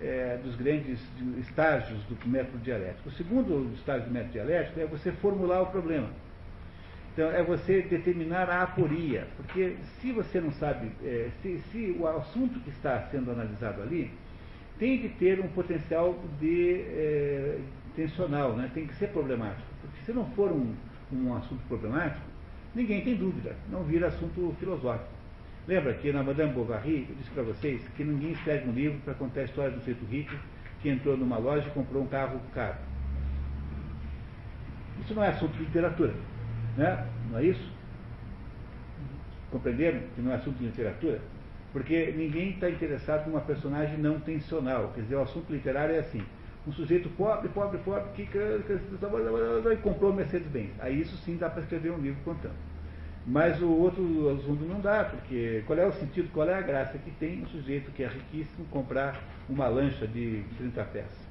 é, 0.00 0.38
dos 0.42 0.54
grandes 0.56 1.00
estágios 1.38 2.02
do 2.04 2.28
método 2.28 2.58
dialético. 2.58 3.08
O 3.08 3.12
segundo 3.12 3.72
estágio 3.74 4.06
do 4.06 4.12
método 4.12 4.32
dialético 4.32 4.80
é 4.80 4.86
você 4.86 5.10
formular 5.12 5.62
o 5.62 5.66
problema. 5.66 6.08
Então, 7.14 7.30
é 7.30 7.44
você 7.44 7.82
determinar 7.82 8.50
a 8.50 8.64
aporia, 8.64 9.28
porque 9.36 9.76
se 10.00 10.10
você 10.10 10.40
não 10.40 10.50
sabe, 10.50 10.90
é, 11.04 11.30
se, 11.40 11.58
se, 11.70 11.96
o 11.96 12.08
assunto 12.08 12.58
que 12.58 12.70
está 12.70 13.02
sendo 13.02 13.30
analisado 13.30 13.80
ali 13.82 14.10
tem 14.80 14.98
que 14.98 15.08
ter 15.10 15.38
um 15.38 15.46
potencial 15.46 16.18
de 16.40 16.80
é, 16.80 17.58
tensional, 17.94 18.56
né? 18.56 18.68
tem 18.74 18.88
que 18.88 18.96
ser 18.96 19.10
problemático. 19.10 19.62
Porque 19.80 20.04
se 20.04 20.12
não 20.12 20.26
for 20.32 20.50
um, 20.50 20.74
um 21.12 21.36
assunto 21.36 21.62
problemático, 21.68 22.26
ninguém 22.74 23.02
tem 23.02 23.14
dúvida, 23.14 23.54
não 23.70 23.84
vira 23.84 24.08
assunto 24.08 24.52
filosófico. 24.58 25.08
Lembra 25.68 25.94
que 25.94 26.12
na 26.12 26.24
Madame 26.24 26.52
Bovary, 26.52 27.06
eu 27.08 27.14
disse 27.14 27.30
para 27.30 27.44
vocês 27.44 27.80
que 27.96 28.02
ninguém 28.02 28.32
escreve 28.32 28.68
um 28.68 28.72
livro 28.72 28.98
para 29.04 29.14
contar 29.14 29.42
a 29.42 29.44
história 29.44 29.70
do 29.70 29.80
feito 29.82 30.04
rico 30.06 30.34
que 30.82 30.88
entrou 30.88 31.16
numa 31.16 31.38
loja 31.38 31.68
e 31.68 31.70
comprou 31.70 32.02
um 32.02 32.08
carro 32.08 32.40
caro. 32.52 32.76
Isso 35.00 35.14
não 35.14 35.22
é 35.22 35.28
assunto 35.28 35.52
de 35.52 35.60
literatura. 35.60 36.12
Né? 36.76 37.06
Não 37.30 37.38
é 37.38 37.44
isso? 37.44 37.72
Compreenderam 39.50 40.00
que 40.14 40.20
não 40.20 40.32
é 40.32 40.34
assunto 40.34 40.58
de 40.58 40.66
literatura? 40.66 41.20
Porque 41.72 42.12
ninguém 42.16 42.50
está 42.50 42.70
interessado 42.70 43.26
numa 43.26 43.40
personagem 43.40 43.98
não 43.98 44.20
tensional. 44.20 44.92
Quer 44.94 45.02
dizer, 45.02 45.16
o 45.16 45.22
assunto 45.22 45.52
literário 45.52 45.94
é 45.94 45.98
assim. 45.98 46.22
Um 46.66 46.72
sujeito 46.72 47.08
pobre, 47.10 47.48
pobre, 47.48 47.78
pobre, 47.78 48.10
que, 48.14 48.26
que 48.26 49.76
comprou 49.82 50.12
Mercedes-Benz. 50.12 50.70
Aí 50.80 51.00
isso 51.00 51.16
sim 51.18 51.36
dá 51.36 51.50
para 51.50 51.62
escrever 51.62 51.90
um 51.90 51.98
livro 51.98 52.20
contando. 52.24 52.54
Mas 53.26 53.60
o 53.62 53.70
outro 53.70 54.30
assunto 54.30 54.64
não 54.64 54.80
dá, 54.80 55.04
porque 55.04 55.62
qual 55.66 55.78
é 55.78 55.86
o 55.86 55.92
sentido, 55.92 56.30
qual 56.32 56.48
é 56.48 56.54
a 56.54 56.60
graça 56.60 56.98
que 56.98 57.10
tem 57.12 57.42
um 57.42 57.46
sujeito 57.46 57.90
que 57.92 58.02
é 58.02 58.06
riquíssimo 58.06 58.66
comprar 58.66 59.22
uma 59.48 59.66
lancha 59.66 60.06
de 60.06 60.44
30 60.58 60.84
pés? 60.84 61.28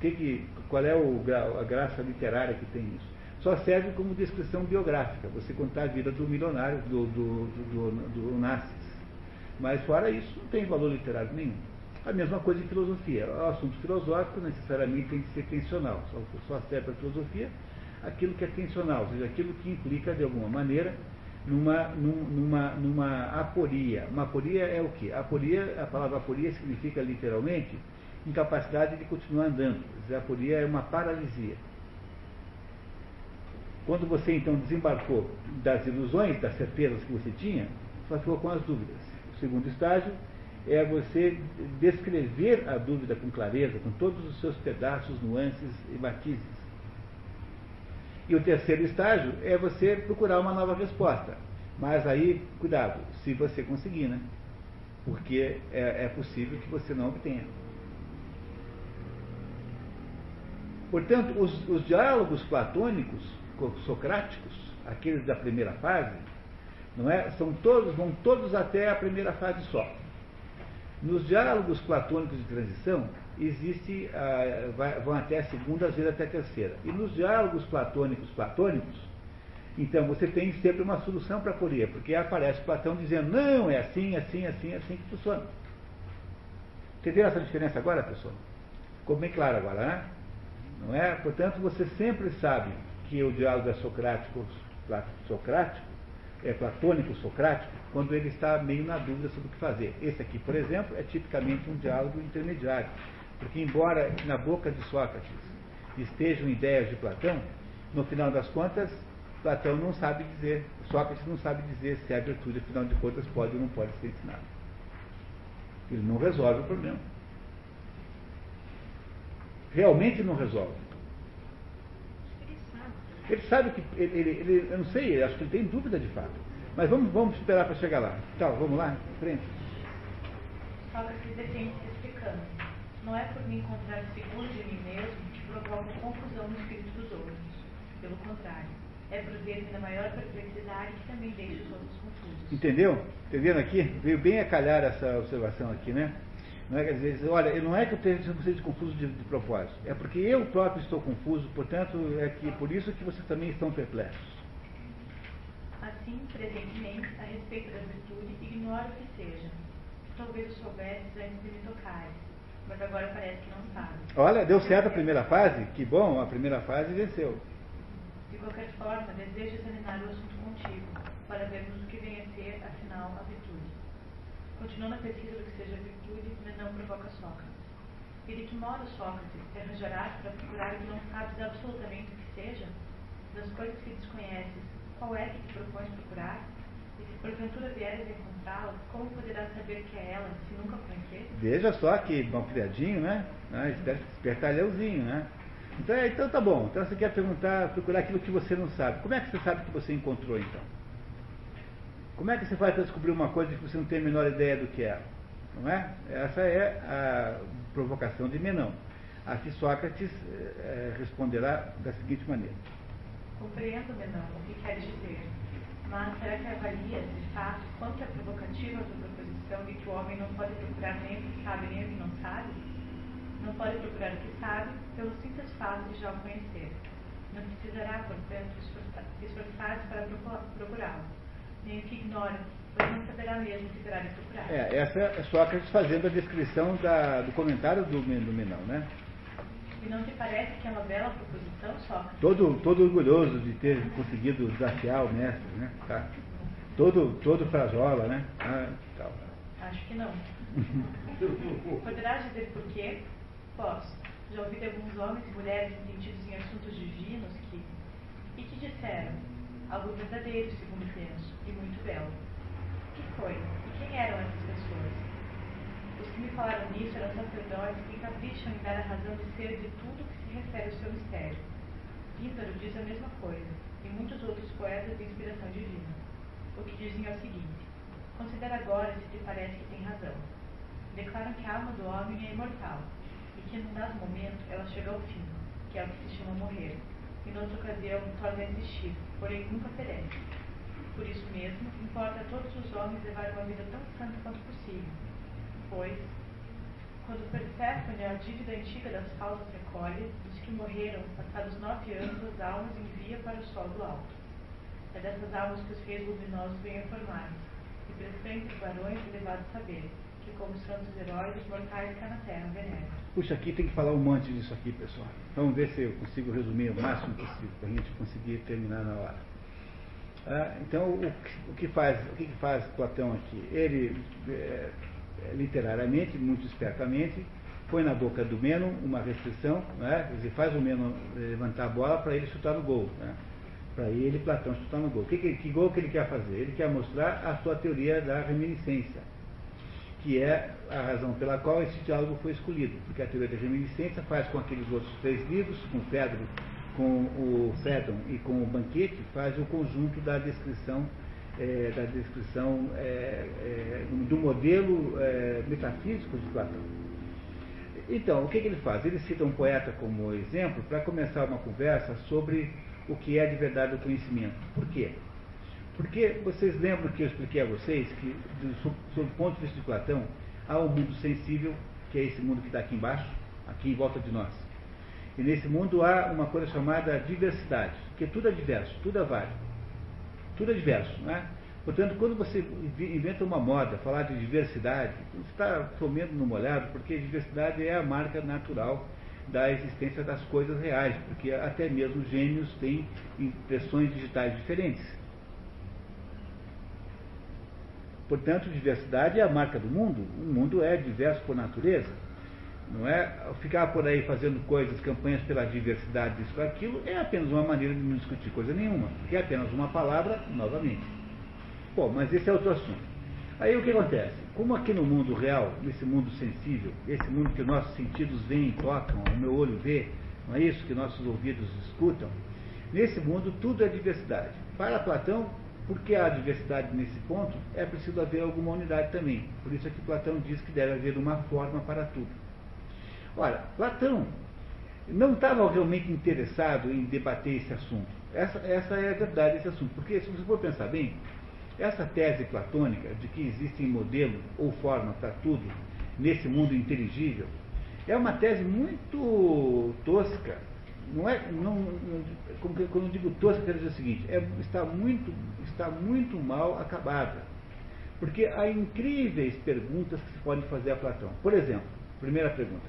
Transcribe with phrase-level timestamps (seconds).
[0.00, 1.20] Que que, qual é o,
[1.58, 3.13] a graça literária que tem isso?
[3.44, 8.36] Só serve como descrição biográfica, você contar a vida do milionário, do, do, do, do
[8.36, 8.98] Onassis.
[9.60, 11.52] Mas fora isso, não tem valor literário nenhum.
[12.06, 13.26] A mesma coisa em filosofia.
[13.26, 16.02] O assunto filosófico necessariamente tem que ser tensional.
[16.10, 16.18] Só,
[16.48, 17.50] só serve para filosofia
[18.02, 20.94] aquilo que é tensional, ou seja, aquilo que implica, de alguma maneira,
[21.46, 24.08] numa, numa, numa aporia.
[24.10, 25.12] Uma aporia é o quê?
[25.12, 27.78] Aporia, a palavra aporia significa literalmente
[28.26, 29.84] incapacidade de continuar andando.
[30.10, 31.56] A aporia é uma paralisia.
[33.86, 35.30] Quando você então desembarcou
[35.62, 37.68] das ilusões, das certezas que você tinha,
[38.08, 38.96] só ficou com as dúvidas.
[39.36, 40.12] O segundo estágio
[40.66, 41.36] é você
[41.80, 46.64] descrever a dúvida com clareza, com todos os seus pedaços, nuances e matizes.
[48.26, 51.36] E o terceiro estágio é você procurar uma nova resposta.
[51.78, 54.18] Mas aí, cuidado, se você conseguir, né?
[55.04, 57.44] Porque é, é possível que você não obtenha.
[60.94, 63.20] Portanto, os, os diálogos platônicos
[63.84, 64.52] socráticos,
[64.86, 66.14] aqueles da primeira fase,
[66.96, 67.32] não é?
[67.32, 69.92] São todos, vão todos até a primeira fase só.
[71.02, 73.08] Nos diálogos platônicos de transição,
[73.40, 76.76] existe, ah, vai, vão até a segunda, às vezes até a terceira.
[76.84, 79.00] E nos diálogos platônicos platônicos,
[79.76, 83.78] então você tem sempre uma solução para a aporia, porque aparece Platão dizendo, não, é
[83.78, 85.42] assim, assim, assim, assim que funciona.
[87.00, 88.32] Entenderam essa diferença agora, pessoal?
[89.00, 90.04] Ficou bem claro agora, né?
[90.80, 91.14] Não é?
[91.16, 92.70] Portanto, você sempre sabe
[93.08, 94.44] que o diálogo é socrático,
[95.26, 95.86] socrático,
[96.42, 99.94] é platônico socrático, quando ele está meio na dúvida sobre o que fazer.
[100.02, 102.88] Esse aqui, por exemplo, é tipicamente um diálogo intermediário,
[103.38, 105.30] porque embora na boca de Sócrates
[105.96, 107.40] estejam ideias de Platão,
[107.94, 108.90] no final das contas,
[109.42, 113.54] Platão não sabe dizer, Sócrates não sabe dizer se a virtude, afinal de contas, pode
[113.54, 114.42] ou não pode ser ensinada.
[115.90, 116.98] Ele não resolve o problema.
[119.74, 120.72] Realmente não resolve.
[123.28, 123.82] Ele sabe que.
[123.96, 126.30] Ele, ele, ele, eu não sei, acho que ele tem dúvida de fato.
[126.76, 128.18] Mas vamos, vamos esperar para chegar lá.
[128.36, 128.96] Então, vamos lá?
[129.20, 129.42] Frente.
[130.92, 132.40] Sócrates defende se explicando.
[133.04, 137.12] Não é por me encontrar seguro de mim mesmo que provoca confusão no espírito dos
[137.12, 137.36] outros.
[138.00, 138.68] Pelo contrário,
[139.10, 142.52] é por na maior perplexidade que também deixa os outros confusos.
[142.52, 143.04] Entendeu?
[143.28, 143.82] Entendendo aqui?
[144.02, 146.12] Veio bem a calhar essa observação aqui, né?
[146.74, 149.94] Não é, quer dizer, olha, não é que eu esteja confuso de, de, propósito, é
[149.94, 154.34] porque eu próprio estou confuso, portanto, é que por isso que vocês também estão perplexos.
[155.80, 159.48] Assim, presentemente, a respeito da virtude, ignoro o que seja.
[160.16, 162.10] Talvez eu soubesse antes de me tocares,
[162.66, 163.94] mas agora parece que não sabe.
[164.16, 165.64] Olha, deu certo a primeira fase?
[165.76, 167.38] Que bom, a primeira fase venceu.
[168.32, 170.86] De qualquer forma, desejo examinar o assunto contigo,
[171.28, 173.53] para vermos o que vem a ser, afinal, a virtude.
[174.64, 177.52] Continuando a pesquisa do que seja virtude, mas não provoca Sócrates.
[178.26, 182.16] E de que modo Sócrates te arranjarás para procurar o que não sabes absolutamente o
[182.16, 182.64] que seja?
[183.34, 184.62] Das coisas que desconheces,
[184.98, 186.42] qual é que te propões procurar?
[186.98, 191.30] E se porventura vieres encontrá-la, como poderás saber que é ela, se nunca conheces?
[191.40, 193.26] Veja só que bom criadinho, né?
[193.52, 195.26] Ah, espertalhãozinho, né?
[195.78, 196.68] Então, é, então tá bom.
[196.70, 199.02] Então você quer perguntar, procurar aquilo que você não sabe.
[199.02, 200.62] Como é que você sabe que você encontrou então?
[202.16, 204.26] Como é que você faz para descobrir uma coisa que você não tem a menor
[204.28, 205.02] ideia do que é?
[205.56, 205.92] Não é?
[206.08, 207.40] Essa é a
[207.72, 208.72] provocação de Menão.
[209.26, 210.10] A que Sócrates
[210.60, 212.54] é, responderá da seguinte maneira.
[213.40, 215.26] Compreendo, Menão, o que queres dizer.
[215.90, 219.92] Mas será que avalias, de fato, quanto é provocativa a tua proposição de que o
[219.92, 222.48] homem não pode procurar nem o que sabe nem o que não sabe?
[223.42, 226.70] Não pode procurar o que sabe pelo simples fato de já o conhecer.
[227.34, 228.54] Não precisará, portanto,
[229.20, 230.06] esforçar-se para
[230.56, 231.23] procurá-lo
[231.66, 232.36] nem que ignoram,
[232.76, 234.50] pois não saberá mesmo se terá de procurar.
[234.50, 238.86] É, essa é Sócrates fazendo a descrição da, do comentário do, do Menão, né?
[239.82, 242.20] E não te parece que é uma bela proposição, Sócrates?
[242.20, 245.70] Todo, todo orgulhoso de ter conseguido desafiar o mestre, né?
[245.86, 246.08] Tá.
[246.76, 248.24] Todo, todo frajola, né?
[248.40, 248.68] Ah,
[248.98, 249.12] tal.
[249.62, 250.10] Acho que não.
[251.82, 253.02] Poderás dizer por quê?
[253.56, 253.96] Posso.
[254.34, 257.62] Já ouvi de alguns homens e mulheres entendidos em assuntos divinos que.
[258.36, 259.12] e que disseram
[259.70, 261.52] algo verdadeiro, segundo penso, e
[261.84, 263.32] O que foi?
[263.32, 264.92] E quem eram essas pessoas?
[266.00, 269.60] Os que me falaram nisso eram sacerdotes que capricham em dar a razão de ser
[269.60, 271.36] de tudo que se refere ao seu mistério.
[272.16, 273.52] Píndaro diz a mesma coisa,
[273.84, 275.92] e muitos outros poetas de inspiração divina.
[276.56, 277.68] O que dizem é o seguinte:
[278.16, 280.14] considera agora se te parece que tem razão.
[280.96, 282.80] Declaram que a alma do homem é imortal,
[283.36, 285.22] e que num dado momento ela chega ao fim,
[285.70, 286.78] que é o que se chama morrer,
[287.26, 290.33] e noutra ocasião torna a existir, porém nunca perece.
[290.96, 294.92] Por isso mesmo, importa a todos os homens levar uma vida tão santa quanto possível,
[295.68, 295.98] pois,
[297.06, 302.40] quando Perséfone a dívida antiga das falsas recolhe, dos que morreram, passados nove anos, as
[302.40, 304.14] almas envia para o sol do alto.
[304.94, 307.34] É dessas almas que os reis luminosos vêm a formar-se,
[307.90, 309.90] e presentes varões elevados saber,
[310.24, 312.86] que como santos heróis, os mortais cá na terra veneram.
[313.14, 315.08] Puxa, aqui tem que falar um monte disso aqui, pessoal.
[315.34, 318.94] Vamos ver se eu consigo resumir o máximo possível para a gente conseguir terminar na
[318.94, 319.33] hora.
[320.26, 321.12] Ah, então, o,
[321.50, 323.42] o, que faz, o que faz Platão aqui?
[323.52, 323.96] Ele,
[324.28, 324.70] é,
[325.34, 327.24] literariamente, muito espertamente,
[327.70, 330.06] põe na boca do Meno uma restrição, né?
[330.08, 332.88] quer dizer, faz o Meno levantar a bola para ele chutar no gol.
[332.98, 333.14] Né?
[333.74, 335.04] Para ele, Platão chutar no gol.
[335.04, 336.34] Que, que, que gol que ele quer fazer?
[336.34, 339.02] Ele quer mostrar a sua teoria da reminiscência
[340.04, 344.02] que é a razão pela qual esse diálogo foi escolhido, porque a teoria da reminiscência
[344.02, 346.18] faz com aqueles outros três livros, com o Fedro,
[346.76, 350.86] com o Fédon e com o Banquete, faz o conjunto da descrição
[351.38, 356.60] é, da descrição é, é, do modelo é, metafísico de Platão.
[357.88, 358.84] Então, o que, que ele faz?
[358.84, 362.50] Ele cita um poeta como exemplo para começar uma conversa sobre
[362.88, 364.34] o que é de verdade o conhecimento.
[364.54, 364.92] Por quê?
[365.76, 369.56] Porque vocês lembram que eu expliquei a vocês que, do, sob o ponto de vista
[369.56, 370.04] de Platão,
[370.48, 371.52] há um mundo sensível,
[371.90, 373.10] que é esse mundo que está aqui embaixo,
[373.48, 374.43] aqui em volta de nós.
[375.16, 379.32] E nesse mundo há uma coisa chamada diversidade, porque tudo é diverso, tudo é vário.
[380.36, 381.22] Tudo é diverso, não é?
[381.64, 382.44] Portanto, quando você
[382.78, 387.82] inventa uma moda, falar de diversidade, você está comendo no molhado, porque diversidade é a
[387.82, 388.86] marca natural
[389.28, 392.86] da existência das coisas reais, porque até mesmo gêmeos têm
[393.18, 394.84] impressões digitais diferentes.
[398.08, 400.06] Portanto, diversidade é a marca do mundo.
[400.18, 401.90] O mundo é diverso por natureza.
[402.72, 407.42] Não é ficar por aí fazendo coisas, campanhas pela diversidade, isso aquilo, é apenas uma
[407.42, 410.84] maneira de não discutir coisa nenhuma, porque é apenas uma palavra, novamente.
[411.76, 412.94] Bom, mas esse é outro assunto.
[413.38, 414.14] Aí o que acontece?
[414.34, 419.02] Como aqui no mundo real, nesse mundo sensível, esse mundo que nossos sentidos veem, tocam,
[419.14, 419.88] o meu olho vê,
[420.28, 422.08] não é isso que nossos ouvidos escutam?
[422.72, 424.30] Nesse mundo tudo é diversidade.
[424.56, 425.28] Para Platão,
[425.66, 429.28] porque há diversidade nesse ponto, é preciso haver alguma unidade também.
[429.42, 432.23] Por isso é que Platão diz que deve haver uma forma para tudo.
[433.16, 434.06] Ora, Platão
[434.88, 437.86] não estava realmente interessado em debater esse assunto.
[438.12, 439.74] Essa, essa é a verdade desse assunto.
[439.74, 440.94] Porque, se você for pensar bem,
[441.58, 445.42] essa tese platônica de que existem modelo ou forma para tudo
[445.98, 447.26] nesse mundo inteligível
[447.86, 450.36] é uma tese muito tosca
[450.92, 452.04] não é, não, não,
[452.40, 455.12] quando eu digo tosca, quero dizer o seguinte, é, está, muito,
[455.44, 457.22] está muito mal acabada.
[457.98, 461.10] Porque há incríveis perguntas que se podem fazer a Platão.
[461.22, 461.66] Por exemplo,
[462.00, 462.68] primeira pergunta.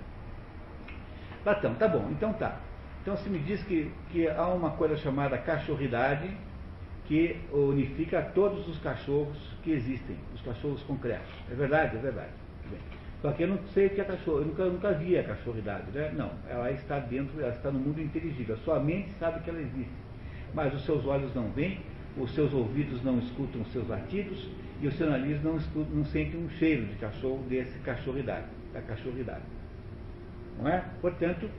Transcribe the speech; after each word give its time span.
Platão, 1.45 1.75
tá 1.75 1.87
bom, 1.87 2.09
então 2.09 2.33
tá. 2.33 2.57
Então 3.03 3.15
se 3.17 3.29
me 3.29 3.37
diz 3.37 3.61
que, 3.61 3.91
que 4.09 4.27
há 4.27 4.47
uma 4.47 4.71
coisa 4.71 4.97
chamada 4.97 5.37
cachorridade 5.37 6.27
que 7.05 7.39
unifica 7.53 8.19
todos 8.33 8.67
os 8.67 8.79
cachorros 8.79 9.37
que 9.61 9.71
existem, 9.71 10.17
os 10.33 10.41
cachorros 10.41 10.81
concretos. 10.81 11.31
É 11.51 11.53
verdade? 11.53 11.97
É 11.97 11.99
verdade. 11.99 12.31
Bem. 12.67 12.79
Só 13.21 13.31
que 13.31 13.43
eu 13.43 13.47
não 13.49 13.59
sei 13.75 13.85
o 13.85 13.89
que 13.91 14.01
é 14.01 14.03
cachorro, 14.03 14.39
eu 14.39 14.45
nunca, 14.45 14.65
nunca 14.65 14.91
vi 14.93 15.19
a 15.19 15.23
cachorridade, 15.23 15.91
né? 15.91 16.11
Não, 16.15 16.31
ela 16.49 16.71
está 16.71 16.97
dentro, 16.97 17.39
ela 17.39 17.53
está 17.53 17.69
no 17.69 17.77
mundo 17.77 18.01
inteligível. 18.01 18.55
A 18.55 18.57
sua 18.59 18.79
mente 18.79 19.11
sabe 19.19 19.41
que 19.41 19.49
ela 19.51 19.61
existe, 19.61 19.93
mas 20.51 20.73
os 20.73 20.83
seus 20.83 21.05
olhos 21.05 21.31
não 21.35 21.51
veem, 21.51 21.79
os 22.17 22.33
seus 22.33 22.51
ouvidos 22.53 23.03
não 23.03 23.19
escutam 23.19 23.61
os 23.61 23.71
seus 23.71 23.87
latidos 23.87 24.49
e 24.81 24.87
o 24.87 24.91
seu 24.91 25.07
nariz 25.07 25.43
não, 25.43 25.57
escuta, 25.57 25.91
não 25.93 26.05
sente 26.05 26.35
um 26.35 26.49
cheiro 26.49 26.87
de 26.87 26.95
cachorro 26.95 27.43
desse 27.47 27.77
cachorridade, 27.79 28.47
da 28.73 28.81
cachorridade. 28.81 29.54
Não 30.57 30.67
é? 30.67 30.83
Portanto, 31.01 31.49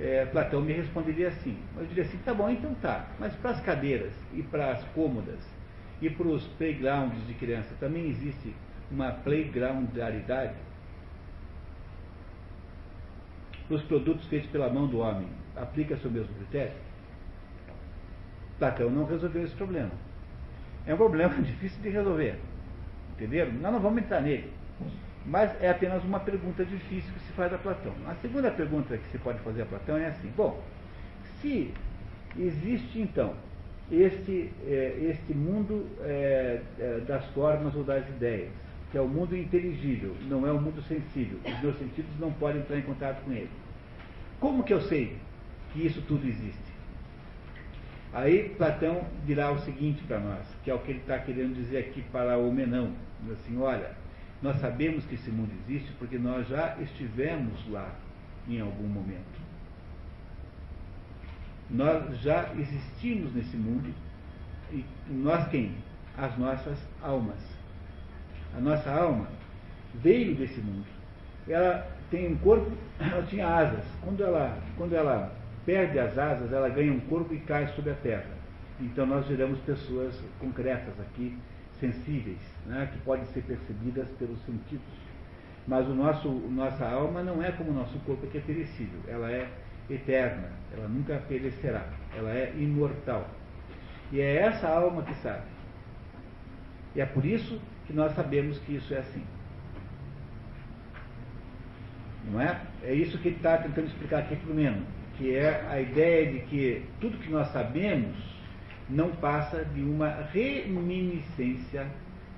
é, 0.00 0.26
Platão 0.26 0.60
me 0.60 0.72
responderia 0.72 1.28
assim. 1.28 1.58
Eu 1.76 1.86
diria 1.86 2.04
assim, 2.04 2.18
tá 2.18 2.34
bom, 2.34 2.48
então 2.50 2.74
tá. 2.74 3.06
Mas 3.18 3.34
para 3.34 3.50
as 3.50 3.60
cadeiras 3.60 4.12
e 4.32 4.42
para 4.42 4.72
as 4.72 4.84
cômodas 4.94 5.38
e 6.00 6.10
para 6.10 6.26
os 6.26 6.46
playgrounds 6.58 7.26
de 7.26 7.34
criança 7.34 7.74
também 7.80 8.08
existe 8.08 8.54
uma 8.90 9.10
playgroundaridade? 9.10 10.54
para 13.66 13.76
os 13.76 13.82
produtos 13.82 14.26
feitos 14.26 14.48
pela 14.50 14.70
mão 14.70 14.86
do 14.86 14.98
homem, 14.98 15.28
aplica-se 15.56 16.06
o 16.06 16.10
mesmo 16.10 16.32
critério? 16.34 16.72
Platão 18.58 18.88
não 18.90 19.04
resolveu 19.04 19.44
esse 19.44 19.54
problema. 19.54 19.90
É 20.86 20.94
um 20.94 20.96
problema 20.96 21.34
difícil 21.42 21.82
de 21.82 21.90
resolver. 21.90 22.38
Entenderam? 23.14 23.52
Nós 23.54 23.72
não 23.72 23.80
vamos 23.80 24.02
entrar 24.02 24.20
nele. 24.20 24.52
Mas 25.26 25.50
é 25.60 25.68
apenas 25.68 26.04
uma 26.04 26.20
pergunta 26.20 26.64
difícil 26.64 27.12
que 27.12 27.20
se 27.20 27.32
faz 27.32 27.52
a 27.52 27.58
Platão. 27.58 27.92
A 28.06 28.14
segunda 28.16 28.50
pergunta 28.50 28.96
que 28.96 29.08
se 29.10 29.18
pode 29.18 29.40
fazer 29.40 29.62
a 29.62 29.66
Platão 29.66 29.96
é 29.96 30.06
assim: 30.06 30.32
bom, 30.36 30.62
se 31.40 31.72
existe 32.38 33.00
então 33.00 33.34
este, 33.90 34.52
é, 34.66 35.10
este 35.10 35.34
mundo 35.34 35.86
é, 36.00 36.60
é, 36.78 37.00
das 37.06 37.24
formas 37.26 37.74
ou 37.74 37.82
das 37.82 38.08
ideias, 38.08 38.50
que 38.90 38.98
é 38.98 39.00
o 39.00 39.08
mundo 39.08 39.36
inteligível, 39.36 40.14
não 40.28 40.46
é 40.46 40.52
o 40.52 40.60
mundo 40.60 40.80
sensível. 40.82 41.38
Os 41.44 41.60
meus 41.60 41.76
sentidos 41.78 42.10
não 42.20 42.32
podem 42.32 42.62
entrar 42.62 42.78
em 42.78 42.82
contato 42.82 43.22
com 43.24 43.32
ele. 43.32 43.50
Como 44.38 44.62
que 44.62 44.72
eu 44.72 44.80
sei 44.82 45.16
que 45.72 45.84
isso 45.84 46.02
tudo 46.02 46.26
existe? 46.26 46.66
Aí 48.12 48.50
Platão 48.56 49.04
dirá 49.26 49.50
o 49.50 49.58
seguinte 49.58 50.02
para 50.04 50.18
nós, 50.18 50.46
que 50.62 50.70
é 50.70 50.74
o 50.74 50.78
que 50.78 50.92
ele 50.92 51.00
está 51.00 51.18
querendo 51.18 51.54
dizer 51.54 51.78
aqui 51.78 52.02
para 52.12 52.38
o 52.38 52.52
Menão. 52.52 52.92
Assim, 53.32 53.58
olha, 53.58 53.90
nós 54.42 54.60
sabemos 54.60 55.04
que 55.06 55.14
esse 55.14 55.30
mundo 55.30 55.50
existe 55.64 55.92
porque 55.98 56.18
nós 56.18 56.46
já 56.48 56.76
estivemos 56.80 57.68
lá 57.70 57.94
em 58.48 58.60
algum 58.60 58.86
momento. 58.86 59.46
Nós 61.70 62.20
já 62.20 62.52
existimos 62.56 63.34
nesse 63.34 63.56
mundo. 63.56 63.92
E 64.72 64.84
nós 65.08 65.48
quem? 65.48 65.74
As 66.16 66.36
nossas 66.38 66.78
almas. 67.02 67.40
A 68.56 68.60
nossa 68.60 68.90
alma 68.90 69.26
veio 69.94 70.34
desse 70.34 70.60
mundo. 70.60 70.86
Ela 71.48 71.86
tem 72.10 72.32
um 72.32 72.36
corpo, 72.38 72.70
ela 73.00 73.22
tinha 73.22 73.46
asas. 73.46 73.84
Quando 74.02 74.22
ela, 74.22 74.58
quando 74.76 74.94
ela 74.94 75.32
perde 75.64 75.98
as 75.98 76.16
asas, 76.16 76.52
ela 76.52 76.68
ganha 76.68 76.92
um 76.92 77.00
corpo 77.00 77.34
e 77.34 77.40
cai 77.40 77.66
sobre 77.74 77.90
a 77.90 77.94
terra. 77.94 78.36
Então 78.80 79.06
nós 79.06 79.26
viramos 79.26 79.58
pessoas 79.60 80.14
concretas 80.38 80.94
aqui, 81.00 81.36
sensíveis, 81.80 82.38
né, 82.66 82.88
que 82.92 82.98
podem 83.00 83.24
ser 83.26 83.42
percebidas 83.42 84.08
pelos 84.18 84.38
sentidos. 84.44 85.06
Mas 85.66 85.86
o 85.88 85.94
nosso, 85.94 86.28
nossa 86.28 86.88
alma 86.88 87.22
não 87.22 87.42
é 87.42 87.50
como 87.52 87.70
o 87.70 87.74
nosso 87.74 87.98
corpo 88.00 88.26
que 88.28 88.38
é 88.38 88.40
perecível, 88.40 89.00
ela 89.08 89.30
é 89.30 89.48
eterna, 89.90 90.50
ela 90.72 90.88
nunca 90.88 91.16
perecerá, 91.28 91.86
ela 92.16 92.30
é 92.30 92.52
imortal. 92.56 93.28
E 94.12 94.20
é 94.20 94.36
essa 94.36 94.68
alma 94.68 95.02
que 95.02 95.14
sabe. 95.16 95.44
E 96.94 97.00
é 97.00 97.06
por 97.06 97.24
isso 97.24 97.60
que 97.86 97.92
nós 97.92 98.14
sabemos 98.14 98.58
que 98.60 98.76
isso 98.76 98.94
é 98.94 98.98
assim. 98.98 99.24
Não 102.30 102.40
é? 102.40 102.60
É 102.82 102.94
isso 102.94 103.18
que 103.18 103.28
ele 103.28 103.36
está 103.36 103.58
tentando 103.58 103.86
explicar 103.86 104.20
aqui 104.20 104.36
para 104.36 104.52
o 104.52 104.54
Meno, 104.54 104.84
que 105.16 105.34
é 105.34 105.66
a 105.68 105.80
ideia 105.80 106.32
de 106.32 106.40
que 106.46 106.84
tudo 107.00 107.18
que 107.18 107.30
nós 107.30 107.48
sabemos 107.48 108.35
não 108.88 109.10
passa 109.10 109.64
de 109.64 109.82
uma 109.82 110.08
reminiscência, 110.32 111.86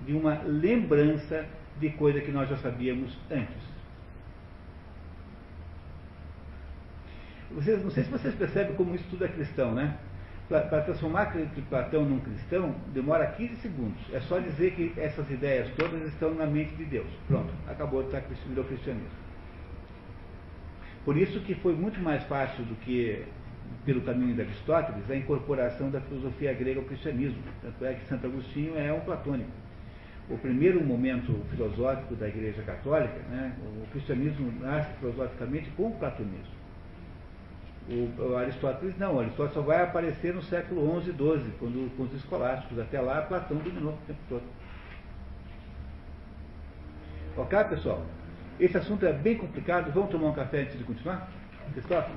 de 0.07 0.13
uma 0.15 0.43
lembrança 0.45 1.45
de 1.79 1.91
coisa 1.91 2.21
que 2.21 2.31
nós 2.31 2.49
já 2.49 2.57
sabíamos 2.57 3.17
antes. 3.31 3.69
Vocês, 7.51 7.83
não 7.83 7.91
sei 7.91 8.05
se 8.05 8.11
vocês 8.11 8.35
percebem 8.35 8.75
como 8.77 8.95
isso 8.95 9.05
tudo 9.11 9.25
é 9.25 9.29
cristão, 9.29 9.75
né? 9.75 9.97
Para 10.49 10.83
transformar 10.83 11.31
Platão 11.69 12.05
num 12.05 12.21
cristão, 12.21 12.75
demora 12.95 13.27
15 13.27 13.57
segundos. 13.57 14.01
É 14.13 14.21
só 14.21 14.39
dizer 14.39 14.73
que 14.73 14.95
essas 14.99 15.31
ideias 15.31 15.69
todas 15.77 16.03
estão 16.09 16.35
na 16.35 16.47
mente 16.47 16.75
de 16.75 16.85
Deus. 16.85 17.09
Pronto, 17.27 17.53
acabou 17.69 18.03
de 18.03 18.09
estar 18.09 18.23
virou 18.49 18.65
cristianismo. 18.65 19.09
Por 21.05 21.17
isso 21.17 21.41
que 21.41 21.55
foi 21.57 21.75
muito 21.75 22.01
mais 22.01 22.23
fácil 22.25 22.65
do 22.65 22.75
que 22.77 23.25
pelo 23.89 24.03
caminho 24.03 24.35
de 24.35 24.43
Aristóteles 24.43 25.11
a 25.11 25.17
incorporação 25.17 25.89
da 25.89 25.99
filosofia 25.99 26.53
grega 26.53 26.79
ao 26.79 26.85
cristianismo. 26.85 27.43
Tanto 27.63 27.87
é 27.87 27.95
que 27.95 28.07
Santo 28.07 28.27
Agostinho 28.27 28.79
é 28.79 28.93
um 28.93 29.01
platônico. 29.01 29.49
O 30.29 30.37
primeiro 30.37 30.85
momento 30.85 31.33
filosófico 31.49 32.15
da 32.15 32.29
Igreja 32.29 32.61
Católica, 32.65 33.19
né, 33.31 33.57
o 33.65 33.87
cristianismo 33.91 34.53
nasce 34.61 34.93
filosoficamente 35.01 35.71
com 35.71 35.87
o 35.87 35.93
platonismo. 35.93 36.59
O, 37.89 38.37
Aristóteles 38.37 38.99
não, 38.99 39.15
o 39.15 39.21
Aristóteles 39.21 39.55
só 39.55 39.63
vai 39.63 39.83
aparecer 39.83 40.35
no 40.35 40.43
século 40.43 41.01
XI 41.01 41.09
e 41.09 41.15
XII, 41.15 41.53
quando, 41.59 41.97
com 41.97 42.03
os 42.03 42.13
escolásticos. 42.13 42.79
Até 42.79 43.01
lá, 43.01 43.23
Platão 43.23 43.57
dominou 43.57 43.95
o 43.95 44.07
tempo 44.07 44.21
todo. 44.29 44.43
Ok, 47.39 47.65
pessoal? 47.71 48.05
Esse 48.61 48.77
assunto 48.77 49.07
é 49.07 49.15
bem 49.15 49.39
complicado. 49.39 49.91
Vamos 49.95 50.11
tomar 50.11 50.27
um 50.27 50.35
café 50.35 50.61
antes 50.61 50.77
de 50.77 50.85
continuar? 50.85 51.31
Cristóvão? 51.73 52.11